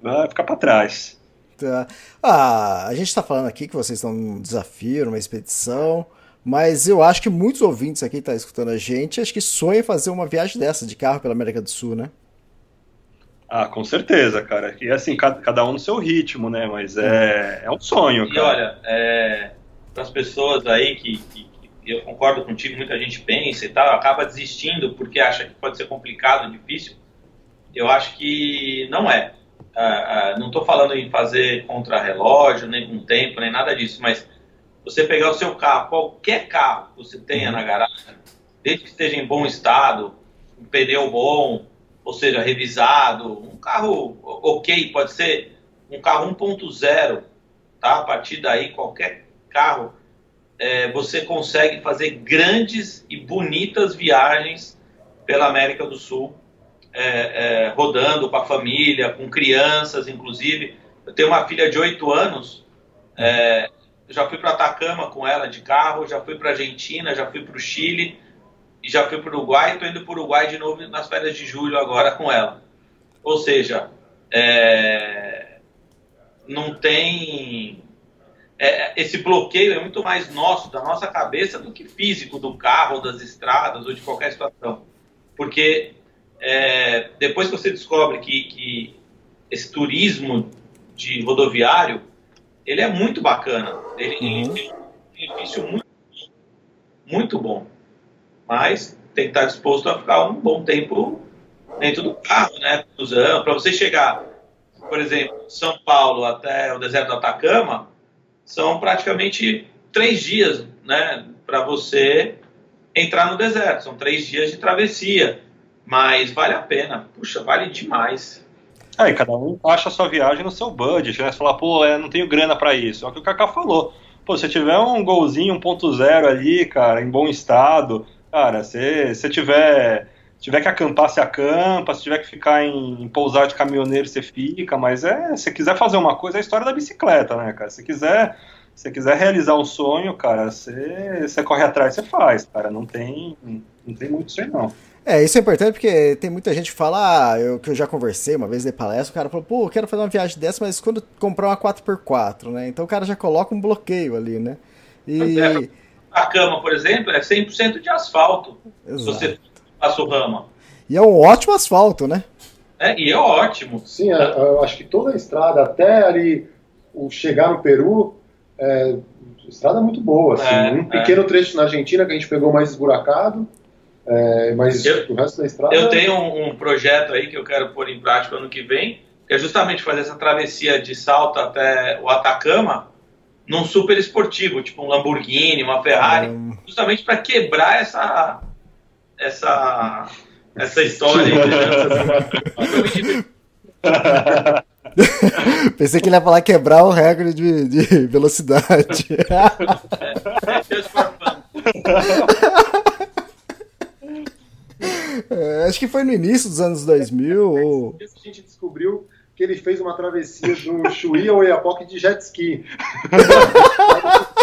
vai 0.00 0.28
ficar 0.28 0.44
para 0.44 0.54
trás. 0.54 1.20
Tá. 1.58 1.86
Ah, 2.22 2.86
a 2.86 2.94
gente 2.94 3.08
está 3.08 3.22
falando 3.22 3.48
aqui 3.48 3.66
que 3.66 3.74
vocês 3.74 3.98
estão 3.98 4.12
num 4.12 4.40
desafio, 4.40 5.06
numa 5.06 5.18
expedição. 5.18 6.06
Mas 6.44 6.88
eu 6.88 7.02
acho 7.02 7.22
que 7.22 7.30
muitos 7.30 7.60
ouvintes 7.60 8.02
aqui 8.02 8.14
que 8.14 8.18
estão 8.18 8.34
tá 8.34 8.36
escutando 8.36 8.70
a 8.70 8.76
gente, 8.76 9.20
acho 9.20 9.32
que 9.32 9.40
sonham 9.40 9.84
fazer 9.84 10.10
uma 10.10 10.26
viagem 10.26 10.60
dessa 10.60 10.86
de 10.86 10.96
carro 10.96 11.20
pela 11.20 11.34
América 11.34 11.62
do 11.62 11.70
Sul, 11.70 11.94
né? 11.94 12.10
Ah, 13.48 13.66
com 13.66 13.84
certeza, 13.84 14.42
cara. 14.42 14.76
E 14.80 14.90
assim, 14.90 15.16
cada, 15.16 15.64
um 15.64 15.72
no 15.72 15.78
seu 15.78 15.98
ritmo, 15.98 16.48
né? 16.48 16.66
Mas 16.66 16.96
é, 16.96 17.62
é 17.64 17.70
um 17.70 17.78
sonho, 17.78 18.28
cara. 18.28 18.36
E 18.36 18.40
olha, 18.40 18.78
é, 18.84 19.50
para 19.92 20.02
as 20.02 20.10
pessoas 20.10 20.66
aí 20.66 20.96
que, 20.96 21.18
que, 21.18 21.51
eu 21.84 22.02
concordo 22.02 22.44
contigo, 22.44 22.76
muita 22.76 22.98
gente 22.98 23.20
pensa 23.20 23.66
e 23.66 23.68
tal, 23.68 23.94
acaba 23.94 24.24
desistindo 24.24 24.94
porque 24.94 25.20
acha 25.20 25.44
que 25.44 25.54
pode 25.54 25.76
ser 25.76 25.86
complicado, 25.86 26.50
difícil. 26.50 26.96
Eu 27.74 27.88
acho 27.88 28.16
que 28.16 28.88
não 28.90 29.10
é. 29.10 29.34
Ah, 29.74 30.32
ah, 30.34 30.38
não 30.38 30.48
estou 30.48 30.64
falando 30.64 30.94
em 30.94 31.10
fazer 31.10 31.66
contra-relógio, 31.66 32.68
nem 32.68 32.86
com 32.86 33.04
tempo, 33.04 33.40
nem 33.40 33.50
nada 33.50 33.74
disso, 33.74 34.02
mas 34.02 34.28
você 34.84 35.04
pegar 35.04 35.30
o 35.30 35.34
seu 35.34 35.54
carro, 35.54 35.88
qualquer 35.88 36.48
carro 36.48 36.88
que 36.90 37.02
você 37.02 37.18
tenha 37.18 37.48
uhum. 37.48 37.56
na 37.56 37.62
garagem, 37.62 38.16
desde 38.62 38.84
que 38.84 38.90
esteja 38.90 39.16
em 39.16 39.26
bom 39.26 39.46
estado, 39.46 40.14
um 40.58 40.64
pneu 40.64 41.10
bom, 41.10 41.66
ou 42.04 42.12
seja, 42.12 42.42
revisado, 42.42 43.32
um 43.32 43.56
carro 43.56 44.18
ok, 44.22 44.90
pode 44.92 45.12
ser 45.12 45.56
um 45.90 46.00
carro 46.00 46.34
1.0, 46.34 47.22
tá? 47.80 47.98
A 47.98 48.02
partir 48.02 48.38
daí, 48.38 48.72
qualquer 48.72 49.26
carro, 49.48 49.94
é, 50.62 50.92
você 50.92 51.22
consegue 51.22 51.80
fazer 51.80 52.10
grandes 52.10 53.04
e 53.10 53.16
bonitas 53.16 53.96
viagens 53.96 54.80
pela 55.26 55.48
América 55.48 55.84
do 55.84 55.96
Sul, 55.96 56.36
é, 56.92 57.02
é, 57.02 57.68
rodando 57.70 58.30
com 58.30 58.36
a 58.36 58.44
família, 58.44 59.10
com 59.10 59.28
crianças, 59.28 60.06
inclusive. 60.06 60.76
Eu 61.04 61.12
tenho 61.12 61.26
uma 61.26 61.48
filha 61.48 61.68
de 61.68 61.76
8 61.76 62.12
anos, 62.12 62.64
é, 63.18 63.70
já 64.08 64.28
fui 64.28 64.38
para 64.38 64.50
Atacama 64.50 65.10
com 65.10 65.26
ela 65.26 65.48
de 65.48 65.62
carro, 65.62 66.06
já 66.06 66.20
fui 66.20 66.36
para 66.36 66.50
Argentina, 66.50 67.12
já 67.12 67.28
fui 67.28 67.42
para 67.44 67.56
o 67.56 67.58
Chile 67.58 68.20
e 68.80 68.88
já 68.88 69.08
fui 69.08 69.18
para 69.18 69.34
o 69.34 69.38
Uruguai. 69.38 69.72
Estou 69.72 69.88
indo 69.88 70.04
para 70.04 70.12
o 70.12 70.20
Uruguai 70.20 70.46
de 70.46 70.58
novo 70.58 70.86
nas 70.86 71.08
férias 71.08 71.36
de 71.36 71.44
julho 71.44 71.76
agora 71.76 72.12
com 72.12 72.30
ela. 72.30 72.62
Ou 73.24 73.36
seja, 73.38 73.90
é, 74.32 75.58
não 76.46 76.72
tem 76.76 77.81
é, 78.62 78.92
esse 78.94 79.18
bloqueio 79.18 79.72
é 79.72 79.80
muito 79.80 80.04
mais 80.04 80.32
nosso, 80.32 80.70
da 80.70 80.80
nossa 80.84 81.08
cabeça, 81.08 81.58
do 81.58 81.72
que 81.72 81.84
físico 81.84 82.38
do 82.38 82.54
carro, 82.54 83.00
das 83.00 83.20
estradas 83.20 83.84
ou 83.84 83.92
de 83.92 84.00
qualquer 84.00 84.30
situação. 84.30 84.84
Porque 85.36 85.94
é, 86.38 87.10
depois 87.18 87.50
que 87.50 87.58
você 87.58 87.72
descobre 87.72 88.20
que, 88.20 88.44
que 88.44 88.96
esse 89.50 89.72
turismo 89.72 90.48
de 90.94 91.24
rodoviário 91.24 92.02
ele 92.64 92.80
é 92.80 92.88
muito 92.88 93.20
bacana. 93.20 93.76
Ele, 93.98 94.44
uhum. 94.44 94.54
tem 94.54 94.72
um 94.72 95.12
benefício 95.12 95.66
muito, 95.66 95.86
muito 97.04 97.40
bom. 97.40 97.66
Mas 98.46 98.96
tem 99.12 99.24
que 99.24 99.30
estar 99.30 99.46
disposto 99.46 99.88
a 99.88 99.98
ficar 99.98 100.28
um 100.28 100.34
bom 100.34 100.62
tempo 100.62 101.20
dentro 101.80 102.00
do 102.04 102.14
carro, 102.14 102.56
né? 102.60 102.84
Para 103.42 103.54
você 103.54 103.72
chegar, 103.72 104.24
por 104.88 105.00
exemplo, 105.00 105.46
São 105.48 105.76
Paulo 105.78 106.24
até 106.24 106.72
o 106.72 106.78
deserto 106.78 107.08
do 107.08 107.14
Atacama, 107.14 107.90
são 108.44 108.78
praticamente 108.80 109.66
três 109.90 110.22
dias, 110.22 110.66
né? 110.84 111.26
Para 111.46 111.64
você 111.64 112.36
entrar 112.94 113.30
no 113.30 113.36
deserto. 113.36 113.84
São 113.84 113.94
três 113.94 114.26
dias 114.26 114.50
de 114.50 114.58
travessia. 114.58 115.40
Mas 115.84 116.30
vale 116.30 116.54
a 116.54 116.60
pena. 116.60 117.08
Puxa, 117.14 117.42
vale 117.42 117.70
demais. 117.70 118.44
É, 118.98 119.12
cada 119.12 119.32
um 119.32 119.58
acha 119.64 119.88
a 119.88 119.92
sua 119.92 120.08
viagem 120.08 120.44
no 120.44 120.50
seu 120.50 120.70
budget, 120.70 121.20
né? 121.20 121.32
Você 121.32 121.38
fala, 121.38 121.56
pô, 121.56 121.84
é, 121.84 121.98
não 121.98 122.08
tenho 122.08 122.28
grana 122.28 122.54
para 122.54 122.74
isso. 122.74 123.04
É 123.04 123.08
o 123.08 123.12
que 123.12 123.18
o 123.18 123.22
Kaká 123.22 123.48
falou. 123.48 123.94
Pô, 124.24 124.36
se 124.36 124.48
tiver 124.48 124.78
um 124.78 125.02
golzinho 125.04 125.58
1.0 125.58 126.26
ali, 126.26 126.64
cara, 126.66 127.02
em 127.02 127.10
bom 127.10 127.26
estado, 127.26 128.06
Cara, 128.32 128.64
se 128.64 129.14
você 129.14 129.28
tiver, 129.28 130.08
tiver 130.42 130.60
que 130.60 130.68
acampar, 130.68 131.08
você 131.08 131.20
acampa, 131.20 131.94
se 131.94 132.02
tiver 132.02 132.18
que 132.18 132.26
ficar 132.26 132.64
em, 132.64 133.00
em 133.00 133.08
pousar 133.08 133.46
de 133.46 133.54
caminhoneiro, 133.54 134.08
você 134.08 134.20
fica, 134.20 134.76
mas 134.76 135.04
é, 135.04 135.36
se 135.36 135.52
quiser 135.52 135.78
fazer 135.78 135.96
uma 135.96 136.16
coisa, 136.16 136.36
é 136.36 136.40
a 136.40 136.40
história 136.40 136.66
da 136.66 136.72
bicicleta, 136.72 137.36
né, 137.36 137.52
cara? 137.52 137.70
Se 137.70 137.84
quiser, 137.84 138.36
se 138.74 138.90
quiser 138.90 139.16
realizar 139.16 139.54
um 139.54 139.64
sonho, 139.64 140.14
cara, 140.14 140.50
você, 140.50 141.20
você 141.22 141.44
corre 141.44 141.62
atrás, 141.62 141.94
você 141.94 142.02
faz, 142.02 142.44
cara, 142.52 142.72
não 142.72 142.84
tem, 142.84 143.36
não 143.86 143.94
tem 143.94 144.10
muito 144.10 144.30
isso 144.30 144.40
aí, 144.40 144.48
não. 144.48 144.72
É, 145.06 145.22
isso 145.22 145.38
é 145.38 145.40
importante 145.40 145.74
porque 145.74 146.16
tem 146.16 146.28
muita 146.28 146.52
gente 146.52 146.72
que 146.72 146.76
fala, 146.76 147.34
ah, 147.34 147.40
eu, 147.40 147.60
que 147.60 147.70
eu 147.70 147.74
já 147.74 147.86
conversei 147.86 148.34
uma 148.34 148.48
vez 148.48 148.64
de 148.64 148.72
palestra, 148.72 149.12
o 149.12 149.14
cara 149.14 149.28
falou, 149.28 149.46
pô, 149.46 149.66
eu 149.66 149.70
quero 149.70 149.86
fazer 149.86 150.02
uma 150.02 150.08
viagem 150.08 150.40
dessa, 150.40 150.64
mas 150.64 150.80
quando 150.80 151.00
comprar 151.20 151.48
uma 151.48 151.56
4x4, 151.56 152.50
né? 152.50 152.66
Então 152.66 152.84
o 152.84 152.88
cara 152.88 153.04
já 153.04 153.14
coloca 153.14 153.54
um 153.54 153.60
bloqueio 153.60 154.16
ali, 154.16 154.40
né? 154.40 154.56
E... 155.06 155.40
É, 155.40 155.68
a 156.10 156.26
cama, 156.26 156.60
por 156.60 156.72
exemplo, 156.72 157.10
é 157.10 157.20
100% 157.20 157.80
de 157.80 157.88
asfalto, 157.88 158.58
Exato. 158.86 158.98
se 158.98 159.04
você 159.04 159.38
passa 159.82 160.00
o 160.00 160.08
rama. 160.08 160.46
E 160.88 160.96
é 160.96 161.02
um 161.02 161.20
ótimo 161.20 161.54
asfalto, 161.54 162.06
né? 162.06 162.22
É, 162.78 162.98
e 162.98 163.10
é 163.10 163.16
ótimo. 163.16 163.82
Sim, 163.84 164.12
é, 164.12 164.16
eu 164.16 164.62
acho 164.62 164.76
que 164.76 164.84
toda 164.84 165.12
a 165.12 165.16
estrada, 165.16 165.62
até 165.62 166.04
ali 166.04 166.48
o 166.94 167.10
chegar 167.10 167.50
no 167.50 167.60
Peru, 167.60 168.14
é, 168.58 168.94
estrada 169.48 169.80
muito 169.80 170.00
boa, 170.00 170.34
assim. 170.34 170.54
É, 170.54 170.70
um 170.72 170.84
pequeno 170.84 171.24
trecho 171.24 171.56
na 171.56 171.64
Argentina 171.64 172.04
que 172.04 172.12
a 172.12 172.14
gente 172.14 172.28
pegou 172.28 172.52
mais 172.52 172.70
esburacado, 172.70 173.46
é, 174.06 174.54
mas 174.54 174.84
eu, 174.84 175.10
o 175.10 175.14
resto 175.14 175.38
da 175.38 175.46
estrada. 175.46 175.74
Eu 175.74 175.88
tenho 175.88 176.14
um, 176.14 176.48
um, 176.48 176.56
projeto 176.56 177.12
aí 177.12 177.28
que 177.28 177.36
eu 177.36 177.44
quero 177.44 177.70
pôr 177.70 177.88
em 177.88 178.00
prática 178.00 178.36
ano 178.36 178.48
que 178.48 178.62
vem, 178.62 179.00
que 179.26 179.34
é 179.34 179.38
justamente 179.38 179.82
fazer 179.82 180.00
essa 180.00 180.14
travessia 180.14 180.80
de 180.80 180.94
salto 180.94 181.38
até 181.38 182.00
o 182.00 182.08
Atacama 182.08 182.88
num 183.48 183.64
super 183.64 183.98
esportivo, 183.98 184.62
tipo 184.62 184.82
um 184.82 184.88
Lamborghini, 184.88 185.62
uma 185.62 185.82
Ferrari, 185.82 186.28
hum. 186.28 186.56
justamente 186.66 187.02
para 187.02 187.16
quebrar 187.16 187.80
essa 187.80 188.42
essa 189.22 190.08
essa 190.54 190.82
história. 190.82 191.34
Pensei 195.78 196.00
que 196.00 196.08
ele 196.08 196.16
ia 196.16 196.20
falar 196.20 196.42
quebrar 196.42 196.84
o 196.84 196.90
recorde 196.90 197.32
de, 197.32 197.66
de 197.68 198.06
velocidade. 198.06 199.06
é, 199.30 199.34
é, 205.30 205.62
é, 205.62 205.64
acho 205.64 205.78
que 205.78 205.88
foi 205.88 206.04
no 206.04 206.12
início 206.12 206.50
dos 206.50 206.60
anos 206.60 206.84
2000. 206.84 207.50
Ou... 207.50 207.96
A 207.98 208.04
gente 208.22 208.42
descobriu 208.42 209.08
que 209.34 209.42
ele 209.42 209.56
fez 209.56 209.80
uma 209.80 209.96
travessia 209.96 210.54
do 210.54 210.90
Chuí 210.90 211.26
ao 211.28 211.38
Oiapoque 211.38 211.86
de 211.86 211.98
jet 211.98 212.20
ski. 212.20 212.66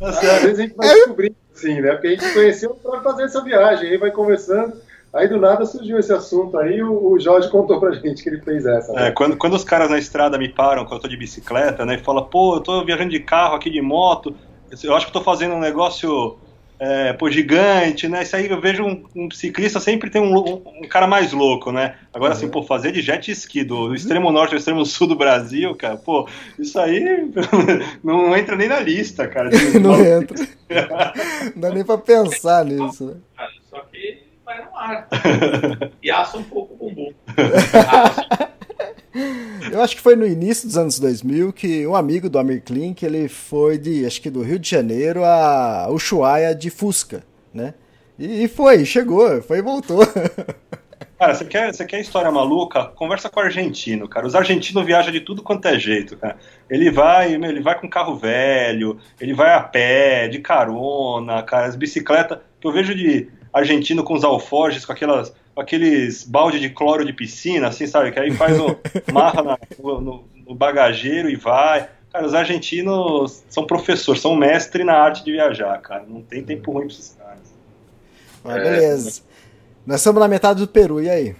Às 0.00 0.42
vezes 0.42 0.58
a 0.58 0.62
gente 0.62 0.74
vai 0.74 0.88
descobrir 0.88 1.34
assim, 1.58 1.80
né? 1.80 1.92
Porque 1.92 2.06
a 2.06 2.10
gente 2.10 2.32
conheceu 2.32 2.70
para 2.74 3.02
fazer 3.02 3.24
essa 3.24 3.42
viagem, 3.42 3.90
aí 3.90 3.98
vai 3.98 4.10
conversando. 4.10 4.74
Aí 5.12 5.26
do 5.26 5.38
nada 5.38 5.64
surgiu 5.64 5.98
esse 5.98 6.12
assunto 6.12 6.58
aí, 6.58 6.82
o, 6.82 7.12
o 7.12 7.18
Jorge 7.18 7.48
contou 7.48 7.80
pra 7.80 7.92
gente 7.92 8.22
que 8.22 8.28
ele 8.28 8.42
fez 8.42 8.66
essa. 8.66 8.92
Né? 8.92 9.08
É, 9.08 9.10
quando, 9.10 9.36
quando 9.36 9.54
os 9.54 9.64
caras 9.64 9.90
na 9.90 9.98
estrada 9.98 10.36
me 10.36 10.48
param, 10.48 10.84
quando 10.84 10.96
eu 10.96 11.02
tô 11.02 11.08
de 11.08 11.16
bicicleta, 11.16 11.84
né, 11.86 11.94
e 11.94 12.04
falam, 12.04 12.24
pô, 12.24 12.56
eu 12.56 12.60
tô 12.60 12.84
viajando 12.84 13.10
de 13.10 13.20
carro 13.20 13.54
aqui 13.54 13.70
de 13.70 13.80
moto, 13.80 14.34
eu 14.82 14.94
acho 14.94 15.06
que 15.06 15.12
tô 15.12 15.22
fazendo 15.22 15.54
um 15.54 15.60
negócio 15.60 16.38
é, 16.80 17.12
pô, 17.12 17.28
gigante, 17.30 18.08
né? 18.08 18.22
Isso 18.22 18.36
aí 18.36 18.48
eu 18.48 18.60
vejo 18.60 18.84
um, 18.84 19.04
um 19.14 19.30
ciclista 19.30 19.80
sempre 19.80 20.10
tem 20.10 20.22
um, 20.22 20.36
um, 20.36 20.88
cara 20.88 21.06
mais 21.06 21.32
louco, 21.32 21.72
né? 21.72 21.96
Agora, 22.14 22.32
assim, 22.32 22.44
uhum. 22.44 22.50
assim, 22.50 22.60
pô, 22.60 22.62
fazer 22.62 22.92
de 22.92 23.02
jet 23.02 23.30
ski 23.32 23.64
do, 23.64 23.88
do 23.88 23.94
extremo 23.94 24.30
norte 24.30 24.52
ao 24.52 24.58
extremo 24.58 24.84
sul 24.86 25.08
do 25.08 25.16
Brasil, 25.16 25.74
cara, 25.74 25.96
pô, 25.96 26.28
isso 26.58 26.78
aí 26.78 27.28
não 28.02 28.36
entra 28.36 28.54
nem 28.54 28.68
na 28.68 28.78
lista, 28.78 29.26
cara. 29.26 29.50
não 29.80 30.00
entra. 30.04 30.36
não 31.54 31.60
dá 31.60 31.70
nem 31.70 31.84
pra 31.84 31.98
pensar 31.98 32.64
nisso, 32.64 33.06
né? 33.06 33.14
Só 33.68 33.80
que 33.80 34.22
vai 34.44 34.64
no 34.64 34.76
ar. 34.76 35.08
E 36.00 36.10
assa 36.10 36.38
um 36.38 36.44
pouco 36.44 36.74
o 36.74 36.76
bumbum. 36.76 37.12
Eu 39.70 39.82
acho 39.82 39.96
que 39.96 40.02
foi 40.02 40.16
no 40.16 40.26
início 40.26 40.66
dos 40.66 40.76
anos 40.76 40.98
2000 40.98 41.52
que 41.52 41.86
um 41.86 41.94
amigo 41.94 42.28
do 42.28 42.38
Amir 42.38 42.62
Klink, 42.62 43.04
ele 43.04 43.28
foi 43.28 43.78
de, 43.78 44.06
acho 44.06 44.20
que 44.20 44.30
do 44.30 44.42
Rio 44.42 44.58
de 44.58 44.68
Janeiro 44.68 45.24
a 45.24 45.88
Ushuaia 45.90 46.54
de 46.54 46.70
Fusca, 46.70 47.22
né? 47.52 47.74
E 48.18 48.48
foi, 48.48 48.84
chegou, 48.84 49.40
foi 49.42 49.58
e 49.58 49.62
voltou. 49.62 50.00
Cara, 51.18 51.34
você 51.34 51.44
quer, 51.44 51.74
você 51.74 51.84
quer 51.84 52.00
história 52.00 52.30
maluca? 52.30 52.84
Conversa 52.84 53.28
com 53.28 53.40
o 53.40 53.42
argentino, 53.42 54.08
cara. 54.08 54.24
Os 54.24 54.36
argentinos 54.36 54.86
viajam 54.86 55.10
de 55.10 55.20
tudo 55.20 55.42
quanto 55.42 55.66
é 55.66 55.76
jeito, 55.76 56.16
cara. 56.16 56.36
Ele 56.70 56.92
vai, 56.92 57.34
ele 57.34 57.60
vai 57.60 57.78
com 57.78 57.90
carro 57.90 58.14
velho, 58.16 59.00
ele 59.20 59.34
vai 59.34 59.52
a 59.52 59.60
pé, 59.60 60.28
de 60.28 60.38
carona, 60.38 61.42
cara, 61.42 61.66
as 61.66 61.74
bicicletas 61.74 62.38
que 62.60 62.66
eu 62.68 62.72
vejo 62.72 62.94
de 62.94 63.28
argentino 63.52 64.02
com 64.02 64.14
os 64.14 64.24
alforjes, 64.24 64.84
com 64.84 64.92
aquelas 64.92 65.32
aqueles 65.56 66.24
balde 66.24 66.60
de 66.60 66.70
cloro 66.70 67.04
de 67.04 67.12
piscina, 67.12 67.68
assim, 67.68 67.86
sabe? 67.86 68.12
Que 68.12 68.20
aí 68.20 68.30
faz 68.30 68.58
o 68.58 68.76
marra 69.12 69.42
na, 69.42 69.58
no, 69.78 70.24
no, 70.46 70.54
bagageiro 70.54 71.28
e 71.28 71.36
vai. 71.36 71.88
Cara, 72.12 72.26
os 72.26 72.34
argentinos 72.34 73.42
são 73.48 73.66
professores, 73.66 74.22
são 74.22 74.34
mestres 74.34 74.86
na 74.86 74.94
arte 74.94 75.24
de 75.24 75.32
viajar, 75.32 75.76
cara. 75.80 76.04
Não 76.08 76.22
tem 76.22 76.42
tempo 76.42 76.72
ruim 76.72 76.86
pra 76.86 76.94
esses 76.94 77.16
caras. 77.18 77.54
Ah, 78.44 78.54
beleza. 78.54 79.20
É, 79.20 79.22
Nós 79.86 80.00
estamos 80.00 80.20
na 80.20 80.28
metade 80.28 80.60
do 80.60 80.68
Peru, 80.68 81.02
e 81.02 81.10
aí? 81.10 81.36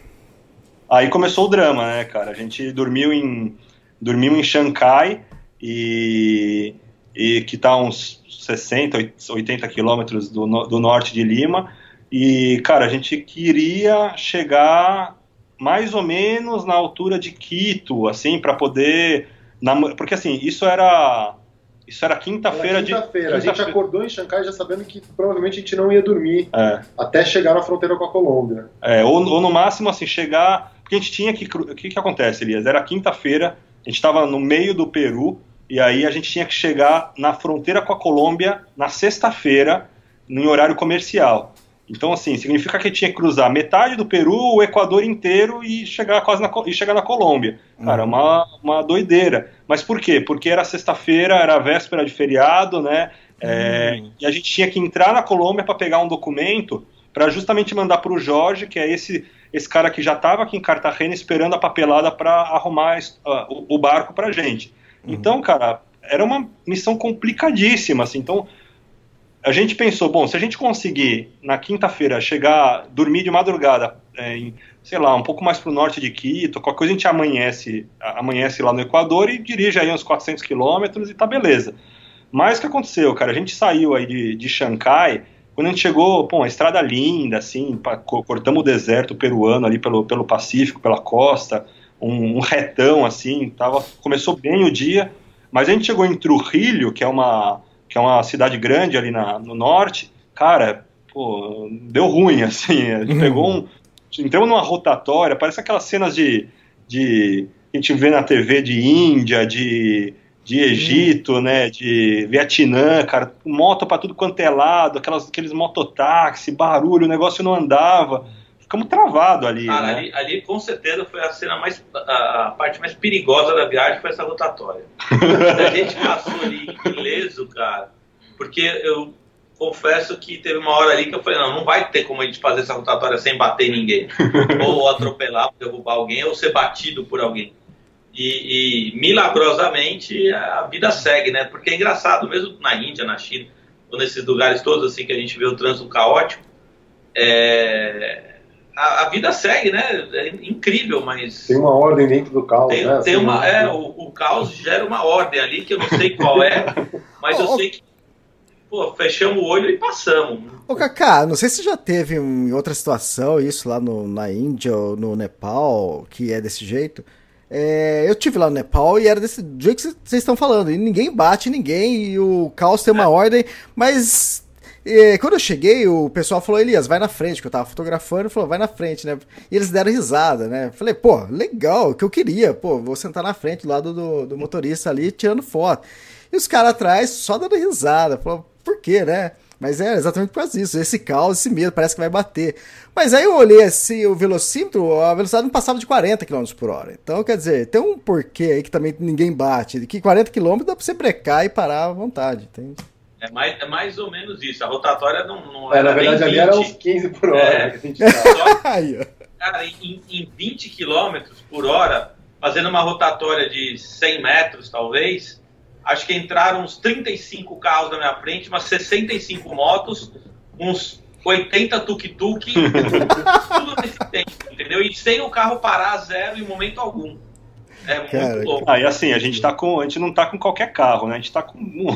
Aí 0.91 1.09
começou 1.09 1.47
o 1.47 1.49
drama, 1.49 1.87
né, 1.87 2.05
cara? 2.05 2.31
A 2.31 2.35
gente 2.35 2.73
dormiu 2.73 3.13
em, 3.13 3.57
dormiu 4.01 4.37
em 4.37 4.43
Xangai 4.43 5.23
e, 5.61 6.75
e 7.15 7.43
que 7.43 7.57
está 7.57 7.77
uns 7.77 8.23
60, 8.29 9.13
80 9.31 9.69
quilômetros 9.69 10.29
do, 10.29 10.47
do 10.67 10.81
norte 10.81 11.13
de 11.13 11.23
Lima. 11.23 11.73
E, 12.11 12.61
cara, 12.65 12.87
a 12.87 12.89
gente 12.89 13.17
queria 13.19 14.17
chegar 14.17 15.17
mais 15.59 15.93
ou 15.93 16.03
menos 16.03 16.65
na 16.65 16.75
altura 16.75 17.19
de 17.19 17.33
Quito, 17.33 18.09
assim, 18.09 18.41
para 18.41 18.55
poder. 18.55 19.29
Porque, 19.97 20.15
assim, 20.15 20.39
isso 20.41 20.65
era. 20.65 21.35
Isso 21.87 22.05
era 22.05 22.17
quinta-feira 22.17 22.83
quinta 22.83 22.83
de. 22.83 22.95
Quinta-feira. 22.95 23.37
A 23.37 23.41
gente 23.41 23.63
acordou 23.63 24.05
em 24.05 24.09
Xangai 24.09 24.45
já 24.45 24.53
sabendo 24.53 24.85
que 24.85 25.03
provavelmente 25.17 25.55
a 25.55 25.61
gente 25.61 25.75
não 25.75 25.91
ia 25.91 26.03
dormir 26.03 26.49
é. 26.53 26.81
até 26.99 27.25
chegar 27.25 27.55
na 27.55 27.63
fronteira 27.63 27.97
com 27.97 28.05
a 28.05 28.11
Colômbia. 28.11 28.67
É, 28.83 29.03
ou, 29.05 29.27
ou 29.27 29.41
no 29.41 29.51
máximo, 29.51 29.89
assim, 29.89 30.07
chegar. 30.07 30.75
Porque 30.83 30.95
a 30.95 30.99
gente 30.99 31.13
tinha 31.13 31.33
que. 31.33 31.45
O 31.45 31.75
que, 31.75 31.89
que 31.89 31.99
acontece, 31.99 32.45
Elias? 32.45 32.67
Era 32.67 32.83
quinta-feira, 32.83 33.59
a 33.85 33.89
gente 33.89 33.97
estava 33.97 34.27
no 34.27 34.39
meio 34.39 34.75
do 34.75 34.87
Peru, 34.87 35.41
e 35.69 35.81
aí 35.81 36.07
a 36.07 36.11
gente 36.11 36.31
tinha 36.31 36.47
que 36.47 36.55
chegar 36.55 37.13
na 37.19 37.35
fronteira 37.35 37.83
com 37.83 37.93
a 37.93 37.99
Colômbia 37.99 38.63
na 38.77 38.89
sexta-feira, 38.89 39.89
em 40.29 40.47
horário 40.47 40.75
comercial. 40.75 41.55
Então, 41.91 42.13
assim, 42.13 42.37
significa 42.37 42.79
que 42.79 42.91
tinha 42.91 43.11
que 43.11 43.17
cruzar 43.17 43.51
metade 43.51 43.97
do 43.97 44.05
Peru, 44.05 44.57
o 44.57 44.63
Equador 44.63 45.03
inteiro 45.03 45.65
e 45.65 45.87
chegar 45.87 46.21
quase 46.21 46.43
na, 46.43 46.51
e 46.67 46.73
chegar 46.73 46.93
na 46.93 47.01
Colômbia. 47.01 47.59
Cara, 47.83 48.03
uhum. 48.03 48.09
uma, 48.09 48.47
uma 48.63 48.83
doideira. 48.83 49.53
Mas 49.67 49.83
por 49.83 50.01
quê? 50.01 50.21
Porque 50.21 50.51
era 50.51 50.65
sexta-feira, 50.65 51.37
era 51.37 51.59
véspera 51.59 52.05
de 52.05 52.13
feriado, 52.13 52.83
né? 52.83 53.11
É, 53.41 53.99
uhum. 53.99 54.11
E 54.21 54.27
a 54.27 54.31
gente 54.31 54.45
tinha 54.45 54.69
que 54.69 54.79
entrar 54.79 55.15
na 55.15 55.23
Colômbia 55.23 55.65
para 55.65 55.75
pegar 55.75 56.01
um 56.01 56.09
documento 56.09 56.87
para 57.13 57.31
justamente 57.31 57.75
mandar 57.75 57.99
para 57.99 58.13
o 58.13 58.19
Jorge, 58.19 58.67
que 58.67 58.79
é 58.79 58.91
esse, 58.91 59.25
esse 59.53 59.69
cara 59.69 59.91
que 59.91 60.03
já 60.03 60.13
estava 60.13 60.43
aqui 60.43 60.57
em 60.57 60.61
Cartagena 60.61 61.15
esperando 61.15 61.55
a 61.55 61.59
papelada 61.59 62.11
para 62.11 62.33
arrumar 62.33 62.99
o, 63.49 63.75
o, 63.75 63.79
barco 63.79 64.13
para 64.13 64.31
gente. 64.31 64.73
Uhum. 65.03 65.15
Então, 65.15 65.41
cara, 65.41 65.81
era 66.03 66.23
uma 66.23 66.49
missão 66.67 66.97
complicadíssima. 66.97 68.05
Assim, 68.05 68.19
então, 68.19 68.47
a 69.43 69.53
gente 69.53 69.75
pensou, 69.75 70.09
bom, 70.09 70.27
se 70.27 70.37
a 70.37 70.41
gente 70.41 70.59
conseguir 70.59 71.31
na 71.43 71.57
quinta-feira 71.57 72.21
chegar, 72.21 72.87
dormir 72.91 73.23
de 73.23 73.31
madrugada, 73.31 73.97
é, 74.17 74.37
em, 74.37 74.55
sei 74.83 74.99
lá, 74.99 75.15
um 75.15 75.23
pouco 75.23 75.45
mais 75.45 75.59
para 75.59 75.71
o 75.71 75.75
norte 75.75 76.01
de 76.01 76.11
Quito, 76.11 76.61
qualquer 76.61 76.79
coisa 76.79 76.93
a 76.93 76.97
gente 76.97 77.07
amanhece, 77.07 77.87
amanhece 78.01 78.63
lá 78.63 78.73
no 78.73 78.81
Equador 78.81 79.31
e 79.31 79.39
dirige 79.39 79.79
aí 79.79 79.91
uns 79.91 80.03
400 80.03 80.43
quilômetros 80.43 81.09
e 81.09 81.15
tá 81.15 81.27
beleza. 81.27 81.75
Mas 82.31 82.59
o 82.59 82.61
que 82.61 82.67
aconteceu, 82.67 83.15
cara? 83.15 83.31
A 83.31 83.35
gente 83.35 83.55
saiu 83.55 83.95
aí 83.95 84.07
de, 84.07 84.35
de 84.35 84.49
Xangai, 84.49 85.23
quando 85.55 85.69
a 85.69 85.71
gente 85.71 85.81
chegou, 85.81 86.27
pô, 86.27 86.45
estrada 86.45 86.81
linda, 86.81 87.39
assim, 87.39 87.77
pra, 87.77 87.97
cortamos 87.97 88.61
o 88.61 88.65
deserto 88.65 89.15
peruano 89.15 89.67
ali 89.67 89.79
pelo, 89.79 90.05
pelo 90.05 90.25
Pacífico, 90.25 90.81
pela 90.81 90.99
costa, 90.99 91.65
um, 92.01 92.37
um 92.37 92.41
retão, 92.41 93.05
assim, 93.05 93.51
tava, 93.51 93.85
começou 94.01 94.37
bem 94.37 94.65
o 94.65 94.71
dia, 94.71 95.11
mas 95.51 95.69
a 95.69 95.73
gente 95.73 95.87
chegou 95.87 96.05
em 96.05 96.15
Trujillo, 96.15 96.93
que 96.93 97.03
é 97.03 97.09
uma 97.09 97.61
que 97.89 97.97
é 97.97 98.01
uma 98.01 98.23
cidade 98.23 98.57
grande 98.59 98.97
ali 98.97 99.11
na, 99.11 99.39
no 99.39 99.55
norte, 99.55 100.13
cara, 100.35 100.87
pô, 101.13 101.69
deu 101.83 102.07
ruim, 102.07 102.43
assim. 102.45 102.93
A 102.93 103.01
gente 103.01 103.13
uhum. 103.13 103.21
pegou 103.21 103.51
um. 103.51 103.69
Entramos 104.19 104.49
numa 104.49 104.63
rotatória, 104.63 105.37
parece 105.37 105.61
aquelas 105.61 105.85
cenas 105.85 106.15
de. 106.15 106.49
de 106.87 107.49
que 107.71 107.77
a 107.77 107.81
gente 107.81 107.93
vê 107.95 108.11
na 108.11 108.23
TV 108.23 108.63
de 108.63 108.81
Índia, 108.81 109.47
de, 109.47 110.15
de 110.43 110.61
Egito, 110.61 111.35
uhum. 111.35 111.43
né, 111.43 111.69
de 111.69 112.27
Vietnã, 112.31 113.05
cara, 113.05 113.35
moto 113.45 113.87
para 113.87 113.99
tudo 113.99 114.15
quanto 114.15 114.41
é 114.41 114.49
lado, 114.49 114.99
aquelas, 114.99 115.29
aqueles 115.29 115.53
mototáxi, 115.53 116.51
barulho, 116.51 117.05
o 117.05 117.09
negócio 117.09 117.45
não 117.45 117.55
andava 117.55 118.27
ficamos 118.69 118.87
travados 118.87 119.49
ali. 119.49 119.67
Cara, 119.67 119.87
né? 119.87 119.93
ali, 119.95 120.13
ali, 120.13 120.43
com 120.43 120.61
certeza 120.61 121.07
foi 121.07 121.21
a 121.21 121.33
cena 121.33 121.57
mais. 121.57 121.85
A, 121.95 122.49
a, 122.49 122.51
parte 122.51 122.79
mais 122.79 122.95
perigosa 122.95 123.55
da 123.55 123.65
viagem 123.65 124.01
foi 124.01 124.11
essa 124.11 124.23
rotatória. 124.23 124.85
a 125.11 125.71
gente 125.71 125.97
passou 125.97 126.41
ali 126.43 126.77
ileso, 126.85 127.49
cara, 127.49 127.91
porque 128.37 128.61
eu. 128.85 129.15
confesso 129.59 130.17
que 130.19 130.39
teve 130.39 130.59
uma 130.59 130.71
hora 130.71 130.93
ali 130.93 131.07
que 131.07 131.15
eu 131.15 131.23
falei, 131.23 131.39
não, 131.39 131.57
não 131.57 131.65
vai 131.65 131.91
ter 131.91 132.05
como 132.05 132.23
a 132.23 132.27
gente 132.27 132.39
fazer 132.39 132.61
essa 132.61 132.75
rotatória 132.75 133.17
sem 133.19 133.37
bater 133.39 133.71
ninguém. 133.71 134.09
ou 134.65 134.89
atropelar, 134.89 135.51
derrubar 135.59 135.95
alguém, 135.95 136.23
ou 136.25 136.35
ser 136.35 136.53
batido 136.53 137.05
por 137.05 137.21
alguém. 137.21 137.55
E, 138.15 138.91
e, 138.93 139.01
milagrosamente 139.01 140.33
a 140.33 140.63
vida 140.63 140.91
segue, 140.91 141.31
né? 141.31 141.45
Porque 141.45 141.71
é 141.71 141.75
engraçado, 141.75 142.29
mesmo 142.29 142.59
na 142.61 142.75
Índia, 142.75 143.05
na 143.05 143.17
China, 143.17 143.49
ou 143.91 143.99
nesses 143.99 144.25
lugares 144.25 144.61
todos 144.61 144.93
assim 144.93 145.07
que 145.07 145.13
a 145.13 145.19
gente 145.19 145.39
vê 145.39 145.47
o 145.47 145.57
trânsito 145.57 145.89
caótico, 145.89 146.43
é... 147.15 148.28
a, 148.79 149.03
a, 149.03 149.09
vida 149.09 149.33
segue, 149.33 149.73
né? 149.73 150.09
É 150.13 150.29
incrível, 150.29 151.05
mas. 151.05 151.49
Tem 151.49 151.57
uma 151.57 151.75
ordem 151.75 152.07
dentro 152.07 152.33
do 152.33 152.45
caos, 152.45 152.69
tem, 152.69 152.87
né? 152.87 153.01
Tem 153.03 153.17
assim, 153.17 153.25
uma, 153.25 153.45
é, 153.45 153.67
o, 153.67 153.77
o, 153.77 154.13
caos 154.13 154.51
gera 154.51 154.87
uma 154.87 155.05
ordem 155.05 155.41
ali 155.41 155.65
que 155.65 155.75
eu 155.75 155.79
não 155.79 155.89
sei 155.89 156.17
qual 156.17 156.41
é, 156.45 156.65
mas 157.21 157.41
eu 157.41 157.49
sei 157.57 157.71
que. 157.71 157.83
Pô, 158.71 158.95
fechamos 158.95 159.43
o 159.43 159.47
olho 159.47 159.69
e 159.69 159.79
passamos. 159.79 160.43
Ô, 160.69 160.77
Kaká, 160.77 161.27
não 161.27 161.35
sei 161.35 161.49
se 161.49 161.63
já 161.63 161.77
teve 161.77 162.17
em 162.17 162.53
outra 162.53 162.75
situação 162.75 163.41
isso 163.41 163.69
lá 163.69 163.81
no, 163.81 164.07
na 164.07 164.31
Índia 164.31 164.77
ou 164.77 164.95
no 164.95 165.17
Nepal, 165.17 166.07
que 166.09 166.33
é 166.33 166.41
desse 166.41 166.65
jeito. 166.65 167.03
É, 167.51 168.05
eu 168.07 168.15
tive 168.15 168.39
lá 168.39 168.49
no 168.49 168.55
Nepal 168.55 169.01
e 169.01 169.09
era 169.09 169.19
desse 169.19 169.45
jeito 169.59 169.79
que 169.79 169.97
vocês 170.05 170.23
estão 170.23 170.37
falando. 170.37 170.71
E 170.71 170.77
ninguém 170.77 171.11
bate 171.11 171.51
ninguém 171.51 172.05
e 172.05 172.19
o 172.19 172.53
caos 172.55 172.83
tem 172.83 172.93
uma 172.93 173.05
é. 173.05 173.09
ordem, 173.09 173.45
mas 173.75 174.47
é, 174.89 175.19
quando 175.19 175.35
eu 175.35 175.39
cheguei, 175.39 175.87
o 175.87 176.09
pessoal 176.11 176.41
falou, 176.41 176.61
Elias, 176.61 176.87
vai 176.87 176.99
na 176.99 177.09
frente, 177.09 177.41
que 177.41 177.47
eu 177.47 177.51
tava 177.51 177.67
fotografando, 177.67 178.31
falou, 178.31 178.49
vai 178.49 178.59
na 178.59 178.69
frente, 178.69 179.07
né? 179.07 179.19
E 179.51 179.57
eles 179.57 179.71
deram 179.71 179.91
risada, 179.91 180.49
né? 180.49 180.71
Falei, 180.73 180.95
pô, 180.95 181.25
legal, 181.31 181.91
o 181.91 181.95
que 181.95 182.05
eu 182.05 182.11
queria, 182.11 182.55
pô, 182.55 182.79
vou 182.79 182.97
sentar 182.97 183.23
na 183.23 183.35
frente 183.35 183.63
do 183.63 183.69
lado 183.69 183.93
do, 183.93 184.27
do 184.27 184.39
motorista 184.39 184.91
ali, 184.91 185.11
tirando 185.11 185.43
foto. 185.43 185.87
E 186.33 186.37
os 186.37 186.47
caras 186.47 186.71
atrás 186.71 187.11
só 187.11 187.39
dando 187.39 187.57
risada, 187.57 188.19
falou, 188.19 188.47
por 188.65 188.81
quê, 188.81 189.05
né? 189.05 189.33
Mas 189.61 189.81
é 189.81 189.95
exatamente 189.95 190.29
por 190.29 190.37
causa 190.37 190.57
disso, 190.57 190.79
esse 190.79 190.99
caos, 190.99 191.39
esse 191.39 191.51
medo, 191.51 191.73
parece 191.73 191.95
que 191.95 192.01
vai 192.01 192.09
bater. 192.09 192.55
Mas 192.95 193.13
aí 193.13 193.25
eu 193.25 193.37
olhei 193.37 193.63
assim, 193.63 194.07
o 194.07 194.15
velocímetro, 194.15 195.01
a 195.01 195.13
velocidade 195.15 195.45
não 195.45 195.51
passava 195.51 195.79
de 195.79 195.87
40 195.87 196.25
km 196.25 196.45
por 196.57 196.71
hora. 196.71 196.97
Então, 197.03 197.25
quer 197.25 197.37
dizer, 197.37 197.67
tem 197.67 197.81
um 197.81 197.99
porquê 197.99 198.45
aí 198.45 198.63
que 198.63 198.71
também 198.71 198.95
ninguém 199.01 199.33
bate, 199.33 199.85
que 199.87 200.01
40 200.01 200.31
km 200.31 200.59
dá 200.59 200.77
pra 200.77 200.85
você 200.85 200.95
brecar 200.95 201.45
e 201.45 201.49
parar 201.49 201.87
à 201.87 201.93
vontade, 201.93 202.45
entende? 202.45 202.77
É 203.21 203.31
mais, 203.31 203.61
é 203.61 203.67
mais 203.67 203.99
ou 203.99 204.11
menos 204.11 204.43
isso. 204.43 204.63
A 204.63 204.67
rotatória 204.69 205.25
não, 205.25 205.53
não 205.53 205.75
é, 205.75 205.79
era. 205.79 205.91
Na 205.91 205.95
verdade, 205.95 206.25
ali 206.25 206.39
era 206.39 206.57
uns 206.57 206.73
15 206.73 207.09
por 207.11 207.31
hora. 207.31 207.41
É. 207.41 207.65
A 207.65 207.77
gente 207.77 207.99
cara, 209.39 209.65
em, 209.65 210.03
em 210.11 210.33
20 210.37 210.71
km 210.71 211.33
por 211.51 211.65
hora, 211.65 212.15
fazendo 212.41 212.69
uma 212.69 212.81
rotatória 212.81 213.49
de 213.49 213.79
100 213.79 214.23
metros, 214.23 214.69
talvez, 214.69 215.43
acho 215.85 216.07
que 216.07 216.15
entraram 216.15 216.63
uns 216.63 216.77
35 216.77 217.57
carros 217.57 217.91
na 217.91 217.99
minha 217.99 218.15
frente, 218.17 218.49
umas 218.49 218.65
65 218.65 219.55
motos, 219.55 220.13
uns 220.59 221.03
80 221.25 221.81
tuk-tuk, 221.81 222.53
tudo 222.55 223.83
nesse 223.83 223.99
tempo, 224.11 224.33
entendeu? 224.51 224.81
E 224.83 224.95
sem 224.95 225.21
o 225.21 225.31
carro 225.31 225.59
parar 225.59 225.97
zero 225.99 226.39
em 226.39 226.43
momento 226.43 226.81
algum. 226.81 227.19
É 227.89 228.01
muito 228.01 228.47
louco. 228.47 228.71
Ah, 228.71 228.79
e 228.79 228.85
assim, 228.85 229.13
a 229.13 229.19
gente 229.19 229.41
tá 229.41 229.53
com. 229.53 229.81
A 229.81 229.85
gente 229.85 229.99
não 229.99 230.13
tá 230.13 230.27
com 230.27 230.39
qualquer 230.39 230.73
carro, 230.73 231.09
né? 231.09 231.15
A 231.15 231.19
gente 231.19 231.33
tá 231.33 231.43
com 231.43 231.59
um, 231.59 231.91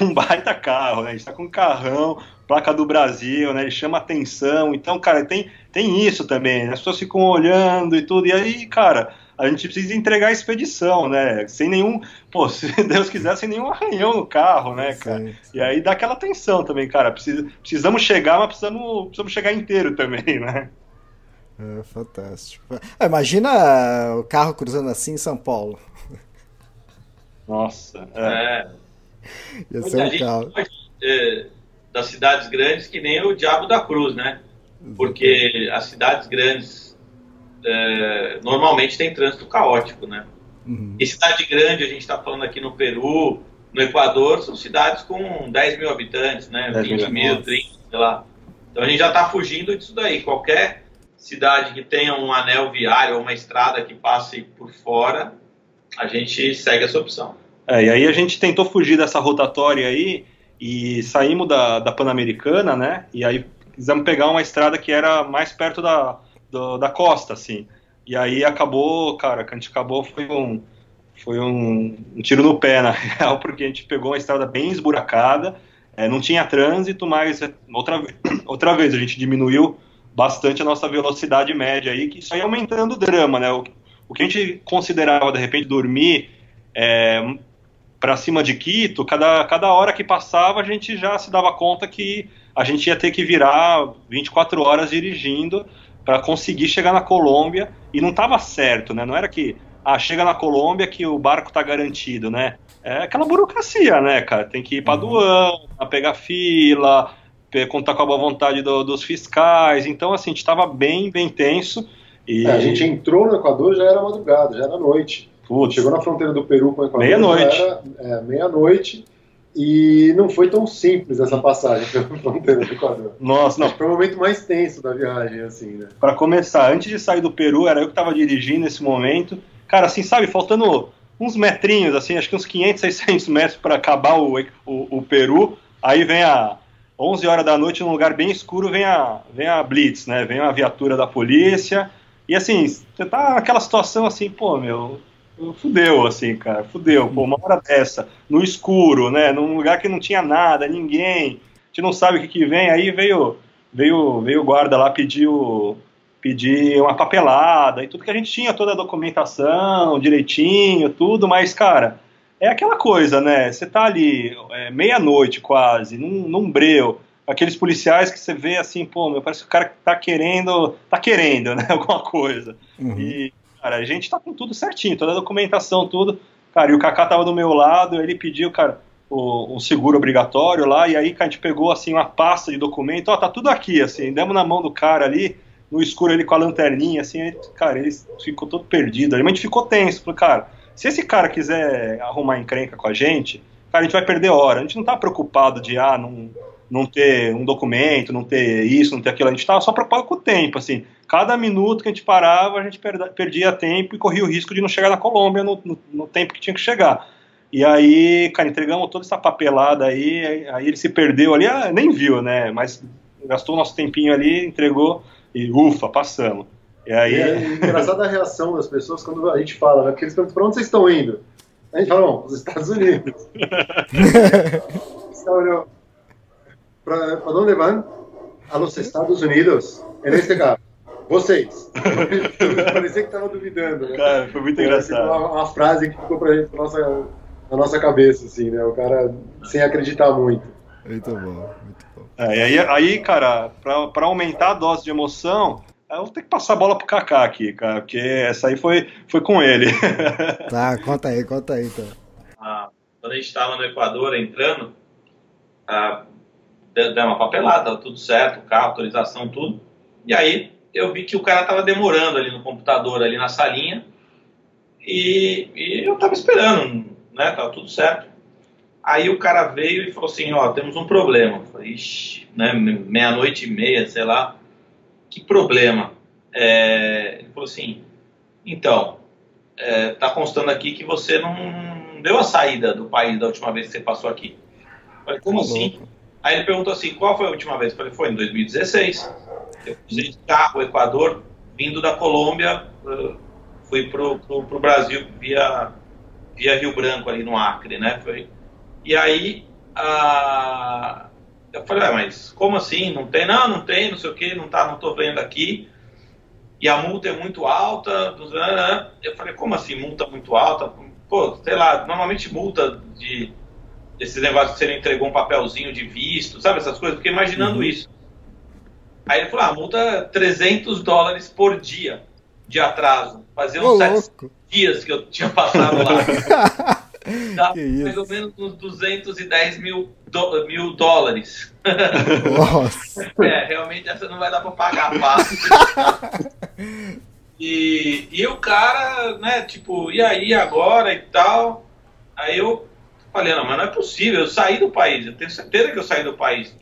um 0.00 0.14
baita 0.14 0.54
carro, 0.54 1.02
né? 1.02 1.10
A 1.10 1.12
gente 1.12 1.24
tá 1.24 1.32
com 1.32 1.42
um 1.42 1.50
carrão, 1.50 2.22
placa 2.46 2.72
do 2.72 2.86
Brasil, 2.86 3.52
né? 3.52 3.62
Ele 3.62 3.70
chama 3.70 3.98
atenção. 3.98 4.72
Então, 4.72 5.00
cara, 5.00 5.24
tem, 5.24 5.50
tem 5.72 6.06
isso 6.06 6.26
também. 6.26 6.66
Né? 6.66 6.72
As 6.72 6.78
pessoas 6.78 6.98
ficam 6.98 7.22
olhando 7.22 7.96
e 7.96 8.02
tudo. 8.02 8.28
E 8.28 8.32
aí, 8.32 8.66
cara, 8.66 9.12
a 9.36 9.48
gente 9.48 9.66
precisa 9.66 9.94
entregar 9.94 10.28
a 10.28 10.32
expedição, 10.32 11.08
né? 11.08 11.48
Sem 11.48 11.68
nenhum, 11.68 12.00
pô, 12.30 12.46
se 12.50 12.70
Deus 12.84 13.10
quiser, 13.10 13.36
sem 13.36 13.48
nenhum 13.48 13.66
arranhão 13.66 14.14
no 14.14 14.26
carro, 14.26 14.76
né, 14.76 14.94
cara? 14.94 15.18
Sim. 15.18 15.34
E 15.54 15.60
aí 15.60 15.80
dá 15.80 15.90
aquela 15.92 16.14
tensão 16.14 16.62
também, 16.62 16.88
cara. 16.88 17.10
Precisa, 17.10 17.46
precisamos 17.60 18.02
chegar, 18.02 18.38
mas 18.38 18.46
precisamos, 18.46 19.06
precisamos 19.06 19.32
chegar 19.32 19.52
inteiro 19.52 19.96
também, 19.96 20.38
né? 20.38 20.70
É 21.58 21.82
fantástico. 21.82 22.64
Ah, 22.98 23.06
imagina 23.06 24.16
o 24.16 24.24
carro 24.24 24.54
cruzando 24.54 24.88
assim 24.88 25.14
em 25.14 25.18
São 25.18 25.36
Paulo. 25.36 25.78
Nossa, 27.46 28.08
é. 28.14 28.22
é. 28.22 28.70
Ia 29.70 29.82
ser 29.82 30.02
um 30.02 30.18
carro. 30.18 30.50
Pode, 30.50 30.70
é, 31.02 31.46
das 31.92 32.06
cidades 32.06 32.48
grandes 32.48 32.86
que 32.86 33.00
nem 33.00 33.24
o 33.24 33.34
Diabo 33.34 33.66
da 33.66 33.80
Cruz, 33.80 34.14
né? 34.14 34.40
Porque 34.96 35.70
as 35.72 35.84
cidades 35.84 36.26
grandes 36.26 36.98
é, 37.64 38.40
normalmente 38.42 38.98
tem 38.98 39.14
trânsito 39.14 39.46
caótico, 39.46 40.06
né? 40.06 40.26
Uhum. 40.66 40.96
E 40.98 41.06
cidade 41.06 41.46
grande, 41.46 41.84
a 41.84 41.88
gente 41.88 42.00
está 42.00 42.18
falando 42.18 42.44
aqui 42.44 42.60
no 42.60 42.72
Peru, 42.72 43.42
no 43.72 43.82
Equador, 43.82 44.42
são 44.42 44.56
cidades 44.56 45.02
com 45.04 45.50
10 45.50 45.78
mil 45.78 45.90
habitantes, 45.90 46.48
né? 46.48 46.72
20 46.74 47.10
mil, 47.10 47.42
30, 47.42 47.68
sei 47.90 47.98
lá. 47.98 48.24
Então 48.70 48.82
a 48.82 48.86
gente 48.88 48.98
já 48.98 49.08
está 49.08 49.28
fugindo 49.28 49.76
disso 49.76 49.94
daí. 49.94 50.22
Qualquer 50.22 50.81
cidade 51.22 51.72
que 51.72 51.84
tenha 51.84 52.18
um 52.18 52.32
anel 52.32 52.72
viário 52.72 53.14
ou 53.14 53.22
uma 53.22 53.32
estrada 53.32 53.80
que 53.82 53.94
passe 53.94 54.42
por 54.58 54.72
fora, 54.72 55.32
a 55.96 56.06
gente 56.08 56.52
segue 56.54 56.84
essa 56.84 56.98
opção. 56.98 57.36
É, 57.66 57.84
e 57.84 57.90
aí 57.90 58.06
a 58.08 58.12
gente 58.12 58.40
tentou 58.40 58.64
fugir 58.64 58.96
dessa 58.98 59.20
rotatória 59.20 59.86
aí 59.86 60.24
e 60.60 61.00
saímos 61.04 61.46
da, 61.46 61.78
da 61.78 61.92
Pan-Americana, 61.92 62.74
né? 62.74 63.06
E 63.14 63.24
aí 63.24 63.46
quisemos 63.72 64.04
pegar 64.04 64.28
uma 64.30 64.42
estrada 64.42 64.76
que 64.76 64.90
era 64.90 65.22
mais 65.22 65.52
perto 65.52 65.80
da, 65.80 66.18
do, 66.50 66.76
da 66.76 66.90
costa, 66.90 67.34
assim. 67.34 67.68
E 68.04 68.16
aí 68.16 68.44
acabou, 68.44 69.16
cara, 69.16 69.44
que 69.44 69.54
a 69.54 69.56
gente 69.56 69.70
acabou 69.70 70.02
foi 70.02 70.26
um 70.26 70.60
foi 71.24 71.38
um, 71.38 71.96
um, 72.16 72.22
tiro 72.22 72.42
no 72.42 72.58
pé, 72.58 72.82
na 72.82 72.90
real, 72.90 73.38
porque 73.38 73.62
a 73.62 73.66
gente 73.68 73.84
pegou 73.84 74.10
uma 74.10 74.18
estrada 74.18 74.44
bem 74.44 74.70
esburacada, 74.72 75.54
é, 75.96 76.08
não 76.08 76.20
tinha 76.20 76.44
trânsito, 76.44 77.06
mas 77.06 77.40
outra, 77.72 78.02
outra 78.44 78.74
vez 78.74 78.92
a 78.92 78.98
gente 78.98 79.16
diminuiu 79.16 79.78
bastante 80.14 80.62
a 80.62 80.64
nossa 80.64 80.88
velocidade 80.88 81.54
média 81.54 81.92
aí, 81.92 82.08
que 82.08 82.18
isso 82.18 82.34
aí 82.34 82.40
aumentando 82.40 82.94
o 82.94 82.98
drama, 82.98 83.40
né? 83.40 83.50
O, 83.50 83.64
o 84.08 84.14
que 84.14 84.22
a 84.22 84.26
gente 84.26 84.60
considerava, 84.64 85.32
de 85.32 85.38
repente, 85.38 85.66
dormir 85.66 86.30
é, 86.74 87.22
para 87.98 88.16
cima 88.16 88.42
de 88.42 88.54
Quito, 88.54 89.04
cada, 89.04 89.44
cada 89.44 89.72
hora 89.72 89.92
que 89.92 90.04
passava 90.04 90.60
a 90.60 90.64
gente 90.64 90.96
já 90.96 91.18
se 91.18 91.30
dava 91.30 91.52
conta 91.52 91.86
que 91.86 92.28
a 92.54 92.64
gente 92.64 92.86
ia 92.86 92.96
ter 92.96 93.10
que 93.10 93.24
virar 93.24 93.88
24 94.10 94.60
horas 94.60 94.90
dirigindo, 94.90 95.64
para 96.04 96.18
conseguir 96.18 96.68
chegar 96.68 96.92
na 96.92 97.00
Colômbia 97.00 97.70
e 97.92 98.00
não 98.00 98.10
estava 98.10 98.38
certo, 98.38 98.92
né? 98.94 99.04
Não 99.04 99.16
era 99.16 99.28
que 99.28 99.56
ah, 99.84 99.98
chega 99.98 100.24
na 100.24 100.34
Colômbia 100.34 100.86
que 100.86 101.06
o 101.06 101.18
barco 101.18 101.48
está 101.48 101.62
garantido, 101.62 102.30
né? 102.30 102.56
É 102.82 102.98
aquela 103.04 103.24
burocracia, 103.24 104.00
né, 104.00 104.20
cara? 104.22 104.44
Tem 104.44 104.62
que 104.62 104.76
ir 104.76 104.82
para 104.82 105.00
uhum. 105.00 105.16
aduana, 105.16 105.86
pegar 105.88 106.14
fila, 106.14 107.12
contar 107.68 107.94
com 107.94 108.02
a 108.02 108.06
boa 108.06 108.18
vontade 108.18 108.62
do, 108.62 108.82
dos 108.82 109.02
fiscais. 109.02 109.86
Então, 109.86 110.12
assim, 110.12 110.30
a 110.30 110.32
gente 110.32 110.38
estava 110.38 110.66
bem, 110.66 111.10
bem 111.10 111.28
tenso. 111.28 111.88
E... 112.26 112.46
É, 112.46 112.52
a 112.52 112.60
gente 112.60 112.84
entrou 112.84 113.26
no 113.26 113.36
Equador 113.36 113.74
já 113.74 113.84
era 113.84 114.00
madrugada, 114.00 114.56
já 114.56 114.64
era 114.64 114.78
noite. 114.78 115.30
Putz. 115.46 115.74
Chegou 115.74 115.90
na 115.90 116.00
fronteira 116.00 116.32
do 116.32 116.44
Peru 116.44 116.72
com 116.72 116.82
o 116.82 116.84
Equador. 116.86 117.06
Meia-noite. 117.06 117.62
É, 117.98 118.20
meia-noite. 118.22 119.04
E 119.54 120.14
não 120.16 120.30
foi 120.30 120.48
tão 120.48 120.66
simples 120.66 121.20
essa 121.20 121.36
passagem 121.36 121.86
pela 121.88 122.08
fronteira 122.18 122.64
do 122.64 122.72
Equador. 122.72 123.12
Nossa, 123.20 123.58
não. 123.58 123.66
Acho 123.66 123.76
foi 123.76 123.86
o 123.86 123.90
momento 123.90 124.18
mais 124.18 124.46
tenso 124.46 124.82
da 124.82 124.94
viagem, 124.94 125.40
assim, 125.40 125.72
né? 125.72 125.88
Para 126.00 126.14
começar, 126.14 126.72
antes 126.72 126.88
de 126.88 126.98
sair 126.98 127.20
do 127.20 127.30
Peru, 127.30 127.68
era 127.68 127.80
eu 127.80 127.86
que 127.86 127.92
estava 127.92 128.14
dirigindo 128.14 128.60
nesse 128.60 128.82
momento. 128.82 129.36
Cara, 129.68 129.86
assim, 129.86 130.02
sabe, 130.02 130.26
faltando 130.26 130.88
uns 131.20 131.36
metrinhos, 131.36 131.94
assim, 131.94 132.16
acho 132.16 132.28
que 132.28 132.36
uns 132.36 132.46
500, 132.46 132.80
600 132.80 133.28
metros 133.28 133.56
para 133.56 133.74
acabar 133.74 134.18
o, 134.18 134.38
o, 134.66 134.98
o, 134.98 135.02
Peru. 135.02 135.58
Aí 135.82 136.04
vem 136.04 136.22
a 136.22 136.56
11 137.02 137.26
horas 137.26 137.44
da 137.44 137.58
noite, 137.58 137.82
num 137.82 137.90
lugar 137.90 138.14
bem 138.14 138.30
escuro, 138.30 138.70
vem 138.70 138.84
a, 138.84 139.20
vem 139.34 139.48
a 139.48 139.62
Blitz, 139.62 140.06
né? 140.06 140.24
Vem 140.24 140.38
a 140.38 140.52
viatura 140.52 140.96
da 140.96 141.06
polícia. 141.06 141.90
E 142.28 142.34
assim, 142.34 142.66
você 142.66 143.04
tá 143.04 143.34
naquela 143.34 143.58
situação 143.58 144.06
assim, 144.06 144.30
pô, 144.30 144.56
meu, 144.56 145.00
fudeu, 145.54 146.06
assim, 146.06 146.36
cara, 146.36 146.64
fudeu. 146.64 147.08
Pô, 147.08 147.24
uma 147.24 147.36
hora 147.42 147.60
dessa, 147.60 148.08
no 148.30 148.42
escuro, 148.42 149.10
né, 149.10 149.32
num 149.32 149.56
lugar 149.56 149.80
que 149.80 149.88
não 149.88 149.98
tinha 149.98 150.22
nada, 150.22 150.68
ninguém, 150.68 151.40
a 151.64 151.66
gente 151.68 151.82
não 151.82 151.92
sabe 151.92 152.18
o 152.18 152.20
que, 152.20 152.28
que 152.28 152.44
vem, 152.46 152.70
aí 152.70 152.90
veio, 152.90 153.36
veio, 153.72 154.20
veio 154.20 154.40
o 154.40 154.44
guarda 154.44 154.76
lá 154.76 154.90
pedir, 154.90 155.28
pedir 156.20 156.80
uma 156.80 156.94
papelada 156.94 157.82
e 157.82 157.88
tudo 157.88 158.04
que 158.04 158.10
a 158.10 158.14
gente 158.14 158.30
tinha, 158.30 158.54
toda 158.54 158.72
a 158.72 158.76
documentação 158.76 159.98
direitinho, 159.98 160.90
tudo, 160.90 161.26
mas, 161.26 161.52
cara, 161.52 161.98
é 162.42 162.48
aquela 162.48 162.76
coisa, 162.76 163.20
né, 163.20 163.52
você 163.52 163.64
tá 163.64 163.84
ali, 163.84 164.36
é, 164.50 164.68
meia-noite 164.68 165.40
quase, 165.40 165.96
num, 165.96 166.28
num 166.28 166.50
breu, 166.50 167.00
aqueles 167.24 167.54
policiais 167.54 168.10
que 168.10 168.18
você 168.18 168.34
vê 168.34 168.56
assim, 168.56 168.84
pô, 168.84 169.08
meu, 169.08 169.22
parece 169.22 169.42
que 169.42 169.46
o 169.46 169.50
cara 169.50 169.72
tá 169.84 169.94
querendo, 169.94 170.74
tá 170.90 170.98
querendo, 170.98 171.54
né, 171.54 171.66
alguma 171.70 172.00
coisa. 172.00 172.56
Uhum. 172.76 172.98
E 172.98 173.32
cara, 173.62 173.76
a 173.76 173.84
gente 173.84 174.10
tá 174.10 174.18
com 174.18 174.34
tudo 174.34 174.52
certinho, 174.54 174.96
toda 174.96 175.12
a 175.12 175.14
documentação, 175.14 175.86
tudo. 175.86 176.18
Cara, 176.52 176.72
e 176.72 176.74
o 176.74 176.80
Kaká 176.80 177.06
tava 177.06 177.24
do 177.24 177.32
meu 177.32 177.54
lado, 177.54 178.02
ele 178.02 178.16
pediu, 178.16 178.50
cara, 178.50 178.80
o, 179.08 179.54
um 179.54 179.60
seguro 179.60 179.96
obrigatório 179.96 180.66
lá, 180.66 180.88
e 180.88 180.96
aí 180.96 181.16
a 181.16 181.24
gente 181.24 181.38
pegou, 181.38 181.70
assim, 181.70 181.92
uma 181.92 182.06
pasta 182.06 182.50
de 182.50 182.58
documento, 182.58 183.08
ó, 183.08 183.16
tá 183.16 183.28
tudo 183.28 183.50
aqui, 183.50 183.80
assim, 183.80 184.12
demos 184.12 184.34
na 184.34 184.44
mão 184.44 184.60
do 184.60 184.70
cara 184.72 185.04
ali, 185.04 185.36
no 185.70 185.80
escuro 185.80 186.12
ele 186.12 186.24
com 186.24 186.34
a 186.34 186.38
lanterninha, 186.38 187.02
assim, 187.02 187.20
ele, 187.20 187.38
cara, 187.54 187.78
ele 187.78 187.90
ficou 188.20 188.48
todo 188.48 188.64
perdido, 188.64 189.14
a 189.14 189.22
gente 189.22 189.40
ficou 189.40 189.62
tenso, 189.64 190.02
falou, 190.02 190.16
cara, 190.16 190.48
se 190.74 190.88
esse 190.88 191.04
cara 191.04 191.28
quiser 191.28 192.00
arrumar 192.00 192.38
encrenca 192.38 192.76
com 192.76 192.88
a 192.88 192.94
gente, 192.94 193.42
cara, 193.70 193.82
a 193.82 193.84
gente 193.84 193.92
vai 193.92 194.04
perder 194.04 194.30
hora, 194.30 194.60
a 194.60 194.62
gente 194.62 194.76
não 194.76 194.84
tá 194.84 194.96
preocupado 194.96 195.60
de, 195.60 195.78
ah, 195.78 195.96
não, 195.98 196.30
não 196.70 196.86
ter 196.86 197.34
um 197.34 197.44
documento, 197.44 198.12
não 198.12 198.24
ter 198.24 198.64
isso, 198.64 198.94
não 198.94 199.02
ter 199.02 199.10
aquilo. 199.10 199.28
A 199.28 199.32
gente 199.32 199.40
estava 199.40 199.60
só 199.60 199.72
preocupado 199.72 200.04
com 200.04 200.14
o 200.14 200.20
tempo, 200.20 200.58
assim. 200.58 200.84
Cada 201.06 201.36
minuto 201.36 201.82
que 201.82 201.88
a 201.88 201.92
gente 201.92 202.02
parava, 202.02 202.58
a 202.58 202.62
gente 202.62 202.80
perdia 203.14 203.52
tempo 203.52 203.94
e 203.94 203.98
corria 203.98 204.24
o 204.24 204.26
risco 204.26 204.54
de 204.54 204.60
não 204.62 204.68
chegar 204.68 204.88
na 204.88 204.96
Colômbia 204.96 205.44
no, 205.44 205.60
no, 205.62 205.78
no 205.92 206.06
tempo 206.06 206.32
que 206.32 206.40
tinha 206.40 206.54
que 206.54 206.60
chegar. 206.60 207.06
E 207.52 207.62
aí, 207.62 208.30
cara, 208.30 208.48
entregamos 208.48 208.88
toda 208.88 209.04
essa 209.04 209.18
papelada 209.18 209.84
aí, 209.84 210.48
aí 210.48 210.66
ele 210.66 210.76
se 210.76 210.88
perdeu 210.88 211.34
ali, 211.34 211.46
ah, 211.46 211.70
nem 211.70 211.90
viu, 211.90 212.22
né? 212.22 212.50
Mas 212.50 212.82
gastou 213.26 213.54
nosso 213.54 213.76
tempinho 213.76 214.14
ali, 214.14 214.46
entregou 214.46 215.04
e 215.34 215.50
ufa, 215.50 215.88
passamos. 215.88 216.46
E 216.86 216.92
aí... 216.92 217.14
É 217.14 217.54
engraçada 217.54 218.04
a 218.04 218.08
reação 218.08 218.56
das 218.56 218.66
pessoas 218.68 219.02
quando 219.02 219.30
a 219.30 219.38
gente 219.38 219.54
fala, 219.54 219.84
né? 219.84 219.90
Porque 219.90 220.04
eles 220.04 220.14
perguntam, 220.14 220.34
pra 220.34 220.44
onde 220.44 220.54
vocês 220.54 220.66
estão 220.66 220.88
indo? 220.90 221.20
A 221.72 221.78
gente 221.78 221.88
fala, 221.88 222.02
bom, 222.02 222.24
os 222.26 222.34
Estados 222.34 222.68
Unidos. 222.68 223.14
¿Para 226.84 227.16
dónde 227.16 227.54
van? 227.54 227.84
A 228.50 228.58
los 228.58 228.76
Estados 228.76 229.22
Unidos. 229.22 229.84
En 230.04 230.12
este 230.12 230.36
caso. 230.36 230.58
Vocês. 231.08 231.70
Parecia 232.72 233.02
que 233.02 233.08
estava 233.08 233.28
duvidando, 233.28 233.88
né? 233.88 233.96
Cara, 233.96 234.28
foi 234.28 234.40
muito 234.40 234.60
engraçado. 234.60 235.04
Uma, 235.04 235.32
uma, 235.32 235.46
frase 235.46 235.90
que 235.90 235.96
ficou 235.96 236.18
pra 236.18 236.34
gente 236.34 236.50
na 236.52 236.62
nossa, 236.62 237.06
na 237.50 237.56
nossa 237.56 237.78
cabeça, 237.78 238.26
assim, 238.26 238.50
né? 238.50 238.64
O 238.64 238.72
cara 238.72 239.14
sem 239.44 239.62
acreditar 239.62 240.12
muito. 240.12 240.46
Muito 240.84 241.10
bom, 241.10 241.18
muito 241.20 241.86
bom. 241.96 242.02
É, 242.18 242.36
e 242.36 242.42
aí, 242.42 242.58
aí, 242.58 242.98
cara, 243.00 243.50
pra, 243.62 243.88
pra 243.88 244.06
aumentar 244.06 244.50
a 244.50 244.54
dose 244.54 244.84
de 244.84 244.90
emoção, 244.90 245.62
eu 245.96 246.04
vou 246.04 246.12
ter 246.12 246.22
que 246.22 246.28
passar 246.28 246.54
a 246.54 246.56
bola 246.56 246.76
pro 246.76 246.86
Kaká 246.86 247.22
aqui, 247.22 247.52
cara, 247.52 247.80
porque 247.80 247.98
essa 247.98 248.48
aí 248.48 248.56
foi, 248.56 248.88
foi 249.08 249.20
com 249.20 249.42
ele. 249.42 249.66
Tá, 250.48 250.78
conta 250.78 251.08
aí, 251.08 251.24
conta 251.24 251.54
aí, 251.54 251.66
então. 251.66 251.86
Ah, 252.38 252.70
quando 253.00 253.12
a 253.12 253.16
gente 253.16 253.26
estava 253.26 253.56
no 253.56 253.64
Equador 253.64 254.14
entrando, 254.14 254.72
ah, 255.66 256.04
deu 256.74 257.04
uma 257.04 257.18
papelada, 257.18 257.76
tudo 257.76 257.96
certo, 257.96 258.46
carro, 258.46 258.68
autorização, 258.68 259.28
tudo. 259.28 259.60
E 260.06 260.14
aí 260.14 260.52
eu 260.72 260.92
vi 260.92 261.04
que 261.04 261.16
o 261.16 261.22
cara 261.22 261.44
tava 261.44 261.62
demorando 261.62 262.18
ali 262.18 262.30
no 262.30 262.42
computador, 262.42 263.02
ali 263.02 263.16
na 263.16 263.28
salinha, 263.28 263.84
e, 264.80 265.48
e 265.54 265.84
eu 265.86 265.96
tava 265.96 266.14
esperando, 266.14 266.86
né, 267.12 267.30
tava 267.32 267.50
tudo 267.50 267.68
certo. 267.68 268.10
Aí 268.82 269.08
o 269.08 269.18
cara 269.18 269.48
veio 269.48 269.84
e 269.84 269.92
falou 269.92 270.10
assim, 270.10 270.32
ó, 270.32 270.52
temos 270.52 270.74
um 270.74 270.86
problema. 270.86 271.38
Eu 271.38 271.46
falei, 271.46 271.72
ixi, 271.72 272.26
né, 272.34 272.52
meia-noite 272.52 273.46
e 273.46 273.50
meia, 273.50 273.86
sei 273.86 274.02
lá, 274.02 274.36
que 275.12 275.20
problema? 275.22 275.92
É, 276.34 277.18
ele 277.18 277.28
falou 277.34 277.44
assim, 277.44 277.84
então, 278.46 278.98
é, 279.58 279.90
tá 279.90 280.08
constando 280.08 280.50
aqui 280.50 280.72
que 280.72 280.84
você 280.84 281.18
não 281.18 282.00
deu 282.00 282.18
a 282.18 282.24
saída 282.24 282.72
do 282.72 282.86
país 282.86 283.20
da 283.20 283.26
última 283.26 283.52
vez 283.52 283.66
que 283.66 283.72
você 283.72 283.80
passou 283.80 284.08
aqui. 284.08 284.38
Eu 285.00 285.04
falei, 285.04 285.20
como 285.20 285.40
tá 285.40 285.44
assim? 285.44 285.80
Aí 286.22 286.36
ele 286.36 286.44
perguntou 286.44 286.72
assim, 286.72 286.94
qual 286.94 287.18
foi 287.18 287.26
a 287.26 287.30
última 287.30 287.58
vez? 287.58 287.72
Eu 287.72 287.76
falei, 287.76 287.92
foi 287.92 288.10
em 288.10 288.14
2016. 288.14 289.14
Eu 289.66 289.76
fui 289.86 290.02
de 290.02 290.16
carro, 290.26 290.62
Equador, 290.62 291.22
vindo 291.58 291.82
da 291.82 291.94
Colômbia, 291.94 292.68
uh, 292.82 293.16
fui 293.68 293.90
pro, 293.90 294.18
pro, 294.18 294.44
pro, 294.44 294.58
Brasil 294.58 295.06
via, 295.20 295.72
via 296.34 296.58
Rio 296.58 296.74
Branco, 296.74 297.10
ali 297.10 297.22
no 297.22 297.36
Acre, 297.36 297.78
né? 297.78 298.00
Foi, 298.02 298.28
e 298.82 298.96
aí, 298.96 299.44
uh, 299.76 301.11
eu 301.52 301.66
falei, 301.66 301.84
ah, 301.84 301.92
mas 301.92 302.32
como 302.32 302.56
assim? 302.56 302.92
Não 302.92 303.06
tem? 303.06 303.26
Não, 303.26 303.48
não 303.48 303.64
tem, 303.64 303.90
não 303.90 303.98
sei 303.98 304.10
o 304.10 304.14
que, 304.14 304.34
não, 304.34 304.48
tá, 304.48 304.66
não 304.66 304.78
tô 304.78 304.94
vendo 304.94 305.18
aqui. 305.18 305.68
E 306.60 306.68
a 306.68 306.78
multa 306.78 307.08
é 307.08 307.12
muito 307.12 307.44
alta. 307.44 308.16
Eu 309.02 309.16
falei, 309.16 309.34
como 309.34 309.54
assim, 309.54 309.74
multa 309.74 310.06
muito 310.06 310.34
alta? 310.34 310.72
Pô, 311.08 311.36
sei 311.42 311.54
lá, 311.54 311.86
normalmente 311.86 312.32
multa 312.32 312.80
de 312.96 313.32
esses 314.00 314.22
negócios 314.22 314.52
que 314.52 314.58
você 314.58 314.66
não 314.66 314.78
entregou 314.78 315.08
um 315.08 315.12
papelzinho 315.12 315.72
de 315.72 315.86
visto, 315.86 316.40
sabe 316.40 316.58
essas 316.58 316.78
coisas? 316.78 316.98
Fiquei 316.98 317.12
imaginando 317.12 317.56
uhum. 317.56 317.62
isso. 317.62 317.88
Aí 319.06 319.20
ele 319.20 319.30
falou, 319.30 319.44
ah, 319.44 319.52
multa 319.52 320.08
300 320.12 320.82
dólares 320.82 321.28
por 321.28 321.60
dia 321.60 322.04
de 322.48 322.60
atraso. 322.60 323.24
Fazia 323.34 323.62
uns 323.62 323.78
sete 323.78 324.30
dias 324.48 324.84
que 324.84 324.92
eu 324.92 325.06
tinha 325.06 325.28
passado 325.28 325.78
lá. 325.82 326.78
Dá 327.34 327.54
mais 327.54 327.96
ou 327.96 328.06
menos 328.06 328.32
uns 328.38 328.54
210 328.54 329.58
mil, 329.58 329.92
do, 330.06 330.46
mil 330.46 330.74
dólares. 330.74 331.52
Nossa. 332.38 333.12
é, 333.22 333.46
realmente 333.46 333.88
essa 333.88 334.08
não 334.08 334.18
vai 334.18 334.30
dar 334.30 334.40
pra 334.40 334.50
pagar 334.50 334.98
fácil. 334.98 335.38
e, 337.38 338.08
e 338.10 338.26
o 338.26 338.36
cara, 338.36 339.18
né, 339.18 339.42
tipo, 339.42 339.90
e 339.90 340.00
aí 340.00 340.34
agora 340.34 340.92
e 340.92 341.00
tal? 341.00 341.66
Aí 342.16 342.38
eu 342.38 342.68
Falei, 343.12 343.34
não, 343.34 343.44
mas 343.44 343.58
não 343.58 343.64
é 343.64 343.68
possível, 343.68 344.20
eu 344.20 344.26
saí 344.26 344.58
do 344.58 344.70
país, 344.70 345.06
eu 345.06 345.12
tenho 345.12 345.30
certeza 345.30 345.70
que 345.70 345.78
eu 345.78 345.82
saí 345.82 346.02
do 346.02 346.14
país. 346.14 346.56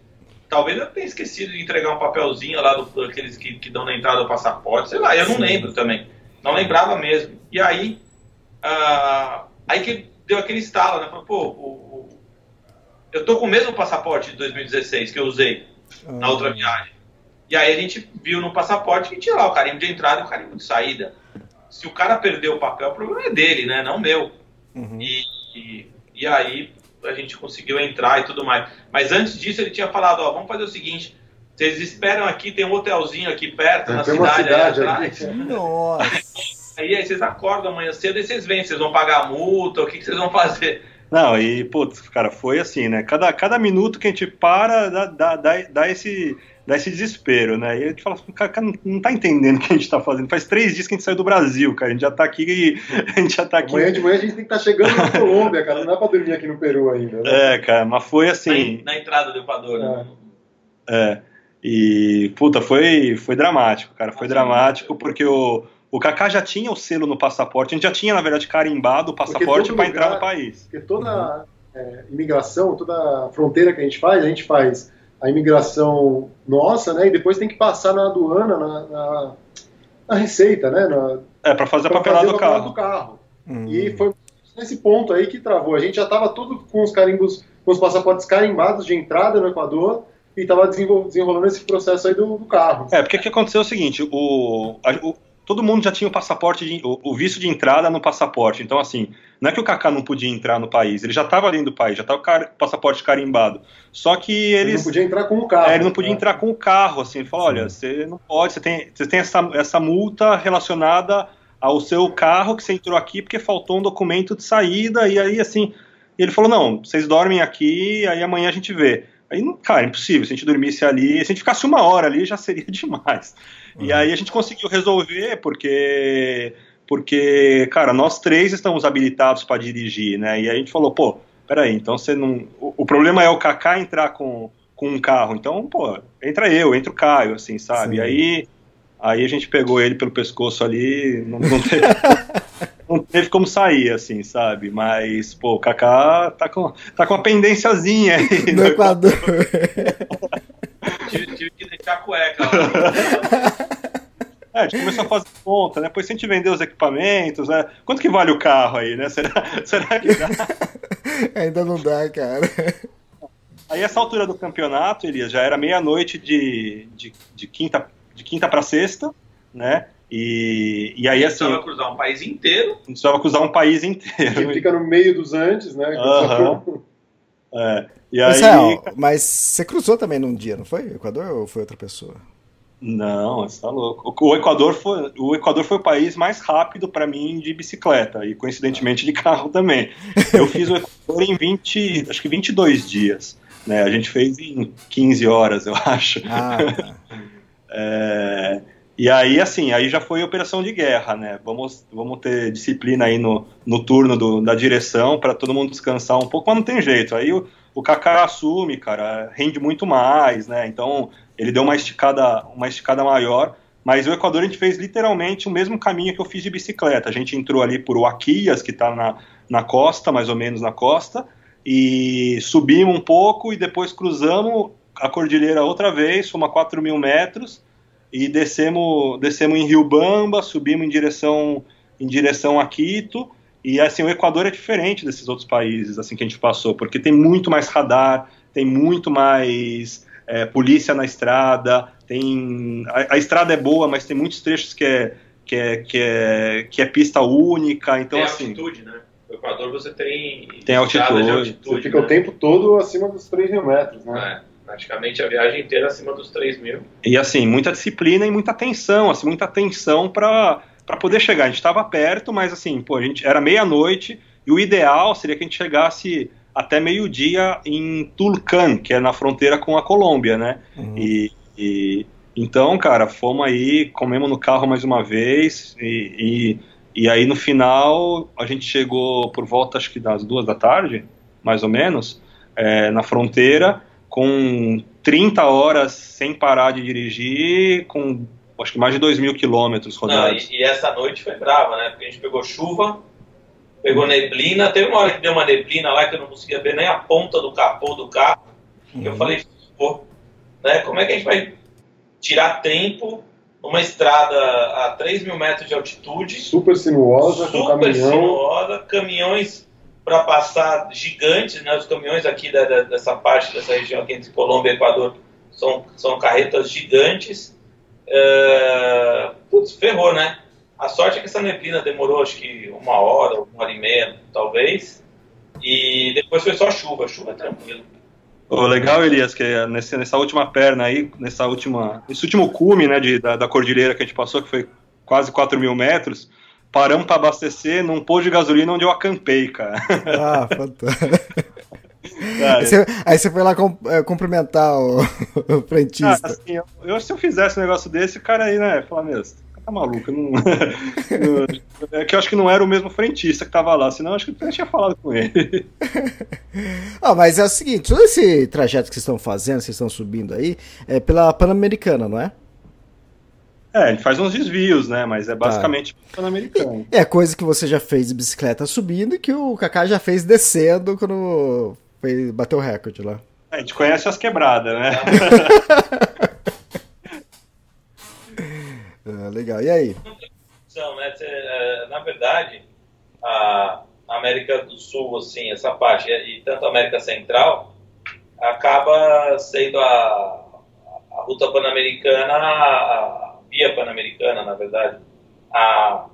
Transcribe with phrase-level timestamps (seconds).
[0.48, 3.94] Talvez eu tenha esquecido de entregar um papelzinho lá do, daqueles que, que dão na
[3.94, 5.42] entrada do passaporte, sei lá, eu não Sim.
[5.42, 6.08] lembro também.
[6.42, 7.38] Não lembrava mesmo.
[7.52, 8.00] E aí,
[8.64, 11.08] uh, aí que deu aquele estalo, né?
[11.08, 12.08] Falei, pô, o, o,
[13.12, 15.66] eu tô com o mesmo passaporte de 2016 que eu usei
[16.06, 16.12] ah.
[16.12, 16.92] na outra viagem.
[17.48, 20.24] E aí a gente viu no passaporte que tinha lá o carimbo de entrada e
[20.24, 21.14] o carimbo de saída.
[21.68, 23.82] Se o cara perdeu o papel, o problema é dele, né?
[23.82, 24.32] Não meu.
[24.74, 25.00] Uhum.
[25.00, 25.22] E,
[25.54, 26.70] e e aí
[27.02, 28.68] a gente conseguiu entrar e tudo mais.
[28.92, 31.16] Mas antes disso ele tinha falado, ó, vamos fazer o seguinte,
[31.56, 35.20] vocês esperam aqui, tem um hotelzinho aqui perto, é, na cidade, cidade aí atrás.
[35.34, 36.59] Nossa.
[36.80, 39.86] Aí, aí, vocês acordam amanhã cedo e vocês vêm, vocês vão pagar a multa, o
[39.86, 40.82] que, que vocês vão fazer?
[41.10, 43.02] Não, e, putz, cara, foi assim, né?
[43.02, 47.58] Cada, cada minuto que a gente para, dá, dá, dá, dá esse, dá esse desespero,
[47.58, 47.78] né?
[47.78, 50.28] E a gente fala, cara, cara, não tá entendendo o que a gente tá fazendo.
[50.30, 51.90] Faz três dias que a gente saiu do Brasil, cara.
[51.90, 52.80] A gente já tá aqui e
[53.14, 53.74] a gente já tá aqui.
[53.74, 55.80] Amanhã de manhã a gente tem que estar tá chegando na Colômbia, cara.
[55.80, 57.20] Não dá pra dormir aqui no Peru ainda.
[57.20, 57.54] Né?
[57.54, 58.78] É, cara, mas foi assim.
[58.84, 60.06] Na, na entrada do Equador, né?
[60.88, 60.96] É.
[60.96, 61.22] é.
[61.62, 64.12] E, puta, foi, foi dramático, cara.
[64.12, 65.66] Foi dramático porque o.
[65.90, 69.10] O Kaká já tinha o selo no passaporte, a gente já tinha, na verdade, carimbado
[69.10, 70.62] o passaporte para entrar no país.
[70.62, 71.80] Porque toda uhum.
[71.80, 77.08] é, imigração, toda fronteira que a gente faz, a gente faz a imigração nossa, né?
[77.08, 79.32] E depois tem que passar na aduana, na, na,
[80.08, 80.86] na receita, né?
[80.86, 82.68] Na, é, para fazer a papelada do carro.
[82.68, 83.18] Do carro.
[83.46, 83.66] Hum.
[83.66, 84.14] E foi
[84.56, 85.74] nesse ponto aí que travou.
[85.74, 89.48] A gente já estava tudo com os carimbos, com os passaportes carimbados de entrada no
[89.48, 90.04] Equador
[90.36, 92.88] e estava desenvolvendo esse processo aí do, do carro.
[92.92, 95.14] É, porque o que aconteceu é o seguinte, o, a, o
[95.50, 98.62] todo mundo já tinha o passaporte, de, o, o, visto de entrada no passaporte.
[98.62, 99.08] Então, assim,
[99.40, 101.72] não é que o Kaká não podia entrar no país, ele já estava dentro do
[101.72, 103.60] país, já estava o passaporte carimbado.
[103.90, 104.60] Só que eles.
[104.60, 105.68] Ele não podia entrar com o carro.
[105.68, 106.14] É, ele não podia né?
[106.14, 107.18] entrar com o carro, assim.
[107.18, 111.28] Ele falou: olha, você não pode, você tem, você tem essa, essa multa relacionada
[111.60, 115.40] ao seu carro que você entrou aqui porque faltou um documento de saída, e aí,
[115.40, 115.74] assim.
[116.16, 119.02] Ele falou: não, vocês dormem aqui, aí amanhã a gente vê.
[119.28, 120.24] Aí, cara, impossível.
[120.24, 123.34] Se a gente dormisse ali, se a gente ficasse uma hora ali, já seria demais.
[123.76, 123.84] Uhum.
[123.84, 126.54] E aí a gente conseguiu resolver, porque,
[126.86, 130.40] porque, cara, nós três estamos habilitados para dirigir, né?
[130.40, 132.46] E aí a gente falou, pô, peraí, então você não.
[132.60, 136.74] O, o problema é o Kaká entrar com, com um carro, então, pô, entra eu,
[136.74, 137.96] entra o Caio, assim, sabe?
[137.96, 138.48] E aí,
[138.98, 141.86] aí a gente pegou ele pelo pescoço ali, não, não teve.
[142.90, 144.68] não teve como sair, assim, sabe?
[144.68, 148.52] Mas, pô, o Kaká tá com, tá com uma pendênciazinha aí.
[148.52, 149.12] No Equador.
[151.36, 151.49] Tive,
[151.92, 152.44] a cueca.
[154.52, 155.86] É, a gente começou a fazer conta, né?
[155.86, 157.66] Depois se a gente vender os equipamentos, né?
[157.84, 159.08] Quanto que vale o carro aí, né?
[159.08, 159.32] Será,
[159.64, 160.28] será que dá?
[161.40, 162.50] Ainda não dá, cara.
[163.68, 168.48] Aí essa altura do campeonato, Elias, já era meia-noite de, de, de quinta, de quinta
[168.48, 169.14] para sexta,
[169.54, 169.86] né?
[170.10, 171.44] E, e aí assim.
[171.44, 172.76] Precisava cruzar um país inteiro.
[172.84, 174.52] Precisava cruzar um país Que inteiro.
[174.52, 175.86] fica no meio dos Andes, né?
[175.96, 176.62] Aham.
[177.52, 178.32] É, e aí.
[178.32, 180.82] Israel, mas você cruzou também num dia, não foi?
[180.86, 182.14] Equador ou foi outra pessoa?
[182.80, 184.14] Não, você tá louco.
[184.24, 188.34] O Equador foi o, Equador foi o país mais rápido para mim de bicicleta e
[188.34, 189.90] coincidentemente de carro também.
[190.32, 193.38] Eu fiz o Equador em 20, acho que 22 dias.
[193.66, 193.82] Né?
[193.82, 196.22] A gente fez em 15 horas, eu acho.
[196.26, 196.96] Ah, tá.
[197.72, 198.62] É,
[199.02, 201.40] e aí, assim, aí já foi operação de guerra, né?
[201.42, 206.18] Vamos, vamos ter disciplina aí no, no turno do- da direção para todo mundo descansar
[206.18, 207.14] um pouco, mas não tem jeito.
[207.16, 210.66] Aí o, o Kaká assume, cara, rende muito mais, né?
[210.66, 213.56] Então ele deu uma esticada, uma esticada maior.
[213.82, 217.08] Mas o Equador a gente fez literalmente o mesmo caminho que eu fiz de bicicleta.
[217.08, 219.16] A gente entrou ali por Huaquias, que está na,
[219.48, 221.26] na costa, mais ou menos na costa,
[221.64, 226.98] e subimos um pouco e depois cruzamos a cordilheira outra vez, fomos a 4 mil
[226.98, 227.62] metros
[228.12, 231.64] e descemos, descemos em Riobamba, subimos em direção,
[231.98, 233.30] em direção a Quito.
[233.62, 236.98] E assim, o Equador é diferente desses outros países assim que a gente passou, porque
[236.98, 243.52] tem muito mais radar, tem muito mais é, polícia na estrada, tem a, a estrada
[243.52, 247.20] é boa, mas tem muitos trechos que é que é, que é, que é pista
[247.20, 249.00] única, então tem assim altitude, né?
[249.28, 250.48] No Equador você tem.
[250.64, 251.02] Tem altitude.
[251.02, 252.04] estradas de Você fica né?
[252.04, 254.42] o tempo todo acima dos 3 mil metros, né?
[254.44, 256.82] É, praticamente a viagem inteira acima dos 3 mil.
[257.04, 261.44] E assim, muita disciplina e muita atenção, assim, muita atenção para para poder chegar.
[261.44, 265.36] A gente estava perto, mas assim, pô, a gente era meia-noite e o ideal seria
[265.36, 270.36] que a gente chegasse até meio-dia em Tulcán, que é na fronteira com a Colômbia,
[270.36, 270.58] né?
[270.96, 272.06] E, e-
[272.36, 276.58] então, cara, fomos aí, comemos no carro mais uma vez e,
[276.96, 280.56] e, e aí no final a gente chegou por volta, acho que das duas da
[280.56, 281.04] tarde,
[281.40, 282.20] mais ou menos,
[282.56, 283.80] é, na fronteira
[284.10, 288.26] com 30 horas sem parar de dirigir, com
[288.60, 290.50] acho que mais de 2 mil quilômetros Não, rodados.
[290.50, 291.90] e, e essa noite foi brava, né?
[291.90, 292.98] Porque a gente pegou chuva,
[293.82, 294.70] pegou neblina.
[294.70, 296.98] Teve uma hora que deu uma neblina lá que eu não conseguia ver nem a
[296.98, 298.42] ponta do capô do carro.
[299.02, 299.44] Eu falei,
[299.78, 300.00] pô,
[300.62, 300.80] né?
[300.80, 301.54] Como é que a gente vai
[302.20, 303.24] tirar tempo
[303.62, 304.36] numa estrada
[304.84, 306.40] a 3 mil metros de altitude?
[306.40, 308.10] Super sinuosa, com super caminhão.
[308.10, 309.69] sinuosa, caminhões
[310.04, 311.76] para passar gigantes, né?
[311.76, 315.16] Os caminhões aqui da- da- dessa parte, dessa região aqui entre Colômbia e Equador,
[315.52, 317.56] são, são carretas gigantes.
[318.08, 320.38] É, Putz, ferrou, né?
[320.78, 324.16] A sorte é que essa neblina demorou acho que uma hora, uma hora e meia,
[324.32, 325.02] talvez.
[325.62, 327.84] E depois foi só chuva, chuva é tranquilo.
[328.48, 332.98] O legal, Elias, que nesse, nessa última perna aí, nessa última, esse último cume né,
[332.98, 334.68] de, da, da cordilheira que a gente passou, que foi
[335.04, 336.28] quase 4 mil metros,
[336.72, 339.76] paramos para abastecer num posto de gasolina onde eu acampei, cara.
[340.06, 341.50] Ah, fantástico.
[342.22, 345.00] Aí você, aí você foi lá com- é, cumprimentar o,
[345.48, 346.26] o frentista.
[346.28, 349.34] assim, eu, eu- se eu fizesse um negócio desse, o cara aí, né, falar, você
[349.64, 350.30] tá maluco, não,
[351.10, 351.46] eu-
[351.92, 354.16] é que eu acho que não era o mesmo frentista que tava lá, senão eu
[354.16, 355.66] acho que eu tinha falado com ele.
[357.00, 360.34] Ah, mas é o seguinte, todo esse trajeto que vocês estão fazendo, vocês estão subindo
[360.34, 360.56] aí,
[360.88, 362.32] é pela Pan-Americana, não é?
[363.72, 366.86] É, ele faz uns desvios, né, mas é basicamente pan-americano.
[366.90, 370.24] É coisa que você já fez de bicicleta subindo e que o Kaká já fez
[370.24, 373.20] descendo quando foi, bateu o recorde lá.
[373.50, 374.90] É, a gente conhece as quebradas, né?
[379.06, 379.62] Ah, legal.
[379.62, 379.96] E aí?
[380.70, 382.62] Então, né, é, na verdade,
[383.22, 387.72] a América do Sul, assim, essa parte, e tanto a América Central,
[388.40, 390.44] acaba sendo a,
[391.12, 394.98] a ruta pan-americana, a via pan-americana, na verdade,
[395.52, 396.06] a,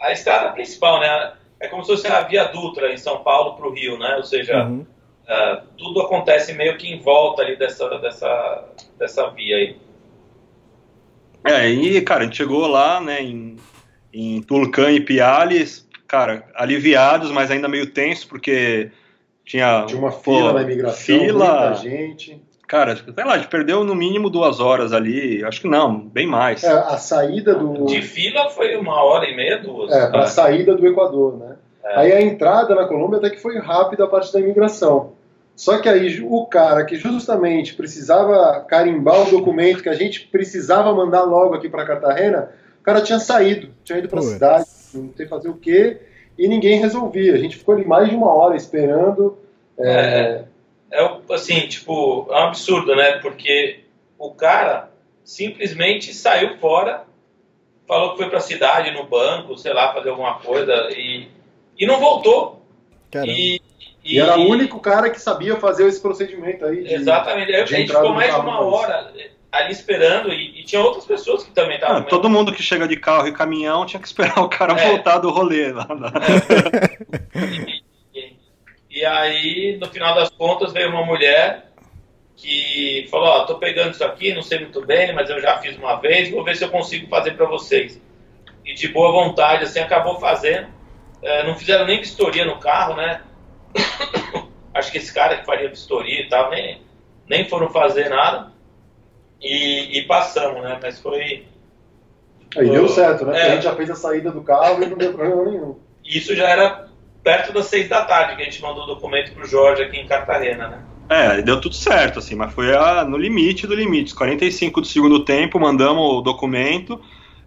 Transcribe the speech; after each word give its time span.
a 0.00 0.12
estrada 0.12 0.52
principal, 0.52 1.00
né? 1.00 1.32
É 1.60 1.68
como 1.68 1.84
se 1.84 1.90
fosse 1.90 2.06
a 2.06 2.20
Via 2.22 2.44
Dutra 2.44 2.92
em 2.92 2.96
São 2.96 3.22
Paulo 3.22 3.56
para 3.56 3.66
o 3.66 3.72
Rio, 3.72 3.98
né? 3.98 4.16
Ou 4.16 4.24
seja, 4.24 4.64
Uhum. 4.64 4.86
ah, 5.28 5.62
tudo 5.76 6.00
acontece 6.00 6.52
meio 6.52 6.78
que 6.78 6.88
em 6.88 7.00
volta 7.00 7.42
ali 7.42 7.56
dessa, 7.56 7.88
dessa, 7.98 8.64
dessa 8.98 9.28
via 9.30 9.56
aí. 9.56 9.76
É, 11.44 11.68
e, 11.68 12.00
cara, 12.02 12.22
a 12.22 12.24
gente 12.24 12.36
chegou 12.36 12.66
lá, 12.66 13.00
né, 13.00 13.22
em, 13.22 13.56
em 14.12 14.42
Tulcã 14.42 14.90
e 14.90 15.00
Piales, 15.00 15.88
cara, 16.06 16.44
aliviados, 16.54 17.30
mas 17.30 17.50
ainda 17.50 17.68
meio 17.68 17.90
tenso, 17.90 18.28
porque 18.28 18.90
tinha... 19.44 19.84
Tinha 19.86 19.98
uma 19.98 20.10
pô, 20.12 20.36
fila 20.36 20.52
na 20.52 20.62
imigração, 20.62 20.96
Fila, 21.18 21.68
muita 21.68 21.74
gente. 21.74 22.42
Cara, 22.68 22.94
sei 22.94 23.24
lá, 23.24 23.32
a 23.32 23.38
gente 23.38 23.48
perdeu 23.48 23.82
no 23.82 23.94
mínimo 23.94 24.28
duas 24.28 24.60
horas 24.60 24.92
ali, 24.92 25.42
acho 25.42 25.62
que 25.62 25.68
não, 25.68 25.98
bem 25.98 26.26
mais. 26.26 26.62
É, 26.62 26.70
a 26.70 26.98
saída 26.98 27.54
do. 27.54 27.86
De 27.86 28.02
fila 28.02 28.50
foi 28.50 28.76
uma 28.76 29.02
hora 29.02 29.28
e 29.28 29.34
meia, 29.34 29.58
duas. 29.58 29.90
É, 29.90 30.08
para 30.10 30.24
a 30.24 30.26
saída 30.26 30.76
do 30.76 30.86
Equador, 30.86 31.38
né? 31.38 31.56
É. 31.82 32.00
Aí 32.00 32.12
a 32.12 32.20
entrada 32.20 32.74
na 32.74 32.84
Colômbia 32.84 33.18
até 33.18 33.30
que 33.30 33.40
foi 33.40 33.58
rápida 33.58 34.04
a 34.04 34.06
parte 34.06 34.30
da 34.32 34.38
imigração. 34.38 35.12
Só 35.56 35.78
que 35.78 35.88
aí 35.88 36.22
o 36.22 36.46
cara 36.46 36.84
que 36.84 36.96
justamente 36.96 37.74
precisava 37.74 38.60
carimbar 38.60 39.26
o 39.26 39.30
documento 39.30 39.82
que 39.82 39.88
a 39.88 39.94
gente 39.94 40.26
precisava 40.26 40.94
mandar 40.94 41.22
logo 41.22 41.54
aqui 41.54 41.68
para 41.68 41.86
Cartagena, 41.86 42.50
o 42.80 42.84
cara 42.84 43.00
tinha 43.00 43.18
saído, 43.18 43.70
tinha 43.82 43.98
ido 43.98 44.08
para 44.08 44.20
a 44.20 44.22
cidade, 44.22 44.66
não 44.94 45.10
sei 45.16 45.26
fazer 45.26 45.48
o 45.48 45.54
quê, 45.54 45.98
e 46.38 46.46
ninguém 46.46 46.78
resolvia. 46.78 47.34
A 47.34 47.38
gente 47.38 47.56
ficou 47.56 47.74
ali 47.74 47.84
mais 47.84 48.08
de 48.08 48.14
uma 48.14 48.32
hora 48.32 48.54
esperando. 48.54 49.36
É, 49.76 50.44
é 50.90 51.34
assim, 51.34 51.66
tipo, 51.68 52.26
é 52.30 52.34
um 52.34 52.48
absurdo, 52.48 52.94
né? 52.94 53.18
Porque 53.18 53.80
o 54.18 54.32
cara 54.32 54.90
simplesmente 55.24 56.14
saiu 56.14 56.56
fora, 56.58 57.04
falou 57.86 58.12
que 58.12 58.18
foi 58.18 58.28
para 58.28 58.38
a 58.38 58.42
cidade, 58.42 58.90
no 58.90 59.04
banco, 59.04 59.56
sei 59.56 59.72
lá, 59.72 59.92
fazer 59.92 60.10
alguma 60.10 60.34
coisa 60.38 60.88
e, 60.90 61.28
e 61.78 61.86
não 61.86 62.00
voltou. 62.00 62.62
E, 63.14 63.56
e, 63.56 63.60
e, 64.04 64.20
era 64.20 64.38
o 64.38 64.48
único 64.48 64.80
cara 64.80 65.10
que 65.10 65.20
sabia 65.20 65.56
fazer 65.56 65.86
esse 65.86 66.00
procedimento 66.00 66.64
aí. 66.64 66.82
De, 66.82 66.94
exatamente. 66.94 67.48
De 67.48 67.56
a 67.56 67.64
gente 67.64 67.92
ficou 67.92 68.12
mais 68.12 68.34
de 68.34 68.40
uma 68.40 68.60
hora 68.60 69.12
ali 69.50 69.72
esperando 69.72 70.30
e, 70.32 70.60
e, 70.60 70.64
tinha 70.64 70.80
outras 70.80 71.04
pessoas 71.04 71.42
que 71.44 71.50
também 71.50 71.76
estavam. 71.76 71.98
Ah, 71.98 72.02
todo 72.02 72.28
mundo 72.28 72.52
que 72.52 72.62
chega 72.62 72.86
de 72.86 72.96
carro 72.96 73.28
e 73.28 73.32
caminhão 73.32 73.86
tinha 73.86 74.00
que 74.00 74.06
esperar 74.06 74.40
o 74.40 74.48
cara 74.48 74.74
é. 74.74 74.88
voltar 74.88 75.18
do 75.18 75.30
rolê 75.30 75.72
lá. 75.72 75.86
É. 77.34 77.77
e, 78.98 79.04
aí, 79.04 79.78
no 79.80 79.86
final 79.86 80.14
das 80.14 80.30
contas, 80.30 80.72
veio 80.72 80.90
uma 80.90 81.04
mulher 81.04 81.70
que 82.36 83.06
falou: 83.10 83.28
Ó, 83.28 83.42
oh, 83.42 83.46
tô 83.46 83.58
pegando 83.58 83.92
isso 83.92 84.04
aqui, 84.04 84.34
não 84.34 84.42
sei 84.42 84.60
muito 84.60 84.84
bem, 84.84 85.12
mas 85.12 85.30
eu 85.30 85.40
já 85.40 85.58
fiz 85.58 85.76
uma 85.76 85.96
vez, 85.96 86.30
vou 86.30 86.42
ver 86.42 86.56
se 86.56 86.64
eu 86.64 86.70
consigo 86.70 87.08
fazer 87.08 87.32
para 87.32 87.46
vocês. 87.46 88.00
E 88.64 88.74
de 88.74 88.88
boa 88.88 89.12
vontade, 89.12 89.64
assim, 89.64 89.80
acabou 89.80 90.18
fazendo. 90.18 90.68
É, 91.22 91.46
não 91.46 91.56
fizeram 91.56 91.86
nem 91.86 92.00
vistoria 92.00 92.44
no 92.44 92.58
carro, 92.58 92.96
né? 92.96 93.22
Acho 94.74 94.92
que 94.92 94.98
esse 94.98 95.12
cara 95.12 95.36
que 95.36 95.46
faria 95.46 95.68
vistoria 95.68 96.22
e 96.22 96.28
tal, 96.28 96.50
nem, 96.50 96.82
nem 97.28 97.48
foram 97.48 97.70
fazer 97.70 98.08
nada 98.08 98.52
e, 99.40 99.98
e 99.98 100.02
passamos, 100.06 100.62
né? 100.62 100.78
Mas 100.82 101.00
foi. 101.00 101.46
Aí 102.56 102.68
deu 102.68 102.88
certo, 102.88 103.26
né? 103.26 103.38
É, 103.38 103.42
a 103.42 103.54
gente 103.54 103.64
já 103.64 103.74
fez 103.74 103.90
a 103.90 103.94
saída 103.94 104.30
do 104.30 104.42
carro 104.42 104.82
e 104.82 104.86
não 104.86 104.96
deu 104.96 105.12
problema 105.12 105.44
nenhum. 105.44 105.78
Isso 106.04 106.34
já 106.34 106.48
era 106.48 106.87
perto 107.28 107.52
das 107.52 107.66
seis 107.66 107.90
da 107.90 108.06
tarde 108.06 108.36
que 108.36 108.42
a 108.42 108.44
gente 108.46 108.62
mandou 108.62 108.84
o 108.84 108.86
documento 108.86 109.34
pro 109.34 109.46
Jorge 109.46 109.82
aqui 109.82 109.98
em 109.98 110.06
Cartagena, 110.06 110.68
né? 110.68 110.78
É, 111.10 111.42
deu 111.42 111.60
tudo 111.60 111.74
certo, 111.74 112.20
assim, 112.20 112.34
mas 112.34 112.54
foi 112.54 112.74
a, 112.74 113.04
no 113.04 113.18
limite 113.18 113.66
do 113.66 113.74
limite. 113.74 114.14
45 114.14 114.80
do 114.80 114.86
segundo 114.86 115.22
tempo, 115.22 115.60
mandamos 115.60 116.02
o 116.02 116.22
documento 116.22 116.98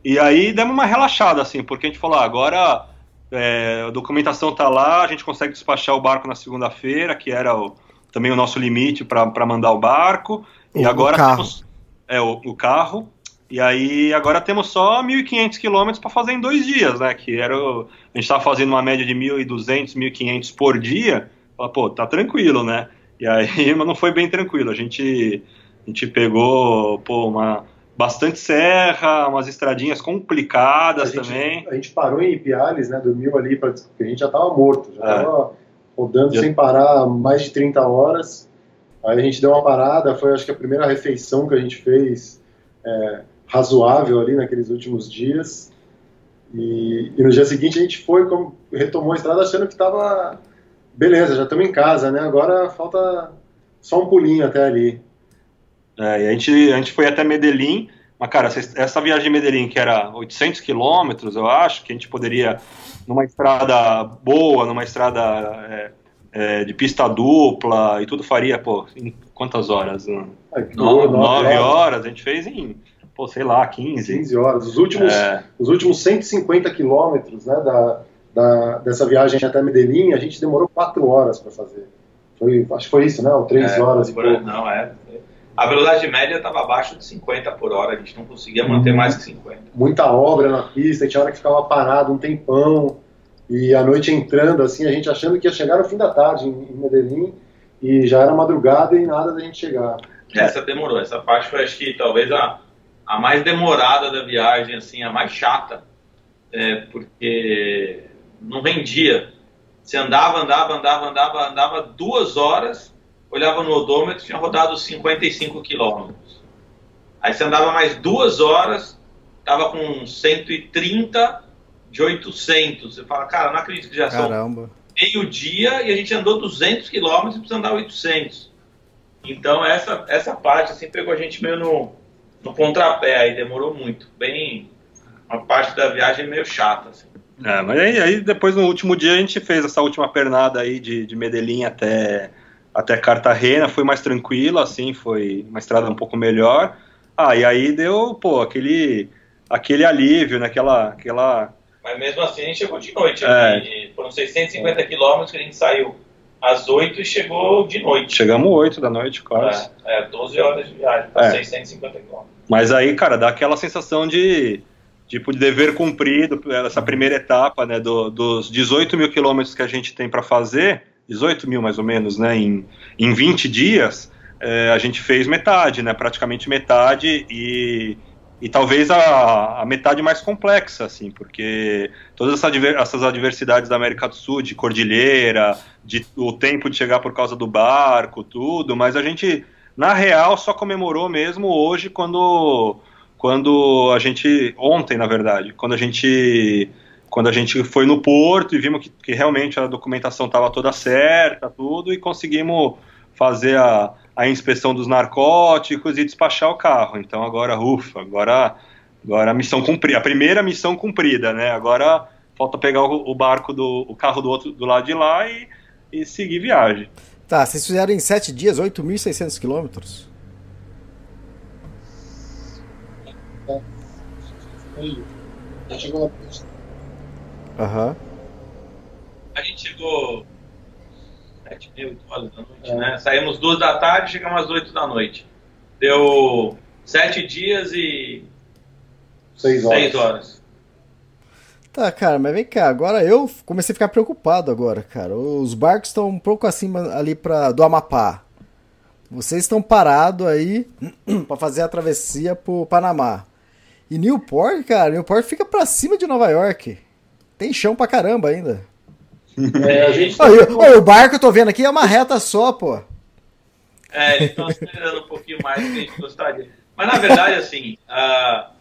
e 0.05 0.19
aí 0.19 0.53
demos 0.53 0.73
uma 0.73 0.85
relaxada, 0.85 1.41
assim, 1.41 1.63
porque 1.63 1.87
a 1.87 1.89
gente 1.89 1.97
falou, 1.97 2.19
ah, 2.19 2.23
agora 2.23 2.85
é, 3.31 3.85
a 3.87 3.89
documentação 3.89 4.53
tá 4.53 4.69
lá, 4.69 5.01
a 5.01 5.07
gente 5.07 5.25
consegue 5.25 5.53
despachar 5.53 5.95
o 5.95 6.01
barco 6.01 6.27
na 6.27 6.35
segunda-feira, 6.35 7.15
que 7.15 7.31
era 7.31 7.57
o, 7.57 7.75
também 8.11 8.31
o 8.31 8.35
nosso 8.35 8.59
limite 8.59 9.03
para 9.03 9.45
mandar 9.47 9.71
o 9.71 9.79
barco. 9.79 10.45
O, 10.75 10.79
e 10.79 10.85
agora 10.85 11.17
temos 11.17 11.65
é, 12.07 12.21
o, 12.21 12.39
o 12.45 12.55
carro. 12.55 13.11
E 13.51 13.59
aí 13.59 14.13
agora 14.13 14.39
temos 14.39 14.67
só 14.67 15.03
1.500 15.03 15.57
quilômetros 15.59 15.99
para 15.99 16.09
fazer 16.09 16.31
em 16.31 16.39
dois 16.39 16.65
dias, 16.65 17.01
né? 17.01 17.13
Que 17.13 17.37
era 17.37 17.53
o, 17.55 17.81
a 17.81 18.17
gente 18.17 18.23
estava 18.23 18.41
fazendo 18.41 18.69
uma 18.69 18.81
média 18.81 19.05
de 19.05 19.13
1.200, 19.13 19.93
1.500 19.93 20.55
por 20.55 20.79
dia. 20.79 21.29
Fala, 21.57 21.67
pô, 21.67 21.89
tá 21.89 22.07
tranquilo, 22.07 22.63
né? 22.63 22.87
E 23.19 23.27
aí, 23.27 23.75
mas 23.75 23.85
não 23.85 23.93
foi 23.93 24.13
bem 24.13 24.29
tranquilo. 24.29 24.71
A 24.71 24.73
gente, 24.73 25.43
a 25.85 25.89
gente 25.89 26.07
pegou, 26.07 26.99
pô, 26.99 27.27
uma 27.27 27.65
bastante 27.97 28.39
serra, 28.39 29.27
umas 29.27 29.49
estradinhas 29.49 30.01
complicadas 30.01 31.09
a 31.09 31.13
gente, 31.13 31.27
também. 31.27 31.67
A 31.69 31.75
gente 31.75 31.91
parou 31.91 32.21
em 32.21 32.31
Ipiales, 32.31 32.89
né? 32.89 33.01
Dormiu 33.03 33.37
ali 33.37 33.57
para 33.57 33.73
porque 33.73 34.03
a 34.03 34.07
gente 34.07 34.19
já 34.19 34.27
estava 34.27 34.53
morto, 34.53 34.93
já 34.95 35.01
estava 35.01 35.51
é. 35.51 35.99
rodando 36.01 36.33
já... 36.33 36.39
sem 36.39 36.53
parar 36.53 37.05
mais 37.05 37.43
de 37.43 37.49
30 37.51 37.85
horas. 37.85 38.49
Aí 39.03 39.19
a 39.19 39.21
gente 39.21 39.41
deu 39.41 39.49
uma 39.49 39.61
parada, 39.61 40.15
foi 40.15 40.31
acho 40.33 40.45
que 40.45 40.51
a 40.51 40.55
primeira 40.55 40.87
refeição 40.87 41.49
que 41.49 41.53
a 41.53 41.59
gente 41.59 41.75
fez 41.75 42.41
é, 42.85 43.21
razoável 43.51 44.21
ali 44.21 44.33
naqueles 44.33 44.69
últimos 44.69 45.11
dias. 45.11 45.71
E, 46.53 47.11
e, 47.17 47.23
no 47.23 47.29
dia 47.29 47.45
seguinte 47.45 47.77
a 47.77 47.81
gente 47.81 47.99
foi, 47.99 48.27
como, 48.27 48.55
retomou 48.71 49.11
a 49.11 49.15
estrada 49.15 49.41
achando 49.41 49.67
que 49.67 49.73
estava 49.73 50.39
beleza, 50.93 51.35
já 51.35 51.43
estamos 51.43 51.65
em 51.65 51.71
casa, 51.71 52.11
né? 52.11 52.21
Agora 52.21 52.69
falta 52.69 53.31
só 53.81 54.01
um 54.01 54.07
pulinho 54.07 54.45
até 54.45 54.65
ali. 54.65 55.01
É, 55.99 56.23
e 56.23 56.27
a 56.27 56.31
gente, 56.31 56.51
a 56.71 56.77
gente 56.77 56.91
foi 56.91 57.07
até 57.07 57.23
Medellín, 57.23 57.89
mas 58.17 58.29
cara, 58.29 58.47
essa 58.47 59.01
viagem 59.01 59.23
de 59.23 59.29
Medellín, 59.29 59.67
que 59.67 59.79
era 59.79 60.09
800 60.09 60.61
quilômetros, 60.61 61.35
eu 61.35 61.47
acho, 61.47 61.83
que 61.83 61.91
a 61.91 61.95
gente 61.95 62.07
poderia, 62.07 62.59
numa 63.07 63.25
estrada 63.25 64.03
boa, 64.03 64.65
numa 64.65 64.83
estrada 64.83 65.21
é, 65.69 65.91
é, 66.31 66.63
de 66.63 66.73
pista 66.73 67.07
dupla 67.07 68.01
e 68.01 68.05
tudo 68.05 68.23
faria, 68.23 68.57
pô, 68.57 68.85
em 68.95 69.13
quantas 69.33 69.69
horas? 69.69 70.07
Ai, 70.07 70.67
nove, 70.75 71.07
nove 71.07 71.47
horas. 71.47 71.59
horas. 71.59 72.05
a 72.05 72.09
gente 72.09 72.23
fez 72.23 72.47
em, 72.47 72.75
pô, 73.15 73.27
sei 73.27 73.43
lá, 73.43 73.65
15. 73.65 74.13
15 74.17 74.37
horas. 74.37 74.67
Os 74.67 74.77
últimos, 74.77 75.13
é... 75.13 75.43
os 75.59 75.69
últimos 75.69 75.99
150 75.99 76.69
quilômetros 76.73 77.45
né, 77.45 77.55
da, 77.55 78.01
da, 78.33 78.77
dessa 78.79 79.05
viagem 79.05 79.43
até 79.43 79.61
Medellín, 79.61 80.13
a 80.13 80.17
gente 80.17 80.39
demorou 80.39 80.67
4 80.67 81.07
horas 81.07 81.39
para 81.39 81.51
fazer. 81.51 81.87
Foi, 82.37 82.65
acho 82.71 82.85
que 82.85 82.91
foi 82.91 83.05
isso, 83.05 83.23
né? 83.23 83.31
Ou 83.31 83.45
3 83.45 83.71
é, 83.71 83.81
horas 83.81 84.09
e 84.09 84.13
por, 84.13 84.23
pouco. 84.23 84.41
Não, 84.43 84.69
é. 84.69 84.91
A 85.55 85.67
velocidade 85.67 86.07
média 86.07 86.37
estava 86.37 86.61
abaixo 86.61 86.97
de 86.97 87.05
50 87.05 87.51
por 87.51 87.71
hora, 87.71 87.93
a 87.93 87.95
gente 87.97 88.17
não 88.17 88.25
conseguia 88.25 88.67
manter 88.67 88.93
mais 88.93 89.15
que 89.15 89.23
50. 89.23 89.59
Muita 89.75 90.11
obra 90.11 90.49
na 90.49 90.63
pista, 90.63 91.07
tinha 91.07 91.21
hora 91.21 91.31
que 91.31 91.37
ficava 91.37 91.61
parado 91.63 92.11
um 92.11 92.17
tempão. 92.17 92.97
E 93.49 93.75
a 93.75 93.83
noite 93.83 94.11
entrando, 94.11 94.63
assim, 94.63 94.87
a 94.87 94.91
gente 94.91 95.09
achando 95.09 95.39
que 95.39 95.47
ia 95.47 95.53
chegar 95.53 95.77
no 95.77 95.83
fim 95.83 95.97
da 95.97 96.09
tarde 96.09 96.47
em 96.47 96.67
Medellín, 96.73 97.33
e 97.81 98.07
já 98.07 98.21
era 98.21 98.33
madrugada 98.33 98.95
e 98.95 99.05
nada 99.05 99.33
da 99.33 99.41
gente 99.41 99.57
chegar. 99.57 99.97
Essa 100.33 100.61
demorou, 100.61 100.99
essa 100.99 101.19
parte 101.19 101.49
foi, 101.49 101.63
acho 101.63 101.77
que, 101.77 101.93
talvez 101.93 102.31
a, 102.31 102.59
a 103.11 103.19
mais 103.19 103.43
demorada 103.43 104.09
da 104.09 104.23
viagem, 104.23 104.73
assim, 104.73 105.03
a 105.03 105.11
mais 105.11 105.33
chata, 105.33 105.83
é, 106.49 106.75
porque 106.75 108.05
não 108.39 108.61
rendia. 108.61 109.33
Você 109.83 109.97
andava, 109.97 110.39
andava, 110.39 110.75
andava, 110.75 111.09
andava, 111.09 111.49
andava 111.49 111.81
duas 111.81 112.37
horas, 112.37 112.95
olhava 113.29 113.63
no 113.63 113.71
odômetro, 113.71 114.23
tinha 114.23 114.37
rodado 114.37 114.77
55 114.77 115.61
quilômetros. 115.61 116.41
Aí 117.19 117.33
você 117.33 117.43
andava 117.43 117.73
mais 117.73 117.97
duas 117.97 118.39
horas, 118.39 118.97
estava 119.39 119.71
com 119.71 120.07
130 120.07 121.43
de 121.91 122.01
800. 122.01 122.95
Você 122.95 123.03
fala, 123.03 123.25
cara, 123.25 123.51
não 123.51 123.59
acredito 123.59 123.89
que 123.89 123.97
já 123.97 124.09
Caramba. 124.09 124.61
são 124.61 124.69
meio-dia 124.95 125.81
e 125.81 125.91
a 125.91 125.97
gente 125.97 126.13
andou 126.13 126.39
200 126.39 126.89
quilômetros 126.89 127.35
e 127.35 127.39
precisa 127.39 127.59
andar 127.59 127.73
800. 127.73 128.49
Então, 129.25 129.65
essa, 129.65 130.05
essa 130.07 130.33
parte 130.33 130.71
assim, 130.71 130.89
pegou 130.89 131.13
a 131.13 131.17
gente 131.17 131.43
meio 131.43 131.59
no, 131.59 132.00
no 132.43 132.53
contrapé, 132.53 133.17
aí 133.17 133.35
demorou 133.35 133.73
muito. 133.73 134.07
Bem, 134.17 134.69
uma 135.29 135.45
parte 135.45 135.75
da 135.75 135.89
viagem 135.89 136.27
meio 136.27 136.45
chata. 136.45 136.89
Assim. 136.89 137.07
É, 137.43 137.61
mas 137.61 137.79
aí, 137.79 137.99
aí, 137.99 138.21
depois 138.21 138.55
no 138.55 138.65
último 138.65 138.95
dia 138.95 139.13
a 139.13 139.17
gente 139.17 139.39
fez 139.39 139.65
essa 139.65 139.81
última 139.81 140.07
pernada 140.11 140.61
aí 140.61 140.79
de, 140.79 141.05
de 141.05 141.15
Medellín 141.15 141.63
até, 141.63 142.31
até 142.73 142.97
Cartagena, 142.97 143.67
foi 143.67 143.83
mais 143.83 144.01
tranquilo, 144.01 144.59
assim, 144.59 144.93
foi 144.93 145.45
uma 145.49 145.59
estrada 145.59 145.89
um 145.89 145.95
pouco 145.95 146.15
melhor. 146.15 146.77
Ah, 147.17 147.35
e 147.35 147.43
aí 147.43 147.71
deu, 147.71 148.13
pô, 148.15 148.41
aquele, 148.41 149.09
aquele 149.49 149.85
alívio, 149.85 150.39
né, 150.39 150.47
aquela, 150.47 150.89
aquela 150.89 151.53
mas 151.83 151.97
mesmo 151.97 152.21
assim 152.21 152.43
a 152.43 152.45
gente 152.45 152.59
chegou 152.59 152.79
de 152.79 152.93
noite. 152.93 153.25
É. 153.25 153.57
Aqui, 153.57 153.91
foram 153.95 154.11
650 154.11 154.83
quilômetros 154.85 155.31
que 155.31 155.37
a 155.37 155.41
gente 155.41 155.55
saiu 155.55 155.95
às 156.41 156.67
8 156.67 156.99
e 156.99 157.05
chegou 157.05 157.67
de 157.67 157.81
noite. 157.81 158.15
Chegamos 158.15 158.51
8 158.51 158.81
da 158.81 158.89
noite, 158.89 159.21
quase. 159.21 159.69
É, 159.85 159.99
é 159.99 160.07
12 160.07 160.39
horas 160.39 160.67
de 160.67 160.73
viagem 160.73 161.09
para 161.11 161.27
é. 161.27 161.31
650 161.31 161.99
quilômetros. 161.99 162.31
Mas 162.49 162.71
aí, 162.71 162.95
cara, 162.95 163.17
dá 163.17 163.29
aquela 163.29 163.55
sensação 163.55 164.07
de 164.07 164.61
tipo 165.07 165.33
de 165.33 165.39
dever 165.39 165.75
cumprido, 165.75 166.41
essa 166.65 166.81
primeira 166.81 167.15
etapa, 167.15 167.65
né, 167.65 167.81
do, 167.81 168.09
dos 168.09 168.49
18 168.49 168.95
mil 168.95 169.11
quilômetros 169.11 169.53
que 169.53 169.61
a 169.61 169.67
gente 169.67 169.93
tem 169.93 170.07
para 170.07 170.23
fazer, 170.23 170.83
18 171.09 171.49
mil 171.49 171.61
mais 171.61 171.77
ou 171.77 171.83
menos, 171.83 172.17
né, 172.17 172.37
em, 172.37 172.65
em 172.97 173.13
20 173.13 173.49
dias, 173.49 174.09
é, 174.39 174.71
a 174.71 174.77
gente 174.77 175.01
fez 175.01 175.27
metade, 175.27 175.83
né, 175.83 175.93
praticamente 175.93 176.47
metade, 176.47 177.25
e 177.29 177.97
e 178.41 178.49
talvez 178.49 178.89
a, 178.89 179.61
a, 179.61 179.65
metade 179.65 180.01
mais 180.01 180.19
complexa, 180.19 180.85
assim, 180.85 181.11
porque 181.11 181.91
todas 182.15 182.33
essa, 182.33 182.49
essas 182.79 183.03
adversidades 183.03 183.69
da 183.69 183.75
América 183.75 184.07
do 184.07 184.15
Sul, 184.15 184.41
de 184.41 184.55
cordilheira, 184.55 185.57
de 185.85 186.05
o 186.15 186.33
tempo 186.33 186.67
de 186.67 186.75
chegar 186.75 186.99
por 186.99 187.13
causa 187.13 187.35
do 187.35 187.45
barco, 187.45 188.23
tudo, 188.23 188.75
mas 188.75 188.95
a 188.95 189.03
gente, 189.03 189.45
na 189.77 189.93
real, 189.93 190.35
só 190.37 190.53
comemorou 190.53 191.07
mesmo 191.07 191.47
hoje 191.49 191.87
quando, 191.87 192.77
quando 193.15 193.91
a 193.93 193.99
gente, 193.99 194.55
ontem, 194.57 194.97
na 194.97 195.05
verdade, 195.05 195.53
quando 195.53 195.73
a 195.73 195.77
gente 195.77 196.69
quando 197.11 197.27
a 197.27 197.31
gente 197.33 197.61
foi 197.65 197.85
no 197.85 198.01
porto 198.01 198.55
e 198.55 198.57
vimos 198.57 198.83
que, 198.83 198.89
que 198.89 199.11
realmente 199.11 199.59
a 199.59 199.67
documentação 199.67 200.27
estava 200.27 200.49
toda 200.49 200.71
certa, 200.71 201.49
tudo, 201.49 201.91
e 201.91 201.97
conseguimos 201.97 202.75
fazer 203.13 203.57
a, 203.57 203.93
a 204.21 204.29
inspeção 204.29 204.71
dos 204.71 204.85
narcóticos 204.85 205.97
e 205.97 206.05
despachar 206.05 206.51
o 206.51 206.55
carro. 206.55 206.99
Então 206.99 207.23
agora, 207.23 207.59
ufa, 207.59 208.01
agora, 208.01 208.55
agora 209.03 209.31
a 209.31 209.33
missão 209.33 209.63
cumprida, 209.63 209.97
a 209.97 210.01
primeira 210.01 210.43
missão 210.43 210.75
cumprida, 210.75 211.33
né? 211.33 211.49
Agora 211.49 212.07
falta 212.37 212.55
pegar 212.55 212.83
o, 212.83 213.15
barco 213.15 213.51
do 213.51 213.83
o 213.89 213.95
carro 213.95 214.21
do 214.21 214.29
outro 214.29 214.51
do 214.51 214.63
lado 214.63 214.85
de 214.85 214.93
lá 214.93 215.27
e, 215.27 215.47
e 215.91 216.05
seguir 216.05 216.37
viagem. 216.37 216.87
Tá, 217.27 217.43
vocês 217.43 217.65
fizeram 217.65 217.91
em 217.91 217.99
sete 217.99 218.31
dias 218.31 218.59
8.600 218.59 219.39
quilômetros? 219.39 220.07
Aham. 227.57 227.95
A 229.33 229.41
gente 229.41 229.67
chegou 229.67 230.27
7 231.51 231.71
mil, 231.75 231.89
8 231.89 232.01
horas 232.09 232.31
da 232.31 232.41
noite, 232.43 232.75
né? 232.75 232.97
Saímos 232.99 233.37
duas 233.37 233.59
da 233.59 233.77
tarde, 233.77 234.11
chegamos 234.13 234.43
às 234.43 234.49
8 234.49 234.73
da 234.73 234.87
noite. 234.87 235.25
Deu 235.79 236.57
sete 236.85 237.25
dias 237.25 237.71
e 237.73 238.23
Seis 239.35 239.65
horas. 239.65 239.79
seis 239.79 239.95
horas. 239.95 240.41
Tá, 241.73 241.91
cara, 241.91 242.19
mas 242.19 242.33
vem 242.33 242.43
cá, 242.45 242.67
agora 242.67 243.03
eu 243.03 243.29
comecei 243.45 243.71
a 243.73 243.75
ficar 243.75 243.87
preocupado 243.87 244.51
agora, 244.51 244.83
cara. 244.83 245.15
Os 245.15 245.53
barcos 245.53 245.89
estão 245.89 246.09
um 246.09 246.19
pouco 246.19 246.45
acima 246.45 246.93
ali 246.95 247.15
pra, 247.15 247.51
do 247.51 247.63
Amapá. 247.63 248.23
Vocês 249.09 249.43
estão 249.43 249.61
parados 249.61 250.27
aí 250.27 250.67
pra 251.27 251.37
fazer 251.37 251.61
a 251.61 251.67
travessia 251.67 252.35
pro 252.35 252.65
Panamá. 252.65 253.25
E 253.89 253.97
Newport, 253.97 254.65
cara, 254.65 254.91
Newport 254.91 255.23
fica 255.25 255.43
pra 255.45 255.65
cima 255.65 255.97
de 255.97 256.05
Nova 256.05 256.29
York. 256.29 256.77
Tem 257.37 257.51
chão 257.51 257.75
pra 257.75 257.87
caramba 257.87 258.29
ainda. 258.29 258.61
É, 259.67 259.81
a 259.87 259.91
gente 259.91 260.15
Olha, 260.21 260.47
olha, 260.57 260.77
o 260.77 260.81
barco 260.81 261.15
eu 261.15 261.19
tô 261.19 261.31
vendo 261.31 261.49
aqui 261.49 261.63
é 261.63 261.69
uma 261.69 261.85
reta 261.85 262.19
só, 262.19 262.51
pô. 262.51 262.81
É, 263.91 264.17
eles 264.17 264.29
estão 264.29 264.47
acelerando 264.47 264.99
um 264.99 265.07
pouquinho 265.07 265.37
mais 265.43 265.61
do 265.61 265.71
que 265.73 265.77
a 265.77 265.81
gente 265.81 265.99
gostaria. 266.01 266.49
Mas 266.75 266.87
na 266.87 266.97
verdade, 266.99 267.35
assim, 267.35 267.77
a, 267.87 268.51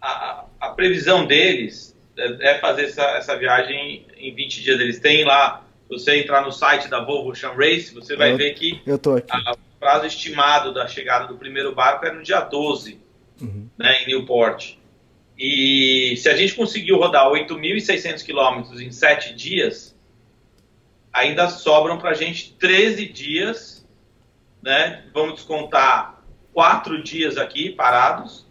a, 0.00 0.44
a 0.60 0.68
previsão 0.70 1.26
deles 1.26 1.94
é 2.16 2.50
é 2.52 2.58
fazer 2.58 2.84
essa, 2.84 3.02
essa 3.16 3.36
viagem 3.36 4.06
em 4.18 4.34
20 4.34 4.62
dias. 4.62 4.80
Eles 4.80 4.98
têm 4.98 5.24
lá, 5.24 5.62
você 5.88 6.18
entrar 6.18 6.42
no 6.42 6.52
site 6.52 6.88
da 6.88 7.00
Volvo 7.04 7.30
Ocean 7.30 7.52
Race, 7.52 7.92
você 7.94 8.16
vai 8.16 8.32
Eu- 8.32 8.36
ver 8.36 8.54
que 8.54 8.80
Eu 8.86 8.98
tô 8.98 9.14
aqui. 9.16 9.28
a- 9.30 9.52
o 9.52 9.78
prazo 9.80 10.06
estimado 10.06 10.74
da 10.74 10.86
chegada 10.86 11.26
do 11.26 11.36
primeiro 11.36 11.74
barco 11.74 12.04
é 12.06 12.12
no 12.12 12.22
dia 12.22 12.40
12, 12.40 12.98
né, 13.78 14.02
em 14.02 14.06
Newport. 14.08 14.74
E 15.42 16.18
se 16.18 16.28
a 16.28 16.36
gente 16.36 16.54
conseguiu 16.54 16.98
rodar 16.98 17.26
8.600 17.30 18.22
quilômetros 18.22 18.78
em 18.78 18.90
7 18.90 19.34
dias, 19.34 19.96
ainda 21.10 21.48
sobram 21.48 21.96
para 21.96 22.10
a 22.10 22.14
gente 22.14 22.52
13 22.58 23.06
dias, 23.06 23.88
né? 24.62 25.02
Vamos 25.14 25.36
descontar 25.36 26.22
4 26.52 27.02
dias 27.02 27.38
aqui 27.38 27.70
parados, 27.70 28.46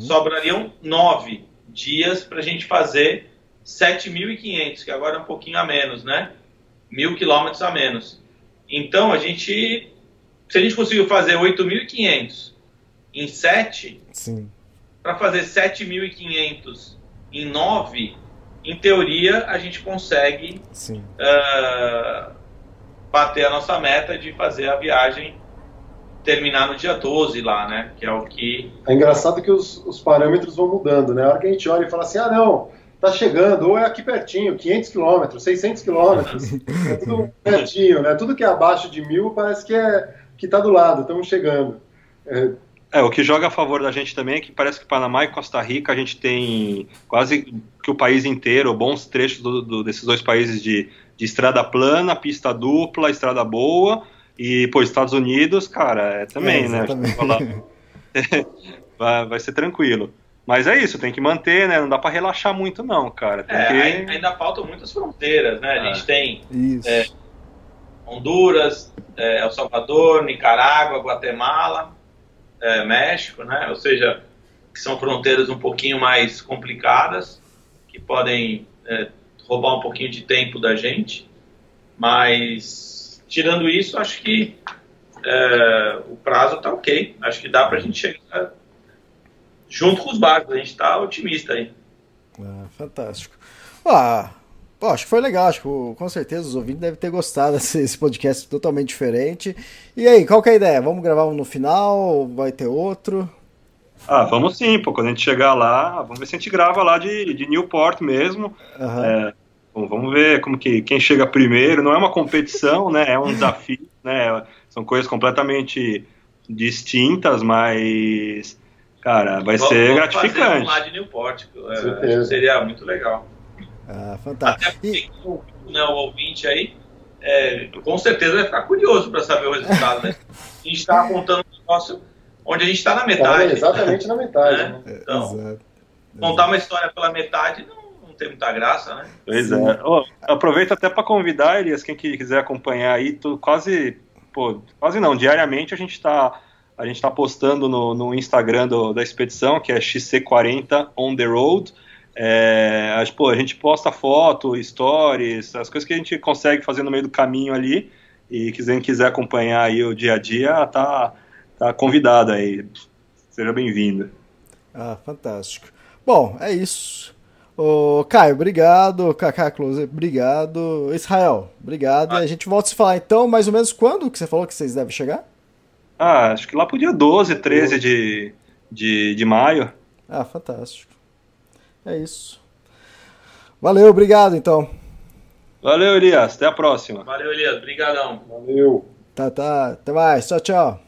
sobrariam 0.00 0.72
9 0.82 1.44
dias 1.68 2.24
para 2.24 2.40
a 2.40 2.42
gente 2.42 2.64
fazer 2.64 3.30
7.500, 3.64 4.84
que 4.84 4.90
agora 4.90 5.18
é 5.18 5.20
um 5.20 5.24
pouquinho 5.24 5.58
a 5.58 5.64
menos, 5.64 6.02
né? 6.02 6.32
Mil 6.90 7.14
quilômetros 7.14 7.62
a 7.62 7.70
menos. 7.70 8.20
Então 8.68 9.12
a 9.12 9.18
gente, 9.18 9.92
se 10.48 10.58
a 10.58 10.60
gente 10.60 10.74
conseguiu 10.74 11.06
fazer 11.06 11.36
8.500 11.36 12.50
em 13.14 13.28
7, 13.28 14.00
Sim. 14.10 14.50
Para 15.02 15.16
fazer 15.16 15.42
7.500 15.42 16.96
em 17.32 17.46
9, 17.46 18.16
em 18.64 18.76
teoria 18.76 19.46
a 19.46 19.58
gente 19.58 19.80
consegue 19.80 20.60
Sim. 20.72 21.02
ah, 21.18 22.32
bater 23.10 23.46
a 23.46 23.50
nossa 23.50 23.78
meta 23.80 24.16
de 24.16 24.32
fazer 24.32 24.68
a 24.68 24.76
viagem 24.76 25.36
terminar 26.22 26.68
no 26.68 26.76
dia 26.76 26.94
12 26.94 27.40
lá, 27.40 27.68
né? 27.68 27.92
Que 27.96 28.06
é 28.06 28.12
o 28.12 28.24
que. 28.24 28.72
É 28.86 28.94
engraçado 28.94 29.42
que 29.42 29.50
os, 29.50 29.84
os 29.84 30.00
parâmetros 30.00 30.54
vão 30.54 30.68
mudando, 30.68 31.12
né? 31.12 31.24
A 31.24 31.30
hora 31.30 31.38
que 31.38 31.48
a 31.48 31.52
gente 31.52 31.68
olha 31.68 31.86
e 31.86 31.90
fala 31.90 32.04
assim, 32.04 32.18
ah, 32.18 32.30
não, 32.30 32.68
tá 33.00 33.10
chegando, 33.10 33.68
ou 33.68 33.76
é 33.76 33.84
aqui 33.84 34.02
pertinho, 34.02 34.56
500 34.56 34.90
quilômetros, 34.90 35.42
600 35.42 35.82
quilômetros, 35.82 36.52
é 36.88 36.96
tudo 36.96 37.30
pertinho, 37.42 38.02
né? 38.02 38.14
Tudo 38.14 38.36
que 38.36 38.44
é 38.44 38.46
abaixo 38.46 38.88
de 38.88 39.04
mil 39.04 39.30
parece 39.30 39.66
que 39.66 39.74
é 39.74 40.14
que 40.38 40.46
tá 40.46 40.60
do 40.60 40.70
lado, 40.70 41.02
estamos 41.02 41.26
chegando. 41.26 41.80
É, 42.24 42.50
É, 42.92 43.00
o 43.00 43.08
que 43.08 43.22
joga 43.22 43.46
a 43.46 43.50
favor 43.50 43.82
da 43.82 43.90
gente 43.90 44.14
também 44.14 44.34
é 44.36 44.40
que 44.40 44.52
parece 44.52 44.78
que 44.78 44.84
Panamá 44.86 45.24
e 45.24 45.28
Costa 45.28 45.60
Rica 45.62 45.92
a 45.92 45.96
gente 45.96 46.18
tem 46.18 46.86
quase 47.08 47.54
que 47.82 47.90
o 47.90 47.94
país 47.94 48.24
inteiro, 48.26 48.74
bons 48.74 49.06
trechos 49.06 49.40
do- 49.40 49.62
do- 49.62 49.82
desses 49.82 50.04
dois 50.04 50.20
países 50.20 50.62
de, 50.62 50.90
de 51.16 51.24
estrada 51.24 51.64
plana, 51.64 52.14
pista 52.14 52.52
dupla, 52.52 53.10
estrada 53.10 53.42
boa. 53.42 54.02
E, 54.38 54.68
pô, 54.68 54.82
Estados 54.82 55.12
Unidos, 55.14 55.66
cara, 55.66 56.02
é 56.22 56.26
também, 56.26 56.64
É, 56.64 56.68
né? 56.68 56.86
vai, 58.98 59.26
vai 59.26 59.40
ser 59.40 59.52
tranquilo. 59.52 60.12
Mas 60.46 60.66
é 60.66 60.76
isso, 60.76 60.98
tem 60.98 61.12
que 61.12 61.20
manter, 61.20 61.68
né? 61.68 61.80
Não 61.80 61.88
dá 61.88 61.98
pra 61.98 62.10
relaxar 62.10 62.52
muito, 62.52 62.82
não, 62.82 63.10
cara. 63.10 63.42
Tem 63.44 63.56
É, 63.56 63.66
que... 63.66 63.72
ai- 63.74 64.06
ainda 64.08 64.32
faltam 64.32 64.64
muitas 64.66 64.92
fronteiras, 64.92 65.60
né? 65.60 65.70
A 65.78 65.84
gente 65.94 66.04
tem 66.04 66.42
Isso. 66.50 66.88
É. 66.88 67.06
Honduras, 68.04 68.92
é, 69.16 69.42
El 69.42 69.50
Salvador, 69.52 70.24
Nicarágua, 70.24 70.98
Guatemala, 70.98 71.96
é, 72.62 72.84
México, 72.84 73.42
né? 73.44 73.66
Ou 73.68 73.76
seja, 73.76 74.22
que 74.72 74.80
são 74.80 74.98
fronteiras 74.98 75.50
um 75.50 75.58
pouquinho 75.58 76.00
mais 76.00 76.40
complicadas, 76.40 77.42
que 77.88 78.00
podem 78.00 78.66
é, 78.86 79.08
roubar 79.44 79.76
um 79.76 79.80
pouquinho 79.80 80.10
de 80.10 80.22
tempo 80.22 80.58
da 80.58 80.76
gente. 80.76 81.28
Mas, 81.98 83.22
tirando 83.28 83.68
isso, 83.68 83.98
acho 83.98 84.22
que 84.22 84.56
é, 85.24 86.02
o 86.08 86.16
prazo 86.16 86.60
tá 86.60 86.72
ok. 86.72 87.16
Acho 87.20 87.40
que 87.40 87.48
dá 87.48 87.66
pra 87.66 87.80
gente 87.80 87.98
chegar 87.98 88.54
junto 89.68 90.02
com 90.02 90.10
os 90.10 90.18
barcos. 90.18 90.54
A 90.54 90.58
gente 90.58 90.76
tá 90.76 90.98
otimista 90.98 91.54
aí. 91.54 91.72
Ah, 92.40 92.66
fantástico. 92.78 93.36
Ah, 93.84 94.30
pô, 94.82 94.88
acho 94.88 95.04
que 95.04 95.10
foi 95.10 95.20
legal. 95.20 95.46
Acho 95.46 95.60
que 95.62 95.94
com 95.96 96.08
certeza 96.08 96.40
os 96.48 96.56
ouvintes 96.56 96.80
devem 96.80 96.98
ter 96.98 97.08
gostado 97.08 97.52
desse 97.56 97.78
esse 97.80 97.96
podcast 97.96 98.48
totalmente 98.48 98.88
diferente. 98.88 99.54
E 99.96 100.08
aí, 100.08 100.26
qual 100.26 100.42
que 100.42 100.48
é 100.48 100.52
a 100.52 100.56
ideia? 100.56 100.82
Vamos 100.82 101.04
gravar 101.04 101.24
um 101.26 101.34
no 101.34 101.44
final? 101.44 102.26
Vai 102.34 102.50
ter 102.50 102.66
outro? 102.66 103.30
Ah, 104.08 104.24
vamos 104.24 104.58
sim, 104.58 104.80
pô. 104.80 104.92
Quando 104.92 105.06
a 105.06 105.10
gente 105.10 105.22
chegar 105.22 105.54
lá, 105.54 106.02
vamos 106.02 106.18
ver 106.18 106.26
se 106.26 106.34
a 106.34 106.38
gente 106.38 106.50
grava 106.50 106.82
lá 106.82 106.98
de, 106.98 107.32
de 107.32 107.48
Newport 107.48 108.00
mesmo. 108.00 108.56
Aham. 108.80 109.04
É, 109.06 109.32
bom, 109.72 109.86
vamos 109.86 110.12
ver 110.12 110.40
como 110.40 110.58
que 110.58 110.82
quem 110.82 110.98
chega 110.98 111.28
primeiro. 111.28 111.80
Não 111.80 111.92
é 111.92 111.96
uma 111.98 112.10
competição, 112.10 112.90
né? 112.90 113.04
É 113.12 113.16
um 113.16 113.28
desafio, 113.32 113.86
né? 114.02 114.42
São 114.68 114.84
coisas 114.84 115.06
completamente 115.06 116.04
distintas, 116.50 117.40
mas 117.40 118.58
cara, 119.00 119.38
vai 119.40 119.56
Vamos- 119.56 119.68
ser 119.72 119.88
vamos 119.88 119.94
gratificante. 119.96 120.40
fazer 120.48 120.60
um 120.62 120.66
lá 120.66 120.80
de 120.80 120.90
Newport. 120.92 121.44
é, 122.02 122.24
seria 122.24 122.64
muito 122.64 122.84
legal. 122.84 123.28
Ah, 123.92 124.14
Até 124.14 124.22
fantástico. 124.22 124.86
E, 124.86 125.10
porque 125.22 125.52
né, 125.72 125.82
o 125.84 125.92
ouvinte 125.92 126.46
aí, 126.46 126.74
é, 127.20 127.68
com 127.84 127.98
certeza 127.98 128.34
vai 128.34 128.44
ficar 128.44 128.62
curioso 128.62 129.10
para 129.10 129.22
saber 129.22 129.46
o 129.46 129.52
resultado. 129.52 130.02
Né? 130.04 130.14
A 130.30 130.68
gente 130.68 130.78
está 130.78 131.06
contando 131.08 131.44
um 131.52 131.58
negócio 131.58 132.00
onde 132.44 132.64
a 132.64 132.66
gente 132.66 132.78
está 132.78 132.94
na 132.94 133.00
tá 133.02 133.06
metade. 133.06 133.52
exatamente 133.52 134.06
na 134.06 134.16
metade. 134.16 134.56
né? 134.56 134.82
né? 134.84 134.98
Então, 135.02 135.22
exato. 135.38 135.60
contar 136.18 136.46
uma 136.46 136.56
história 136.56 136.90
pela 136.92 137.12
metade 137.12 137.66
não, 137.66 138.08
não 138.08 138.14
tem 138.14 138.28
muita 138.28 138.50
graça, 138.52 138.94
né? 138.94 139.06
Pois 139.24 139.52
é. 139.52 139.80
Ó, 139.82 140.04
aproveito 140.22 140.72
até 140.72 140.88
para 140.88 141.02
convidar, 141.04 141.60
Elias, 141.60 141.82
quem 141.82 141.94
que 141.94 142.16
quiser 142.16 142.38
acompanhar 142.38 142.94
aí, 142.94 143.12
tu, 143.12 143.38
quase, 143.38 143.98
pô, 144.32 144.60
quase 144.80 144.98
não, 144.98 145.14
diariamente 145.14 145.74
a 145.74 145.76
gente 145.76 145.92
está 145.92 146.40
a 146.76 146.86
gente 146.86 147.00
tá 147.00 147.10
postando 147.10 147.68
no, 147.68 147.94
no 147.94 148.14
Instagram 148.14 148.66
do- 148.66 148.92
da 148.92 149.02
expedição, 149.02 149.60
que 149.60 149.70
é 149.70 149.78
XC40 149.78 150.88
on 150.96 151.14
the 151.14 151.26
road. 151.26 151.72
É, 152.14 152.94
a, 152.96 153.12
pô, 153.12 153.30
a 153.30 153.36
gente 153.36 153.56
posta 153.56 153.90
foto, 153.90 154.62
stories, 154.62 155.54
as 155.56 155.70
coisas 155.70 155.86
que 155.86 155.94
a 155.94 155.96
gente 155.96 156.18
consegue 156.18 156.64
fazer 156.64 156.82
no 156.82 156.90
meio 156.90 157.04
do 157.04 157.10
caminho 157.10 157.54
ali. 157.54 157.90
E 158.30 158.52
quem 158.52 158.80
quiser 158.80 159.06
acompanhar 159.06 159.62
aí 159.62 159.84
o 159.84 159.94
dia 159.94 160.14
a 160.14 160.18
dia, 160.18 160.66
tá, 160.66 161.12
tá 161.58 161.72
convidado 161.72 162.32
aí. 162.32 162.64
Seja 163.30 163.52
bem-vindo. 163.52 164.10
Ah, 164.74 164.96
fantástico. 165.04 165.68
Bom, 166.04 166.36
é 166.40 166.50
isso. 166.50 167.14
Ô, 167.56 168.04
Caio, 168.08 168.34
obrigado. 168.34 169.14
Kaká 169.14 169.50
Close, 169.50 169.82
obrigado. 169.84 170.90
Israel, 170.94 171.50
obrigado. 171.62 172.14
E 172.14 172.18
a 172.18 172.26
gente 172.26 172.48
volta 172.48 172.68
a 172.68 172.70
se 172.70 172.74
falar 172.74 172.96
então, 172.96 173.28
mais 173.28 173.46
ou 173.46 173.52
menos 173.52 173.72
quando 173.72 174.10
que 174.10 174.18
você 174.18 174.26
falou 174.26 174.46
que 174.46 174.54
vocês 174.54 174.74
devem 174.74 174.90
chegar? 174.90 175.28
Ah, 175.98 176.32
acho 176.32 176.48
que 176.48 176.56
lá 176.56 176.66
pro 176.66 176.78
dia 176.78 176.92
12, 176.92 177.36
13 177.36 177.78
de, 177.78 178.34
de, 178.70 179.14
de 179.14 179.24
maio. 179.24 179.70
Ah, 180.08 180.24
fantástico. 180.24 180.91
É 181.84 181.96
isso. 181.96 182.40
Valeu, 183.60 183.88
obrigado 183.88 184.36
então. 184.36 184.68
Valeu, 185.62 185.96
Elias. 185.96 186.34
Até 186.34 186.46
a 186.46 186.52
próxima. 186.52 187.04
Valeu, 187.04 187.32
Elias. 187.32 187.56
Obrigadão. 187.58 188.22
Valeu. 188.28 188.84
Tá, 189.14 189.30
tá. 189.30 189.68
Até 189.68 189.92
mais. 189.92 190.26
Tchau, 190.26 190.40
tchau. 190.40 190.80